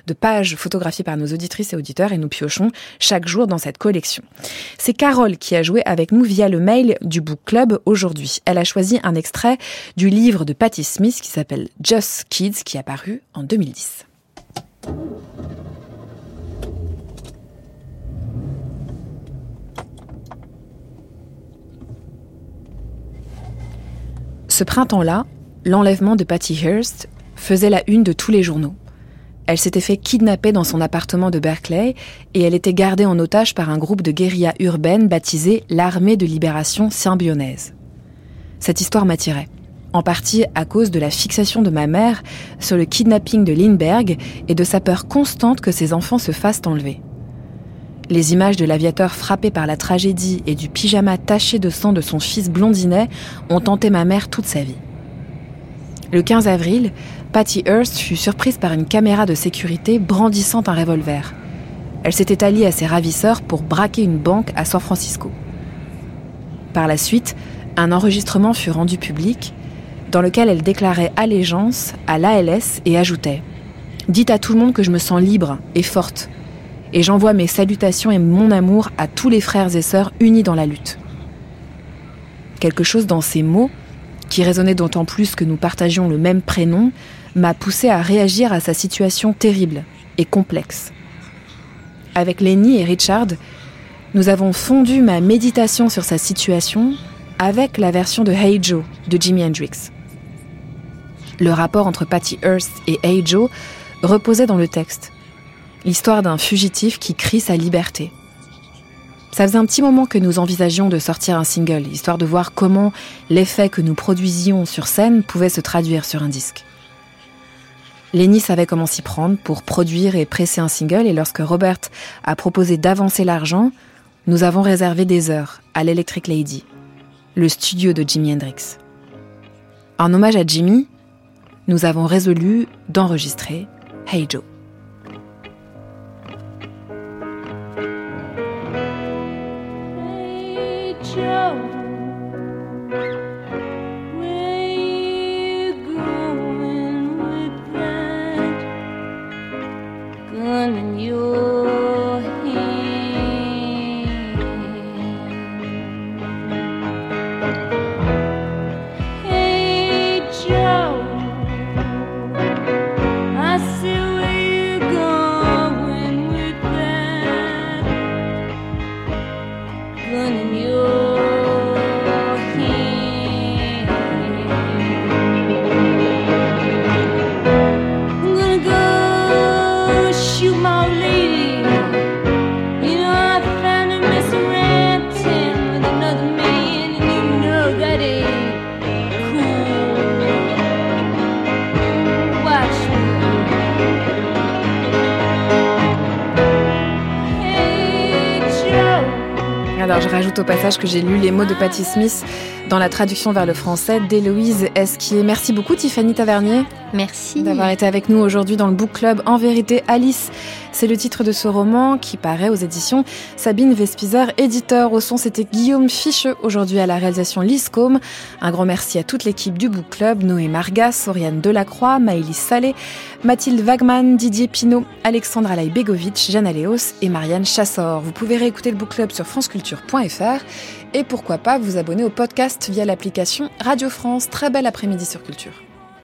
de 0.06 0.12
pages 0.14 0.56
photographiées 0.56 1.04
par 1.04 1.16
nos 1.16 1.26
auditrices 1.26 1.72
et 1.72 1.76
auditeurs 1.76 2.12
et 2.12 2.18
nous 2.18 2.28
piochons 2.28 2.70
chaque 2.98 3.28
jour 3.28 3.46
dans 3.46 3.58
cette 3.58 3.78
collection. 3.78 4.22
C'est 4.78 4.94
Carole 4.94 5.38
qui 5.38 5.54
a 5.54 5.62
joué 5.62 5.82
avec 5.86 6.10
nous 6.12 6.24
via 6.24 6.48
le 6.48 6.58
mail 6.58 6.96
du 7.02 7.20
Book 7.20 7.40
Club 7.44 7.78
aujourd'hui. 7.86 8.38
Elle 8.46 8.58
a 8.58 8.64
choisi 8.64 8.98
un 9.04 9.14
extrait 9.14 9.58
du 9.96 10.08
livre 10.08 10.44
de 10.44 10.52
Patti 10.52 10.82
Smith 10.82 11.20
qui 11.20 11.30
s'appelle 11.30 11.68
Just 11.82 12.24
Kids 12.28 12.64
qui 12.64 12.76
est 12.76 12.80
apparu 12.80 13.22
en 13.34 13.44
2010. 13.44 14.06
Ce 24.48 24.64
printemps-là, 24.64 25.24
l'enlèvement 25.64 26.16
de 26.16 26.24
Patty 26.24 26.58
Hearst 26.64 27.08
faisait 27.36 27.70
la 27.70 27.82
une 27.86 28.02
de 28.02 28.12
tous 28.12 28.30
les 28.30 28.42
journaux. 28.42 28.74
Elle 29.46 29.58
s'était 29.58 29.80
fait 29.80 29.96
kidnapper 29.96 30.52
dans 30.52 30.64
son 30.64 30.80
appartement 30.80 31.30
de 31.30 31.38
Berkeley 31.38 31.94
et 32.34 32.42
elle 32.42 32.54
était 32.54 32.74
gardée 32.74 33.04
en 33.04 33.18
otage 33.18 33.54
par 33.54 33.68
un 33.68 33.78
groupe 33.78 34.02
de 34.02 34.12
guérillas 34.12 34.54
urbaines 34.60 35.08
baptisé 35.08 35.64
l'Armée 35.68 36.16
de 36.16 36.26
libération 36.26 36.88
symbionnaise. 36.90 37.74
Cette 38.60 38.80
histoire 38.80 39.06
m'attirait, 39.06 39.48
en 39.92 40.02
partie 40.02 40.44
à 40.54 40.64
cause 40.64 40.90
de 40.90 41.00
la 41.00 41.10
fixation 41.10 41.62
de 41.62 41.70
ma 41.70 41.86
mère 41.86 42.22
sur 42.60 42.76
le 42.76 42.84
kidnapping 42.84 43.44
de 43.44 43.52
Lindbergh 43.52 44.18
et 44.48 44.54
de 44.54 44.64
sa 44.64 44.80
peur 44.80 45.08
constante 45.08 45.60
que 45.60 45.72
ses 45.72 45.92
enfants 45.92 46.18
se 46.18 46.32
fassent 46.32 46.62
enlever. 46.66 47.00
Les 48.08 48.32
images 48.32 48.56
de 48.56 48.64
l'aviateur 48.64 49.12
frappé 49.12 49.50
par 49.50 49.66
la 49.66 49.76
tragédie 49.76 50.42
et 50.46 50.54
du 50.54 50.68
pyjama 50.68 51.16
taché 51.16 51.58
de 51.58 51.70
sang 51.70 51.92
de 51.92 52.00
son 52.00 52.20
fils 52.20 52.50
blondinet 52.50 53.08
ont 53.48 53.62
hanté 53.66 53.90
ma 53.90 54.04
mère 54.04 54.28
toute 54.28 54.46
sa 54.46 54.62
vie. 54.62 54.76
Le 56.12 56.22
15 56.22 56.48
avril, 56.48 56.90
Patty 57.32 57.62
Hearst 57.66 57.98
fut 57.98 58.16
surprise 58.16 58.58
par 58.58 58.72
une 58.72 58.84
caméra 58.84 59.26
de 59.26 59.34
sécurité 59.36 60.00
brandissant 60.00 60.62
un 60.66 60.74
revolver. 60.74 61.34
Elle 62.02 62.12
s'était 62.12 62.42
alliée 62.42 62.66
à 62.66 62.72
ses 62.72 62.86
ravisseurs 62.86 63.42
pour 63.42 63.62
braquer 63.62 64.02
une 64.02 64.18
banque 64.18 64.50
à 64.56 64.64
San 64.64 64.80
Francisco. 64.80 65.30
Par 66.72 66.88
la 66.88 66.96
suite, 66.96 67.36
un 67.76 67.92
enregistrement 67.92 68.54
fut 68.54 68.72
rendu 68.72 68.98
public 68.98 69.54
dans 70.10 70.20
lequel 70.20 70.48
elle 70.48 70.62
déclarait 70.62 71.12
allégeance 71.14 71.94
à 72.08 72.18
l'ALS 72.18 72.82
et 72.84 72.98
ajoutait⁇ 72.98 73.42
Dites 74.10 74.30
à 74.30 74.38
tout 74.40 74.54
le 74.54 74.58
monde 74.58 74.72
que 74.72 74.82
je 74.82 74.90
me 74.90 74.98
sens 74.98 75.20
libre 75.20 75.58
et 75.76 75.84
forte, 75.84 76.28
et 76.92 77.04
j'envoie 77.04 77.34
mes 77.34 77.46
salutations 77.46 78.10
et 78.10 78.18
mon 78.18 78.50
amour 78.50 78.90
à 78.98 79.06
tous 79.06 79.28
les 79.28 79.40
frères 79.40 79.76
et 79.76 79.82
sœurs 79.82 80.12
unis 80.18 80.42
dans 80.42 80.56
la 80.56 80.66
lutte. 80.66 80.98
Quelque 82.58 82.82
chose 82.82 83.06
dans 83.06 83.20
ces 83.20 83.44
mots, 83.44 83.70
qui 84.30 84.42
résonnait 84.42 84.74
d'autant 84.74 85.04
plus 85.04 85.34
que 85.34 85.44
nous 85.44 85.56
partagions 85.56 86.08
le 86.08 86.16
même 86.16 86.40
prénom, 86.40 86.92
m'a 87.36 87.52
poussé 87.52 87.90
à 87.90 88.00
réagir 88.00 88.52
à 88.52 88.60
sa 88.60 88.72
situation 88.72 89.34
terrible 89.34 89.84
et 90.16 90.24
complexe. 90.24 90.92
Avec 92.14 92.40
Lenny 92.40 92.80
et 92.80 92.84
Richard, 92.84 93.26
nous 94.14 94.28
avons 94.28 94.52
fondu 94.52 95.02
ma 95.02 95.20
méditation 95.20 95.88
sur 95.88 96.04
sa 96.04 96.16
situation 96.16 96.94
avec 97.38 97.78
la 97.78 97.90
version 97.90 98.24
de 98.24 98.32
Hey 98.32 98.58
Joe 98.62 98.84
de 99.08 99.20
Jimi 99.20 99.44
Hendrix. 99.44 99.90
Le 101.38 101.52
rapport 101.52 101.86
entre 101.86 102.04
Patty 102.04 102.38
Hearst 102.42 102.70
et 102.86 102.98
Hey 103.02 103.22
Joe 103.24 103.50
reposait 104.02 104.46
dans 104.46 104.56
le 104.56 104.68
texte 104.68 105.12
l'histoire 105.84 106.22
d'un 106.22 106.38
fugitif 106.38 106.98
qui 106.98 107.14
crie 107.14 107.40
sa 107.40 107.56
liberté. 107.56 108.10
Ça 109.32 109.46
faisait 109.46 109.58
un 109.58 109.66
petit 109.66 109.82
moment 109.82 110.06
que 110.06 110.18
nous 110.18 110.38
envisagions 110.38 110.88
de 110.88 110.98
sortir 110.98 111.38
un 111.38 111.44
single, 111.44 111.86
histoire 111.86 112.18
de 112.18 112.26
voir 112.26 112.52
comment 112.52 112.92
l'effet 113.28 113.68
que 113.68 113.80
nous 113.80 113.94
produisions 113.94 114.66
sur 114.66 114.86
scène 114.86 115.22
pouvait 115.22 115.48
se 115.48 115.60
traduire 115.60 116.04
sur 116.04 116.22
un 116.22 116.28
disque. 116.28 116.64
Lenny 118.12 118.40
savait 118.40 118.66
comment 118.66 118.86
s'y 118.86 119.02
prendre 119.02 119.36
pour 119.36 119.62
produire 119.62 120.16
et 120.16 120.26
presser 120.26 120.60
un 120.60 120.66
single, 120.68 121.06
et 121.06 121.12
lorsque 121.12 121.38
Robert 121.38 121.78
a 122.24 122.34
proposé 122.34 122.76
d'avancer 122.76 123.22
l'argent, 123.22 123.70
nous 124.26 124.42
avons 124.42 124.62
réservé 124.62 125.04
des 125.04 125.30
heures 125.30 125.60
à 125.74 125.84
l'Electric 125.84 126.26
Lady, 126.26 126.64
le 127.36 127.48
studio 127.48 127.92
de 127.92 128.04
Jimi 128.06 128.32
Hendrix. 128.32 128.78
En 129.98 130.12
hommage 130.12 130.36
à 130.36 130.44
Jimmy, 130.44 130.88
nous 131.68 131.84
avons 131.84 132.06
résolu 132.06 132.66
d'enregistrer 132.88 133.68
Hey 134.08 134.26
Joe. 134.28 134.49
Au 200.40 200.44
passage 200.44 200.78
que 200.78 200.86
j'ai 200.86 201.02
lu 201.02 201.18
les 201.18 201.30
mots 201.30 201.44
de 201.44 201.54
Patti 201.54 201.84
Smith 201.84 202.24
dans 202.70 202.78
la 202.78 202.88
traduction 202.88 203.32
vers 203.32 203.44
le 203.44 203.52
français 203.52 204.00
d'Héloïse 204.00 204.68
Esquier. 204.74 205.22
Merci 205.22 205.52
beaucoup 205.52 205.74
Tiffany 205.74 206.14
Tavernier 206.14 206.62
Merci. 206.94 207.42
d'avoir 207.42 207.68
été 207.68 207.84
avec 207.86 208.08
nous 208.08 208.18
aujourd'hui 208.18 208.56
dans 208.56 208.68
le 208.68 208.72
Book 208.72 208.92
Club. 208.92 209.22
En 209.26 209.36
vérité, 209.36 209.82
Alice, 209.86 210.30
c'est 210.80 210.86
le 210.86 210.96
titre 210.96 211.24
de 211.24 211.32
ce 211.32 211.46
roman 211.46 211.98
qui 211.98 212.16
paraît 212.16 212.48
aux 212.48 212.54
éditions 212.54 213.04
Sabine 213.36 213.74
Vespizer, 213.74 214.32
éditeur. 214.38 214.94
Au 214.94 215.00
son, 215.00 215.18
c'était 215.18 215.44
Guillaume 215.44 215.90
Ficheux, 215.90 216.36
aujourd'hui 216.42 216.78
à 216.78 216.86
la 216.86 216.96
réalisation 216.96 217.42
Lise 217.42 217.68
Combe. 217.68 217.98
Un 218.40 218.50
grand 218.50 218.64
merci 218.64 218.98
à 218.98 219.04
toute 219.04 219.24
l'équipe 219.24 219.58
du 219.58 219.68
Book 219.68 219.84
Club, 219.90 220.22
Noé 220.22 220.48
Margas, 220.48 221.04
Oriane 221.06 221.42
Delacroix, 221.42 221.98
Maëlys 221.98 222.32
Salé, 222.32 222.74
Mathilde 223.24 223.60
Wagman, 223.60 224.16
Didier 224.16 224.48
Pinault, 224.48 224.86
Alexandra 225.04 225.54
Laïbegovic, 225.54 226.30
Jeanne 226.30 226.46
Aléos 226.46 226.94
et 227.02 227.10
Marianne 227.10 227.44
Chassor. 227.44 228.00
Vous 228.00 228.12
pouvez 228.12 228.38
réécouter 228.38 228.70
le 228.70 228.78
Book 228.78 228.94
Club 228.94 229.12
sur 229.12 229.26
franceculture.fr 229.26 230.42
et 230.94 231.04
pourquoi 231.04 231.36
pas 231.36 231.58
vous 231.58 231.76
abonner 231.76 232.04
au 232.04 232.10
podcast 232.10 232.70
via 232.70 232.86
l'application 232.86 233.50
Radio 233.60 233.90
France. 233.90 234.30
Très 234.30 234.48
bel 234.48 234.64
après-midi 234.64 235.04
sur 235.04 235.22
Culture. 235.22 235.52